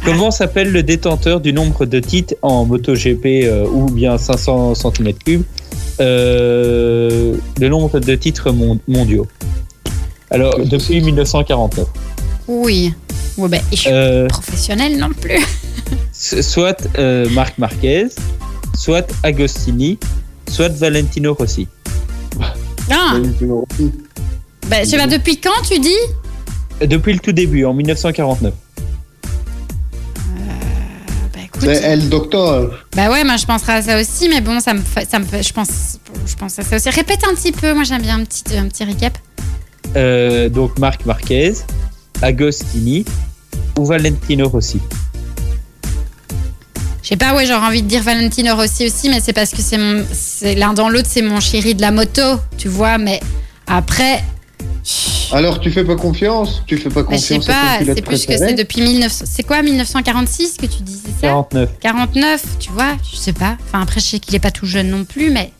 Comment 0.04 0.30
s'appelle 0.30 0.70
le 0.70 0.82
détenteur 0.82 1.40
du 1.40 1.52
nombre 1.54 1.86
de 1.86 1.98
titres 1.98 2.34
en 2.42 2.66
MotoGP 2.66 3.24
euh, 3.44 3.66
ou 3.66 3.86
bien 3.90 4.18
500 4.18 4.74
cm3 4.74 5.42
euh, 6.00 7.36
Le 7.58 7.68
nombre 7.68 7.98
de 7.98 8.14
titres 8.14 8.50
mon- 8.52 8.78
mondiaux? 8.86 9.26
Alors, 10.30 10.58
depuis 10.58 11.00
1949. 11.00 11.86
Oui. 12.48 12.92
Ouais, 13.38 13.58
et 13.72 13.76
je 13.76 13.80
suis 13.80 13.90
Euh, 13.90 14.28
professionnelle 14.28 14.96
non 14.98 15.08
plus. 15.18 15.40
Soit 16.12 16.86
euh, 16.98 17.28
Marc 17.30 17.58
Marquez, 17.58 18.06
soit 18.76 19.10
Agostini, 19.22 19.98
soit 20.48 20.68
Valentino 20.68 21.34
Rossi. 21.34 21.66
Ah, 22.90 23.14
ben, 24.68 24.84
je 24.84 24.88
sais 24.90 24.96
pas, 24.96 25.06
depuis 25.06 25.38
quand 25.38 25.62
tu 25.68 25.78
dis 25.78 26.86
Depuis 26.86 27.12
le 27.12 27.18
tout 27.18 27.32
début, 27.32 27.64
en 27.64 27.74
1949. 27.74 28.52
Bah 31.32 31.40
écoute. 31.44 31.62
C'est 31.62 31.82
elle, 31.82 32.08
docteur. 32.08 32.84
Bah 32.96 33.10
ouais, 33.10 33.24
moi 33.24 33.36
je 33.36 33.46
penserais 33.46 33.74
à 33.74 33.82
ça 33.82 34.00
aussi, 34.00 34.28
mais 34.28 34.40
bon, 34.40 34.60
ça 34.60 34.74
me 34.74 34.80
fait, 34.80 35.08
ça 35.08 35.18
me 35.18 35.24
fait, 35.24 35.42
je 35.42 35.52
pense, 35.52 35.98
je 36.26 36.34
pense 36.34 36.58
à 36.58 36.62
ça 36.62 36.76
aussi. 36.76 36.90
Répète 36.90 37.20
un 37.30 37.34
petit 37.34 37.52
peu, 37.52 37.74
moi 37.74 37.84
j'aime 37.84 38.02
bien 38.02 38.18
un 38.18 38.24
petit, 38.24 38.56
un 38.56 38.68
petit 38.68 38.84
recap. 38.84 39.16
Euh, 39.96 40.48
donc 40.48 40.78
Marc 40.78 41.06
Marquez, 41.06 41.54
Agostini 42.22 43.04
ou 43.78 43.84
Valentino 43.84 44.48
Rossi. 44.48 44.80
Je 47.04 47.10
sais 47.10 47.16
pas, 47.16 47.34
ouais, 47.34 47.44
j'aurais 47.44 47.66
envie 47.66 47.82
de 47.82 47.86
dire 47.86 48.02
Valentino 48.02 48.56
Rossi 48.56 48.86
aussi, 48.86 49.10
mais 49.10 49.20
c'est 49.20 49.34
parce 49.34 49.50
que 49.50 49.60
c'est 49.60 49.76
mon, 49.76 50.02
c'est 50.10 50.54
l'un 50.54 50.72
dans 50.72 50.88
l'autre, 50.88 51.06
c'est 51.10 51.20
mon 51.20 51.38
chéri 51.38 51.74
de 51.74 51.82
la 51.82 51.90
moto, 51.90 52.22
tu 52.56 52.68
vois. 52.68 52.96
Mais 52.96 53.20
après, 53.66 54.24
Alors 55.30 55.60
tu 55.60 55.70
fais 55.70 55.84
pas 55.84 55.96
confiance? 55.96 56.62
Tu 56.66 56.78
fais 56.78 56.88
pas 56.88 57.02
bah, 57.02 57.08
je 57.12 57.16
sais 57.18 57.34
confiance 57.36 57.54
à 57.56 57.78
pas, 57.78 57.84
c'est 57.94 58.00
plus 58.02 58.24
que 58.24 58.38
c'est 58.38 58.54
depuis 58.54 58.80
1900. 58.80 59.26
C'est 59.28 59.42
quoi 59.42 59.60
1946 59.60 60.56
que 60.56 60.64
tu 60.64 60.82
dis, 60.82 60.98
c'est 61.04 61.26
ça? 61.26 61.32
49. 61.32 61.70
49, 61.80 62.42
tu 62.58 62.70
vois, 62.72 62.96
je 63.12 63.16
sais 63.18 63.34
pas. 63.34 63.58
Enfin, 63.68 63.82
après, 63.82 64.00
je 64.00 64.06
sais 64.06 64.18
qu'il 64.18 64.34
est 64.34 64.40
pas 64.40 64.50
tout 64.50 64.66
jeune 64.66 64.88
non 64.88 65.04
plus, 65.04 65.30
mais. 65.30 65.52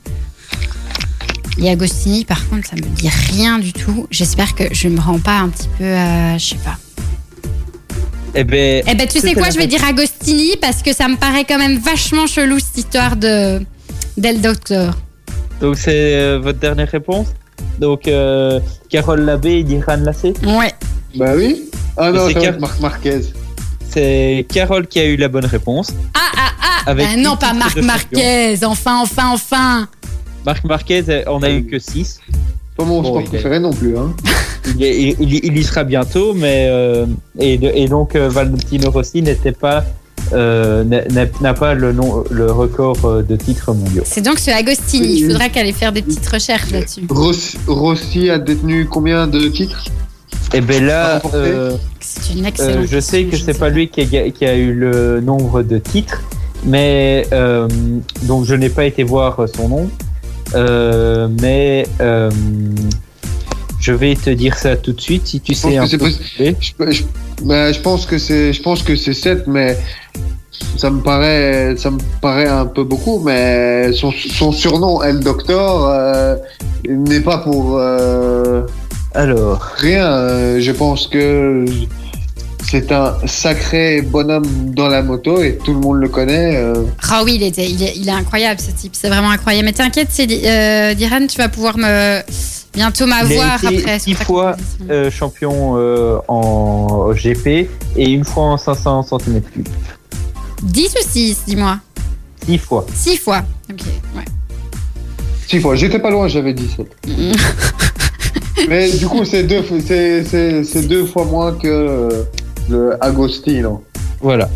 Et 1.59 1.69
Agostini, 1.71 2.25
par 2.25 2.49
contre, 2.49 2.67
ça 2.69 2.75
me 2.77 2.81
dit 2.81 3.11
rien 3.31 3.59
du 3.59 3.73
tout. 3.75 4.07
J'espère 4.11 4.55
que 4.55 4.65
je 4.73 4.89
me 4.89 4.99
rends 4.99 5.21
pas 5.21 5.39
un 5.41 5.51
petit 5.51 5.69
peu. 5.79 5.85
euh, 5.85 6.39
je 6.39 6.45
sais 6.45 6.57
pas. 6.57 6.79
Eh 8.35 8.45
ben, 8.45 8.83
Eh 8.87 8.95
ben, 8.95 9.07
tu 9.07 9.21
sais 9.21 9.33
quoi, 9.35 9.45
la 9.45 9.51
je 9.51 9.59
vais 9.59 9.67
dire 9.67 9.85
Agostini 9.85 10.57
parce 10.61 10.83
que 10.83 10.93
ça 10.93 11.09
me 11.09 11.17
paraît 11.17 11.45
quand 11.45 11.59
même 11.59 11.79
vachement 11.79 12.27
chelou 12.27 12.59
cette 12.59 12.79
histoire 12.79 13.17
de. 13.17 13.61
d'El 14.17 14.41
Docteur. 14.41 14.97
Donc 15.61 15.77
c'est 15.77 16.15
euh, 16.17 16.39
votre 16.43 16.59
dernière 16.59 16.89
réponse? 16.91 17.29
Donc 17.79 18.09
euh, 18.09 18.61
Carole 18.91 19.21
Labbé 19.21 19.59
et 19.59 19.63
Diran 19.65 19.97
Lassé 19.97 20.35
Ouais. 20.45 20.73
Bah 21.17 21.33
oui. 21.37 21.71
Ah 21.97 22.11
non, 22.11 22.27
c'est 22.29 22.35
Car- 22.35 22.59
Marc 22.59 22.81
Marquez. 22.81 23.21
C'est 23.89 24.45
Carole 24.53 24.87
qui 24.89 24.99
a 24.99 25.05
eu 25.05 25.17
la 25.17 25.29
bonne 25.29 25.47
réponse. 25.47 25.93
Ah, 26.15 26.19
ah, 26.37 26.51
ah 26.61 26.91
Avec 26.91 27.07
bah 27.07 27.17
Non, 27.17 27.37
pas 27.37 27.53
Marc 27.53 27.71
champion. 27.71 27.87
Marquez. 27.87 28.59
Enfin, 28.65 28.99
enfin, 29.01 29.31
enfin. 29.33 29.89
Marc 30.45 30.65
Marquez, 30.65 31.23
on 31.29 31.43
a 31.45 31.51
eu 31.51 31.65
que 31.65 31.79
6. 31.79 32.21
Pas 32.77 32.85
mon 32.85 33.01
Bon, 33.03 33.09
sport 33.09 33.21
est- 33.21 33.25
préféré 33.25 33.61
non 33.61 33.73
plus. 33.73 33.97
Hein. 33.97 34.15
Il, 34.77 34.83
est- 34.83 34.99
il- 34.99 35.17
il- 35.21 35.45
il 35.45 35.59
y 35.59 35.63
sera 35.63 35.85
bientôt, 35.85 36.33
mais 36.33 36.69
euh, 36.71 37.05
et, 37.39 37.59
de- 37.59 37.71
et 37.75 37.87
donc 37.87 38.17
euh, 38.17 38.31
Valentino 38.31 38.91
Rossi 38.91 39.21
n'était 39.21 39.53
pas 39.53 39.85
euh, 40.33 40.83
n'a- 40.85 41.53
pas 41.55 41.75
le 41.75 41.93
nom, 41.93 42.25
le 42.31 42.51
record 42.51 42.97
de 43.23 43.37
titres 43.37 43.75
mondiaux. 43.75 44.03
C'est 44.07 44.23
donc 44.23 44.39
ce 44.39 44.51
Agostini. 44.51 45.21
Il 45.21 45.27
faudra 45.31 45.51
qu'elle 45.51 45.67
aille 45.67 45.73
faire 45.75 45.93
des 45.93 46.01
petites 46.01 46.27
recherches 46.27 46.71
là-dessus. 46.71 47.03
Rossi, 47.11 47.59
Rossi 47.67 48.31
a 48.31 48.39
détenu 48.39 48.87
combien 48.87 49.27
de 49.27 49.49
titres? 49.49 49.85
Et 50.55 50.63
ben 50.63 50.83
là, 50.85 51.21
euh, 51.35 51.77
C'est 52.01 52.33
une 52.33 52.47
euh, 52.61 52.87
je 52.91 53.01
sais 53.01 53.25
que 53.25 53.37
c'est 53.37 53.59
pas 53.59 53.69
lui 53.69 53.89
qui 53.89 54.01
a, 54.01 54.05
ga- 54.05 54.31
qui 54.31 54.47
a 54.47 54.57
eu 54.57 54.73
le 54.73 55.21
nombre 55.21 55.63
de 55.63 55.77
titres, 55.77 56.23
mais 56.65 57.27
euh, 57.33 57.69
donc 58.23 58.47
je 58.47 58.55
n'ai 58.55 58.71
pas 58.71 58.87
été 58.87 59.03
voir 59.05 59.45
son 59.55 59.69
nom, 59.69 59.91
Euh, 60.55 61.29
mais 61.41 61.87
euh, 62.01 62.31
je 63.81 63.93
vais 63.93 64.15
te 64.15 64.31
dire 64.31 64.57
ça 64.57 64.77
tout 64.77 64.93
de 64.93 65.01
suite 65.01 65.27
si 65.27 65.41
tu 65.41 65.55
sais 65.55 65.77
un 65.77 65.87
peu. 65.87 66.11
je, 66.39 66.53
je, 66.61 67.03
je 67.43 67.81
pense 67.81 68.07
que 68.07 68.19
c'est, 68.19 68.53
je 68.53 68.63
pense 68.63 68.83
que 68.83 68.97
c'est 68.97 69.15
7, 69.15 69.47
mais 69.47 69.77
ça 70.77 70.91
me 70.91 71.01
paraît, 71.01 71.75
ça 71.77 71.91
me 71.91 71.99
paraît 72.21 72.49
un 72.49 72.67
peu 72.67 72.85
beaucoup. 72.85 73.21
Mais 73.21 73.93
son, 73.93 74.13
son 74.13 74.53
surnom, 74.53 75.03
El 75.03 75.21
Doctor, 75.21 75.89
euh, 75.89 76.37
n'est 76.89 77.21
pas 77.21 77.39
pour 77.39 77.81
Alors, 79.15 79.61
rien. 79.77 80.59
Je 80.61 80.73
pense 80.73 81.07
que 81.07 81.65
c'est 82.75 82.91
un 82.91 83.15
sacré 83.25 84.03
bonhomme 84.03 84.73
dans 84.75 84.89
la 84.89 85.01
moto 85.01 85.41
et 85.41 85.59
tout 85.65 85.75
le 85.75 85.79
monde 85.79 85.99
le 85.99 86.09
connaît. 86.09 86.57
euh. 86.57 86.83
Ah 87.09 87.23
oui, 87.25 87.35
il, 87.37 87.45
était, 87.45 87.71
il, 87.71 87.81
est, 87.81 87.93
il 87.95 88.09
est 88.09 88.13
incroyable 88.13 88.59
ce 88.61 88.73
type, 88.73 88.97
c'est 88.97 89.09
vraiment 89.09 89.31
incroyable. 89.31 89.67
Mais 89.67 89.73
t'inquiète, 89.73 90.09
c'est 90.11 90.27
euh, 90.29 90.93
Diran, 90.95 91.25
tu 91.29 91.39
vas 91.39 91.49
pouvoir 91.49 91.79
me 91.79 92.21
bientôt 92.73 93.07
m'avoir 93.07 93.65
après. 93.65 94.01
six 94.01 94.15
fois, 94.15 94.57
euh, 94.91 95.09
champion 95.09 95.75
euh, 95.77 96.19
en 96.27 97.13
GP 97.13 97.47
et 97.47 98.11
une 98.11 98.25
fois 98.25 98.43
en 98.45 98.57
500 98.57 99.03
cm3. 99.03 99.43
10 100.65 100.85
ou 100.87 101.09
6, 101.09 101.43
dis-moi? 101.47 101.79
10 102.49 102.59
fois. 102.59 102.87
6 102.93 103.17
fois. 103.19 103.45
Ok, 103.71 103.83
ouais. 104.17 104.25
Six 105.47 105.61
fois. 105.61 105.77
J'étais 105.77 106.01
pas 106.01 106.11
loin, 106.11 106.27
j'avais 106.27 106.55
17. 106.55 106.87
Mais 108.69 108.91
du 108.91 109.07
coup, 109.07 109.25
c'est 109.25 109.45
deux, 109.45 109.63
c'est, 109.87 110.25
c'est, 110.25 110.65
c'est 110.65 110.89
deux 110.89 111.07
fois 111.07 111.25
moins 111.25 111.53
que 111.53 112.25
le 112.69 112.97
Agostino. 113.05 113.85
Voilà. 114.21 114.49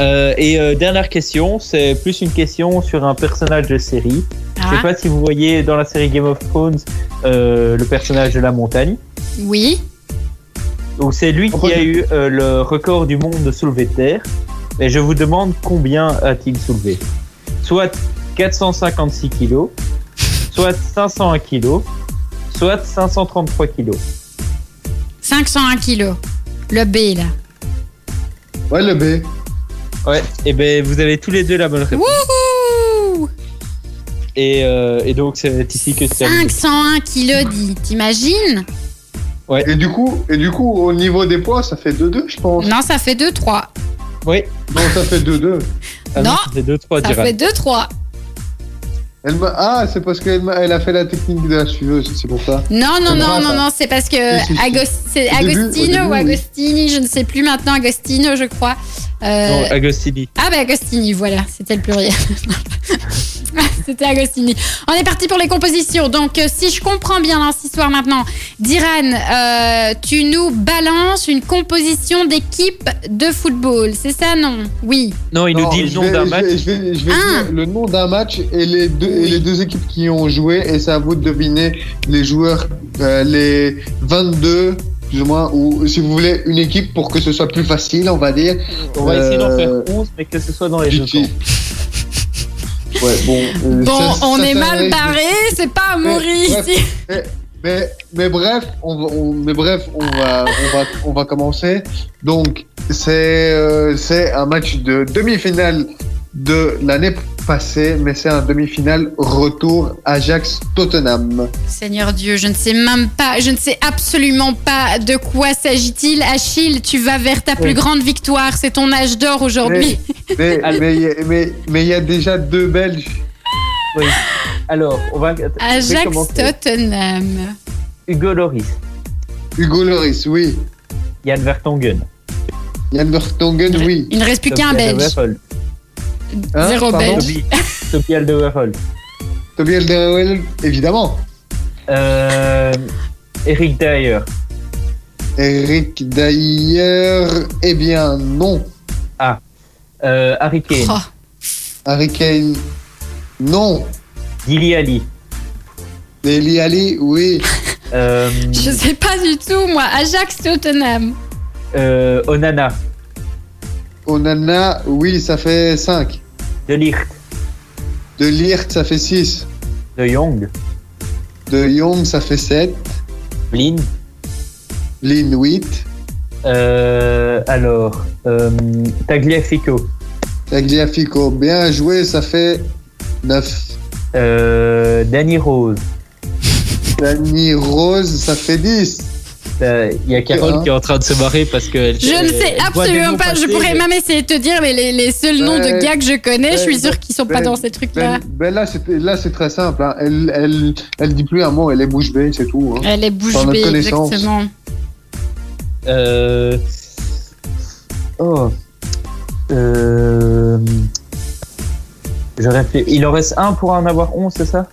Euh, 0.00 0.34
et 0.36 0.60
euh, 0.60 0.74
dernière 0.74 1.08
question, 1.08 1.58
c'est 1.58 1.94
plus 1.94 2.20
une 2.20 2.30
question 2.30 2.82
sur 2.82 3.04
un 3.04 3.14
personnage 3.14 3.66
de 3.68 3.78
série. 3.78 4.24
Je 4.56 4.62
Ah, 4.62 4.76
sais 4.76 4.82
pas 4.82 4.94
si 4.94 5.08
vous 5.08 5.20
voyez 5.20 5.62
dans 5.62 5.76
la 5.76 5.84
série 5.84 6.08
Game 6.10 6.24
of 6.26 6.38
Thrones 6.38 6.78
euh, 7.24 7.76
le 7.78 7.84
personnage 7.84 8.34
de 8.34 8.40
la 8.40 8.52
montagne. 8.52 8.96
oui. 9.40 9.80
Donc 10.98 11.12
c'est 11.12 11.30
lui 11.30 11.50
qui 11.50 11.72
a 11.74 11.82
eu 11.82 12.06
euh, 12.10 12.30
le 12.30 12.62
record 12.62 13.04
du 13.06 13.18
monde 13.18 13.42
de 13.44 13.50
soulevé 13.52 13.84
de 13.84 13.92
terre. 13.94 14.22
Et 14.80 14.88
je 14.88 14.98
vous 14.98 15.12
demande 15.12 15.52
combien 15.62 16.08
a-t-il 16.22 16.56
soulevé 16.58 16.98
Soit 17.62 17.94
456 18.36 19.28
kilos, 19.28 19.68
soit 20.50 20.72
501 20.74 21.38
kilos, 21.38 21.82
soit 22.56 22.78
533 22.82 23.66
kilos. 23.66 23.96
501 25.20 25.76
kilos. 25.76 26.16
Le 26.70 26.84
B, 26.84 27.16
là. 27.16 27.24
Ouais, 28.70 28.82
le 28.82 28.94
B. 28.94 29.24
Ouais, 30.06 30.22
et 30.44 30.52
ben 30.52 30.84
vous 30.84 31.00
avez 31.00 31.18
tous 31.18 31.30
les 31.30 31.42
deux 31.42 31.56
la 31.56 31.68
bonne 31.68 31.82
réponse. 31.82 32.06
Wouhou 33.16 33.28
Et, 34.36 34.62
euh, 34.64 35.00
et 35.04 35.14
donc 35.14 35.36
c'est 35.36 35.74
ici 35.74 35.94
que 35.94 36.06
c'est 36.06 36.14
terminé. 36.14 36.48
501 36.48 37.00
kilos, 37.00 37.44
dit. 37.52 37.74
T'imagines 37.82 38.64
Et 39.66 39.74
du 39.74 39.88
coup, 39.88 40.24
et 40.28 40.36
du 40.36 40.50
coup, 40.50 40.72
au 40.74 40.92
niveau 40.92 41.26
des 41.26 41.38
poids, 41.38 41.62
ça 41.62 41.76
fait 41.76 41.92
2-2, 41.92 42.24
je 42.28 42.36
pense. 42.36 42.66
Non, 42.66 42.82
ça 42.82 42.98
fait 42.98 43.14
2-3. 43.14 43.64
Oui. 44.26 44.42
Non, 44.74 44.82
ça 44.94 45.04
fait 45.04 45.20
2-2. 45.20 45.58
Ah 46.14 46.22
Non, 46.22 46.30
ça 46.44 46.50
fait 46.52 46.62
2 46.62 46.78
3 46.78 47.02
Ça 47.02 47.14
fait 47.14 47.32
2-3. 47.32 47.88
Elle 49.28 49.34
m'a- 49.36 49.52
ah, 49.56 49.86
c'est 49.92 50.00
parce 50.04 50.20
qu'elle 50.20 50.40
m'a- 50.42 50.54
elle 50.54 50.70
a 50.70 50.78
fait 50.78 50.92
la 50.92 51.04
technique 51.04 51.48
de 51.48 51.56
la 51.56 51.66
suiveuse, 51.66 52.08
c'est 52.14 52.28
pour 52.28 52.40
ça. 52.40 52.62
Non, 52.70 52.98
non, 53.02 53.16
non, 53.16 53.40
non, 53.40 53.54
non, 53.54 53.68
c'est 53.76 53.88
parce 53.88 54.08
que 54.08 54.16
c'est 55.12 55.28
Agostino 55.28 55.84
début, 55.84 55.98
ou 56.00 56.10
oui. 56.12 56.18
Agostini, 56.20 56.88
je 56.88 57.00
ne 57.00 57.06
sais 57.08 57.24
plus 57.24 57.42
maintenant, 57.42 57.72
Agostino, 57.74 58.36
je 58.36 58.44
crois. 58.44 58.76
Euh, 59.24 59.48
Non, 59.48 59.64
Agostini. 59.70 60.28
Ah 60.38 60.48
bah 60.50 60.58
Agostini, 60.60 61.12
voilà, 61.12 61.38
c'était 61.56 61.74
le 61.76 61.82
pluriel. 61.82 62.12
c'était 63.86 64.04
Agostini. 64.04 64.54
On 64.88 64.92
est 64.92 65.04
parti 65.04 65.26
pour 65.26 65.38
les 65.38 65.48
compositions. 65.48 66.08
Donc 66.08 66.38
euh, 66.38 66.46
si 66.54 66.70
je 66.70 66.80
comprends 66.82 67.20
bien 67.20 67.38
dans 67.38 67.50
cette 67.52 67.64
histoire 67.64 67.88
maintenant, 67.90 68.24
Diran, 68.60 68.84
euh, 69.04 69.94
tu 70.06 70.24
nous 70.24 70.50
balances 70.50 71.28
une 71.28 71.40
composition 71.40 72.26
d'équipe 72.26 72.88
de 73.08 73.26
football, 73.32 73.92
c'est 74.00 74.12
ça 74.12 74.36
non? 74.36 74.58
Oui. 74.82 75.14
Non, 75.32 75.46
il 75.46 75.56
nous 75.56 75.70
dit 75.70 75.84
le 75.84 75.90
nom 75.92 76.02
vais- 76.02 76.10
d'un 76.12 76.24
je 76.26 76.30
match. 76.30 76.44
vais- 76.44 76.58
Je 76.58 76.70
vais, 76.70 76.94
je 76.94 77.04
vais 77.06 77.12
Ah. 77.14 77.42
dire 77.44 77.52
le 77.52 77.64
nom 77.64 77.86
d'un 77.86 78.06
match 78.08 78.38
et 78.52 78.66
les, 78.66 78.88
deux, 78.88 79.15
les 79.24 79.38
deux 79.40 79.60
équipes 79.62 79.86
qui 79.88 80.08
ont 80.08 80.28
joué, 80.28 80.62
et 80.66 80.78
c'est 80.78 80.90
à 80.92 80.98
vous 80.98 81.14
de 81.14 81.22
deviner 81.22 81.78
les 82.08 82.24
joueurs, 82.24 82.66
euh, 83.00 83.24
les 83.24 83.76
22, 84.02 84.76
plus 85.08 85.20
ou 85.22 85.24
moins, 85.24 85.50
ou 85.52 85.86
si 85.86 86.00
vous 86.00 86.10
voulez, 86.12 86.42
une 86.46 86.58
équipe 86.58 86.92
pour 86.94 87.08
que 87.10 87.20
ce 87.20 87.32
soit 87.32 87.48
plus 87.48 87.64
facile, 87.64 88.08
on 88.10 88.16
va 88.18 88.32
dire. 88.32 88.56
On 88.98 89.04
va 89.04 89.16
essayer 89.16 89.38
d'en 89.38 89.50
Euh, 89.50 89.56
faire 89.84 89.94
11, 89.96 90.08
mais 90.18 90.24
que 90.24 90.38
ce 90.38 90.52
soit 90.52 90.68
dans 90.68 90.80
les 90.82 90.90
camps. 90.98 91.04
Ouais, 93.02 93.12
bon. 93.26 93.38
euh, 93.66 93.84
Bon, 93.84 93.98
ça- 94.14 94.26
on 94.26 94.36
ça, 94.38 94.48
est 94.48 94.54
ça 94.54 94.58
mal 94.60 94.90
barré, 94.90 95.20
c'est 95.54 95.70
pas 95.70 95.82
à 95.94 95.98
Mais- 95.98 96.08
mourir 96.08 96.48
bref. 96.50 96.66
ici. 96.68 96.82
Mais, 97.62 97.90
mais 98.14 98.28
bref, 98.30 98.64
on 98.82 98.96
va, 98.96 99.04
on- 99.14 99.32
mais 99.34 99.52
bref, 99.52 99.82
on 99.94 100.00
va, 100.04 100.44
on 100.46 100.76
va, 100.76 100.84
on 101.04 101.12
va 101.12 101.24
commencer. 101.26 101.82
Donc, 102.22 102.64
c'est, 102.88 103.52
euh, 103.52 103.96
c'est 103.98 104.32
un 104.32 104.46
match 104.46 104.78
de 104.78 105.04
demi-finale 105.12 105.86
de 106.32 106.78
l'année 106.82 107.10
passée, 107.46 107.96
mais 108.00 108.14
c'est 108.14 108.28
un 108.28 108.42
demi-finale 108.42 109.12
retour 109.18 109.96
Ajax-Tottenham. 110.04 111.48
Seigneur 111.66 112.12
Dieu, 112.12 112.36
je 112.36 112.48
ne 112.48 112.54
sais 112.54 112.72
même 112.72 113.08
pas, 113.08 113.38
je 113.40 113.50
ne 113.50 113.56
sais 113.56 113.78
absolument 113.86 114.52
pas 114.52 114.98
de 114.98 115.16
quoi 115.16 115.54
s'agit-il. 115.54 116.22
Achille, 116.22 116.80
tu 116.82 116.98
vas 116.98 117.18
vers 117.18 117.42
ta 117.42 117.54
plus 117.54 117.68
Oui. 117.68 117.74
grande 117.74 118.02
victoire, 118.02 118.56
c'est 118.56 118.72
ton 118.72 118.92
âge 118.92 119.16
d'or 119.18 119.42
aujourd'hui. 119.42 119.98
Mais, 120.38 120.60
mais, 120.80 121.16
mais, 121.26 121.52
mais 121.70 121.82
il 121.84 121.88
y 121.88 121.94
a 121.94 122.00
déjà 122.00 122.36
deux 122.36 122.66
Belges. 122.66 123.06
Oui. 123.96 124.06
Alors, 124.68 124.98
on 125.12 125.18
va. 125.18 125.34
je 125.36 125.42
vais 125.42 125.50
Ajax 125.60 126.04
commencer. 126.04 126.32
Tottenham. 126.34 127.54
Hugo 128.08 128.32
Loris, 128.34 128.66
Hugo 129.56 129.84
Loris, 129.84 130.26
oui. 130.26 130.56
Yann 131.24 131.40
Vertonghen. 131.40 132.00
Yann 132.92 133.10
Vertonghen, 133.10 133.76
oui. 133.84 134.06
Il 134.10 134.18
ne 134.18 134.24
reste 134.24 134.42
plus 134.42 134.50
qu'un 134.52 134.74
Belge. 134.74 135.02
Hein, 136.54 136.68
Zéro 136.68 136.90
pardon 136.90 137.16
Belge. 137.18 137.44
Toby, 137.92 138.14
Alderweireld. 138.14 138.76
Toby 139.56 139.76
Alderweireld, 139.76 140.42
évidemment. 140.62 141.18
Euh, 141.88 142.72
Eric 143.46 143.78
Dyer. 143.78 144.20
Eric 145.38 146.08
Dyer, 146.08 147.26
eh 147.62 147.74
bien 147.74 148.16
non. 148.16 148.64
Euh, 150.04 150.36
Harry 150.40 150.60
Kane. 150.62 150.86
Oh, 150.90 150.98
Harry 151.86 152.08
Kane, 152.08 152.54
non. 153.40 153.84
Dili 154.46 154.74
Ali. 154.74 155.02
Deli 156.22 156.60
Ali, 156.60 156.98
oui. 157.00 157.40
Euh, 157.94 158.30
je 158.52 158.70
sais 158.70 158.94
pas 158.94 159.16
du 159.18 159.36
tout, 159.38 159.66
moi. 159.68 159.84
Ajax 159.94 160.36
Tottenham. 160.36 161.14
euh, 161.74 162.22
Onana. 162.26 162.68
Onana, 164.06 164.82
oui, 164.86 165.20
ça 165.20 165.36
fait 165.36 165.76
5. 165.76 166.20
De 166.68 166.74
Ligt. 166.74 166.96
De 168.18 168.26
Liert, 168.26 168.64
ça 168.68 168.84
fait 168.84 168.98
6. 168.98 169.46
De 169.98 170.06
Jong. 170.06 170.48
De 171.50 171.68
Young, 171.68 172.04
ça 172.04 172.20
fait 172.20 172.36
7. 172.36 172.74
Blin. 173.50 173.76
Lin, 175.02 175.36
8. 175.36 175.84
Euh, 176.44 177.42
alors, 177.48 178.04
euh, 178.26 178.50
Tagliafico. 179.08 179.88
Tagliafico, 180.50 181.30
bien 181.30 181.70
joué, 181.72 182.04
ça 182.04 182.22
fait 182.22 182.62
9. 183.24 183.76
Euh, 184.14 185.04
Danny 185.04 185.38
Rose. 185.38 185.76
Danny 186.98 187.54
Rose, 187.54 188.20
ça 188.20 188.34
fait 188.34 188.58
10. 188.58 189.15
Euh, 189.62 189.90
Il 190.06 190.12
y 190.12 190.16
a 190.16 190.20
Carole 190.22 190.62
qui 190.62 190.68
est 190.68 190.72
en 190.72 190.80
train 190.80 190.98
de 190.98 191.02
se 191.02 191.14
marrer 191.14 191.46
parce 191.46 191.68
que 191.68 191.78
elle- 191.78 191.98
Je 192.00 192.22
ne 192.24 192.28
sais 192.28 192.56
absolument 192.58 193.16
pas. 193.16 193.32
Je 193.34 193.46
pourrais 193.50 193.72
même 193.74 193.92
essayer 193.92 194.20
de 194.22 194.26
te 194.26 194.36
dire, 194.38 194.58
mais 194.60 194.74
les, 194.74 194.92
les 194.92 195.10
seuls 195.12 195.38
noms 195.38 195.58
de 195.58 195.80
gars 195.82 195.96
que 195.96 196.04
je 196.04 196.16
connais, 196.18 196.52
je 196.52 196.58
suis 196.58 196.78
sûre 196.78 196.98
qu'ils 196.98 197.14
sont 197.14 197.24
pas 197.26 197.40
dans 197.40 197.56
ces 197.56 197.70
trucs-là. 197.70 198.18
Ben, 198.18 198.20
ben 198.50 198.54
là, 198.54 198.66
c'est, 198.66 198.86
là, 198.88 199.16
c'est 199.16 199.30
très 199.32 199.48
simple. 199.48 199.82
hein. 199.82 199.94
Elle, 199.98 200.30
elle, 200.34 200.74
elle 200.98 201.14
dit 201.14 201.24
plus 201.24 201.42
un 201.42 201.50
mot, 201.50 201.70
elle 201.70 201.80
est 201.80 201.86
bouche 201.86 202.12
bée, 202.12 202.30
c'est 202.34 202.46
tout. 202.46 202.74
hein. 202.76 202.82
Elle 202.84 203.04
est 203.04 203.10
bouche 203.10 203.46
bée, 203.46 203.62
exactement. 203.76 204.42
Euh... 205.88 206.58
Oh. 208.18 208.50
Euh... 209.52 210.58
Je 212.38 212.48
réfléchis. 212.48 212.84
Il 212.88 213.06
en 213.06 213.12
reste 213.12 213.34
un 213.38 213.52
pour 213.54 213.70
en 213.70 213.86
avoir 213.86 214.14
11, 214.16 214.32
c'est 214.36 214.44
ça? 214.46 214.66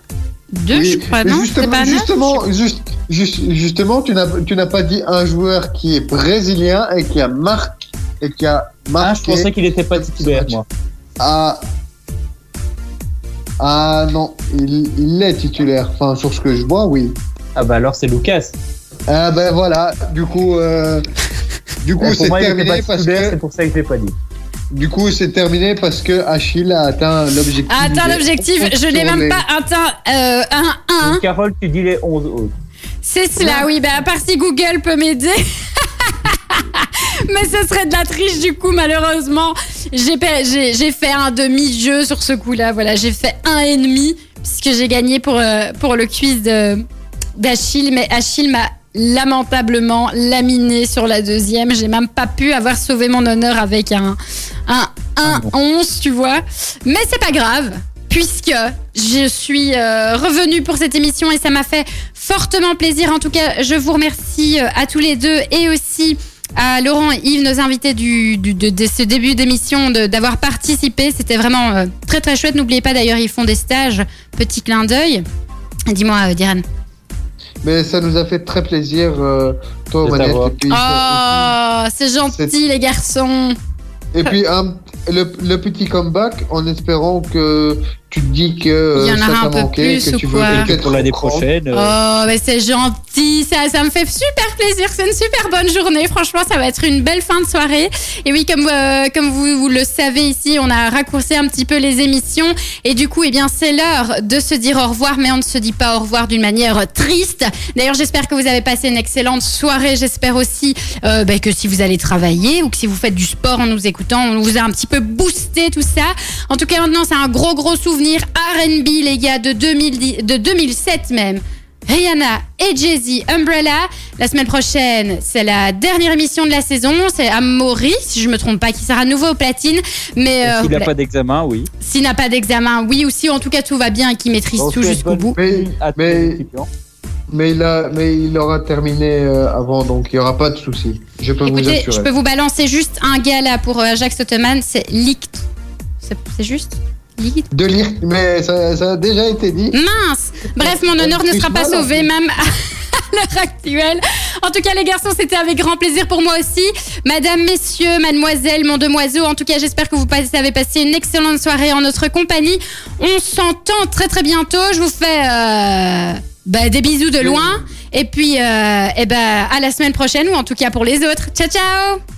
Deux, 0.52 0.78
Oui, 0.78 0.92
je 0.92 0.98
crois, 1.06 1.24
non 1.24 1.40
justement, 1.40 1.68
pas 1.68 1.84
justement, 1.84 2.52
juste, 2.52 2.82
juste- 3.10 3.50
justement, 3.50 4.02
tu 4.02 4.14
n'as, 4.14 4.26
tu 4.46 4.54
n'as 4.54 4.66
pas 4.66 4.82
dit 4.82 5.02
un 5.06 5.24
joueur 5.26 5.72
qui 5.72 5.96
est 5.96 6.00
brésilien 6.00 6.88
et 6.96 7.02
qui 7.04 7.20
a 7.20 7.28
marqué 7.28 7.88
et 8.20 8.30
qui 8.30 8.46
a 8.46 8.66
Ah, 8.66 8.70
je 8.86 8.92
marqué 8.92 9.32
pensais 9.32 9.52
qu'il 9.52 9.64
n'était 9.64 9.82
pas 9.84 9.98
titulaire, 10.00 10.44
moi. 10.50 10.66
à 11.18 11.58
ah 13.60 14.06
non, 14.12 14.34
il, 14.58 14.90
il 14.98 15.22
est 15.22 15.34
titulaire. 15.34 15.88
Enfin, 15.94 16.16
sur 16.16 16.32
ce 16.34 16.40
que 16.40 16.54
je 16.56 16.62
vois, 16.66 16.86
oui. 16.86 17.12
Ah 17.54 17.62
bah 17.64 17.76
alors 17.76 17.94
c'est 17.94 18.08
Lucas. 18.08 18.50
Ah 19.06 19.30
ben 19.30 19.52
voilà. 19.52 19.92
Du 20.12 20.24
coup, 20.26 20.58
euh, 20.58 21.00
du 21.86 21.94
coup, 21.94 22.04
Eh, 22.04 22.08
pour 22.16 22.24
c'est 22.24 22.28
moi, 22.28 22.40
il 22.42 22.48
n'était 22.48 22.64
terminé 22.64 22.82
parce 22.86 23.02
c'est 23.04 23.36
pour 23.38 23.52
ça 23.52 23.64
que 23.64 23.70
je 23.70 23.74
l'ai 23.76 23.82
pas 23.84 23.96
dit. 23.96 24.12
Du 24.70 24.88
coup, 24.88 25.10
c'est 25.10 25.30
terminé 25.32 25.74
parce 25.74 26.02
que 26.02 26.24
Achille 26.26 26.72
a 26.72 26.82
atteint 26.82 27.24
l'objectif. 27.26 27.66
Attends, 27.70 28.02
Il 28.06 28.10
est 28.10 28.14
l'objectif, 28.14 28.62
je 28.80 28.86
n'ai 28.86 29.04
même 29.04 29.28
pas 29.28 29.44
atteint 29.56 29.92
euh, 30.08 30.42
un 30.50 31.06
1. 31.06 31.12
Donc, 31.12 31.20
Carole, 31.22 31.54
tu 31.60 31.68
dis 31.68 31.82
les 31.82 31.98
11 32.02 32.26
autres. 32.26 32.54
C'est 33.02 33.30
cela, 33.30 33.66
oui. 33.66 33.80
Bah, 33.80 33.88
à 33.98 34.02
part 34.02 34.16
si 34.26 34.36
Google 34.36 34.80
peut 34.82 34.96
m'aider. 34.96 35.28
Mais 37.28 37.44
ce 37.44 37.66
serait 37.66 37.86
de 37.86 37.92
la 37.92 38.04
triche 38.04 38.40
du 38.40 38.54
coup, 38.54 38.72
malheureusement. 38.72 39.54
J'ai 39.92 40.16
pe- 40.16 40.44
J'ai 40.44 40.74
j'ai 40.74 40.92
fait 40.92 41.10
un 41.12 41.30
demi-jeu 41.30 42.04
sur 42.04 42.22
ce 42.22 42.32
coup-là. 42.32 42.72
Voilà, 42.72 42.96
j'ai 42.96 43.12
fait 43.12 43.34
un 43.44 43.58
et 43.60 43.76
demi 43.76 44.16
puisque 44.42 44.76
j'ai 44.76 44.88
gagné 44.88 45.20
pour, 45.20 45.38
euh, 45.38 45.72
pour 45.80 45.96
le 45.96 46.06
quiz 46.06 46.42
de- 46.42 46.84
d'Achille. 47.36 47.92
Mais 47.92 48.08
Achille 48.10 48.48
m'a 48.50 48.68
lamentablement 48.94 50.10
laminé 50.14 50.86
sur 50.86 51.06
la 51.06 51.22
deuxième. 51.22 51.74
J'ai 51.74 51.88
même 51.88 52.08
pas 52.08 52.26
pu 52.26 52.52
avoir 52.52 52.76
sauvé 52.76 53.08
mon 53.08 53.24
honneur 53.26 53.58
avec 53.58 53.92
un, 53.92 54.16
un, 54.68 54.74
un 54.74 54.86
Ah 55.16 55.40
bon. 55.42 55.78
11, 55.80 56.00
tu 56.00 56.10
vois. 56.10 56.40
Mais 56.84 56.98
c'est 57.08 57.20
pas 57.20 57.32
grave. 57.32 57.72
Puisque 58.08 58.54
je 58.94 59.26
suis 59.28 59.74
euh, 59.74 60.16
revenue 60.16 60.62
pour 60.62 60.76
cette 60.76 60.94
émission 60.94 61.32
et 61.32 61.38
ça 61.38 61.50
m'a 61.50 61.64
fait 61.64 61.84
fortement 62.14 62.76
plaisir. 62.76 63.10
En 63.12 63.18
tout 63.18 63.30
cas, 63.30 63.60
je 63.62 63.74
vous 63.74 63.92
remercie 63.92 64.60
euh, 64.60 64.68
à 64.76 64.86
tous 64.86 65.00
les 65.00 65.16
deux 65.16 65.40
et 65.50 65.68
aussi 65.68 66.16
à 66.54 66.80
Laurent 66.80 67.10
et 67.10 67.18
Yves, 67.24 67.42
nos 67.42 67.58
invités 67.58 67.94
du, 67.94 68.36
du- 68.36 68.54
de, 68.54 68.68
de 68.70 68.86
ce 68.86 69.02
début 69.02 69.34
d'émission, 69.34 69.90
d'avoir 69.90 70.36
participé. 70.36 71.12
C'était 71.16 71.36
vraiment 71.36 71.70
euh, 71.74 71.86
très 72.06 72.20
très 72.20 72.36
chouette. 72.36 72.54
N'oubliez 72.54 72.80
pas 72.80 72.94
d'ailleurs, 72.94 73.18
ils 73.18 73.28
font 73.28 73.44
des 73.44 73.56
stages. 73.56 74.02
Petit 74.36 74.62
clin 74.62 74.84
d'œil. 74.84 75.24
Dis-moi, 75.88 76.28
euh, 76.30 76.34
Diane. 76.34 76.62
Mais 77.64 77.82
ça 77.84 78.00
nous 78.00 78.16
a 78.16 78.24
fait 78.26 78.40
très 78.40 78.62
plaisir, 78.62 79.14
euh, 79.18 79.52
toi, 79.90 80.08
Manette. 80.10 80.34
Et 80.36 80.50
puis, 80.60 80.70
Oh, 80.72 81.84
c'est 81.94 82.08
gentil 82.14 82.68
les 82.68 82.78
garçons. 82.78 83.54
et 84.14 84.22
puis 84.24 84.46
un- 84.46 84.74
le, 85.10 85.32
le 85.42 85.56
petit 85.60 85.86
comeback 85.86 86.44
en 86.50 86.66
espérant 86.66 87.20
que 87.20 87.76
tu 88.14 88.20
te 88.20 88.26
dis 88.26 88.54
que 88.54 88.68
euh, 88.68 89.06
Il 89.06 89.08
y 89.08 89.12
en 89.12 89.18
ça 89.26 89.32
aura 89.32 89.46
un 89.46 89.50
peu 89.50 89.58
manqué, 89.62 89.94
plus 89.94 90.10
que 90.10 90.14
ou 90.14 90.18
tu 90.20 90.28
quoi 90.28 90.64
veux 90.64 90.76
pour 90.78 90.92
l'année 90.92 91.10
prochaine. 91.10 91.66
euh, 91.66 91.74
Oh, 91.76 92.24
mais 92.28 92.38
c'est 92.42 92.60
gentil, 92.60 93.44
ça, 93.44 93.68
ça 93.72 93.82
me 93.82 93.90
fait 93.90 94.06
super 94.08 94.54
plaisir. 94.56 94.88
C'est 94.94 95.04
une 95.04 95.12
super 95.12 95.48
bonne 95.50 95.68
journée. 95.72 96.06
Franchement, 96.06 96.42
ça 96.48 96.56
va 96.56 96.68
être 96.68 96.84
une 96.84 97.02
belle 97.02 97.22
fin 97.22 97.40
de 97.40 97.46
soirée. 97.46 97.90
Et 98.24 98.30
oui, 98.32 98.46
comme, 98.46 98.68
euh, 98.72 99.06
comme 99.12 99.30
vous, 99.30 99.58
vous 99.58 99.68
le 99.68 99.82
savez 99.84 100.28
ici, 100.28 100.58
on 100.60 100.70
a 100.70 100.90
raccourci 100.90 101.34
un 101.34 101.48
petit 101.48 101.64
peu 101.64 101.76
les 101.78 102.00
émissions. 102.02 102.46
Et 102.84 102.94
du 102.94 103.08
coup, 103.08 103.24
eh 103.24 103.32
bien, 103.32 103.48
c'est 103.52 103.72
l'heure 103.72 104.22
de 104.22 104.38
se 104.38 104.54
dire 104.54 104.76
au 104.76 104.86
revoir, 104.90 105.16
mais 105.18 105.32
on 105.32 105.38
ne 105.38 105.42
se 105.42 105.58
dit 105.58 105.72
pas 105.72 105.96
au 105.96 106.00
revoir 106.00 106.28
d'une 106.28 106.42
manière 106.42 106.86
triste. 106.92 107.44
D'ailleurs, 107.74 107.94
j'espère 107.94 108.28
que 108.28 108.36
vous 108.36 108.46
avez 108.46 108.60
passé 108.60 108.86
une 108.88 108.96
excellente 108.96 109.42
soirée. 109.42 109.96
J'espère 109.96 110.36
aussi 110.36 110.74
euh, 111.04 111.24
bah, 111.24 111.40
que 111.40 111.50
si 111.50 111.66
vous 111.66 111.80
allez 111.82 111.98
travailler 111.98 112.62
ou 112.62 112.68
que 112.68 112.76
si 112.76 112.86
vous 112.86 112.94
faites 112.94 113.16
du 113.16 113.26
sport 113.26 113.58
en 113.58 113.66
nous 113.66 113.88
écoutant, 113.88 114.22
on 114.24 114.40
vous 114.40 114.56
a 114.56 114.60
un 114.62 114.70
petit 114.70 114.86
peu 114.86 115.00
boosté 115.00 115.70
tout 115.72 115.82
ça. 115.82 116.14
En 116.48 116.56
tout 116.56 116.66
cas, 116.66 116.80
maintenant, 116.80 117.02
c'est 117.08 117.16
un 117.16 117.26
gros, 117.28 117.54
gros 117.56 117.74
souvenir 117.74 118.03
R&B, 118.12 118.88
les 119.04 119.18
gars, 119.18 119.38
de, 119.38 119.52
2010, 119.52 120.18
de 120.24 120.36
2007 120.36 121.10
même. 121.10 121.40
Rihanna 121.86 122.40
et 122.58 122.74
Jay-Z, 122.76 123.24
Umbrella. 123.28 123.88
La 124.18 124.26
semaine 124.28 124.46
prochaine, 124.46 125.18
c'est 125.20 125.44
la 125.44 125.72
dernière 125.72 126.12
émission 126.12 126.46
de 126.46 126.50
la 126.50 126.62
saison. 126.62 126.92
C'est 127.14 127.28
Amaury, 127.28 127.92
si 128.00 128.22
je 128.22 128.28
me 128.28 128.38
trompe 128.38 128.58
pas, 128.60 128.72
qui 128.72 128.82
sera 128.82 129.00
à 129.00 129.04
nouveau 129.04 129.28
au 129.32 129.34
platine. 129.34 129.78
Mais 130.16 130.48
euh, 130.48 130.62
S'il 130.62 130.70
n'a 130.70 130.80
pas 130.80 130.94
d'examen, 130.94 131.44
oui. 131.44 131.64
s'il 131.80 132.02
n'a 132.04 132.14
pas 132.14 132.28
d'examen, 132.28 132.86
oui, 132.88 133.04
ou 133.04 133.10
si 133.10 133.28
en 133.28 133.38
tout 133.38 133.50
cas 133.50 133.60
tout 133.62 133.76
va 133.76 133.90
bien 133.90 134.10
et 134.10 134.16
qu'il 134.16 134.32
maîtrise 134.32 134.62
tout 134.72 134.82
jusqu'au 134.82 135.16
bout. 135.16 135.34
Mais, 137.32 137.50
il 137.50 137.62
a, 137.62 137.88
mais 137.92 138.16
il 138.16 138.38
aura 138.38 138.60
terminé 138.60 139.10
euh, 139.20 139.48
avant, 139.52 139.82
donc 139.82 140.08
il 140.12 140.16
n'y 140.16 140.20
aura 140.20 140.36
pas 140.38 140.50
de 140.50 140.56
souci. 140.56 141.00
Je 141.20 141.32
peux 141.32 141.44
vous 141.44 141.58
Écoutez, 141.58 141.82
je 141.84 141.88
assurer. 141.90 142.04
peux 142.04 142.10
vous 142.10 142.22
balancer 142.22 142.66
juste 142.68 142.98
un 143.02 143.18
gars 143.18 143.40
là 143.40 143.58
pour 143.58 143.80
euh, 143.80 143.96
Jacques 143.96 144.14
Ottoman, 144.20 144.60
c'est 144.62 144.88
Licht. 144.90 145.42
C'est 145.98 146.44
juste? 146.44 146.76
De 147.52 147.64
lire, 147.64 147.86
mais 148.02 148.42
ça, 148.42 148.76
ça 148.76 148.92
a 148.92 148.96
déjà 148.96 149.28
été 149.28 149.52
dit. 149.52 149.70
Mince 149.72 150.32
Bref, 150.56 150.80
mon 150.82 150.98
honneur 150.98 151.22
ne 151.24 151.32
sera 151.32 151.50
pas 151.50 151.64
sauvé, 151.64 152.02
même 152.02 152.28
à 152.28 153.12
l'heure 153.12 153.42
actuelle. 153.42 154.00
En 154.42 154.50
tout 154.50 154.60
cas, 154.60 154.74
les 154.74 154.84
garçons, 154.84 155.10
c'était 155.16 155.36
avec 155.36 155.56
grand 155.56 155.76
plaisir 155.76 156.08
pour 156.08 156.22
moi 156.22 156.34
aussi. 156.40 156.64
Madame, 157.06 157.44
messieurs, 157.44 158.00
mademoiselle, 158.00 158.64
mon 158.64 158.78
demoiseau, 158.78 159.24
en 159.24 159.34
tout 159.34 159.44
cas, 159.44 159.58
j'espère 159.58 159.88
que 159.88 159.94
vous 159.94 160.06
avez 160.32 160.52
passé 160.52 160.82
une 160.82 160.94
excellente 160.94 161.38
soirée 161.38 161.72
en 161.72 161.80
notre 161.80 162.08
compagnie. 162.10 162.58
On 162.98 163.18
s'entend 163.20 163.86
très 163.90 164.08
très 164.08 164.22
bientôt. 164.22 164.58
Je 164.72 164.80
vous 164.80 164.90
fais 164.90 165.20
euh, 165.24 166.12
bah, 166.46 166.68
des 166.68 166.80
bisous 166.80 167.10
de 167.10 167.20
loin. 167.20 167.62
Et 167.92 168.04
puis, 168.04 168.40
euh, 168.40 168.88
eh 168.96 169.06
ben, 169.06 169.46
à 169.50 169.60
la 169.60 169.70
semaine 169.70 169.92
prochaine, 169.92 170.28
ou 170.28 170.34
en 170.34 170.42
tout 170.42 170.56
cas 170.56 170.70
pour 170.70 170.84
les 170.84 170.98
autres. 170.98 171.28
Ciao, 171.32 171.48
ciao 171.48 172.04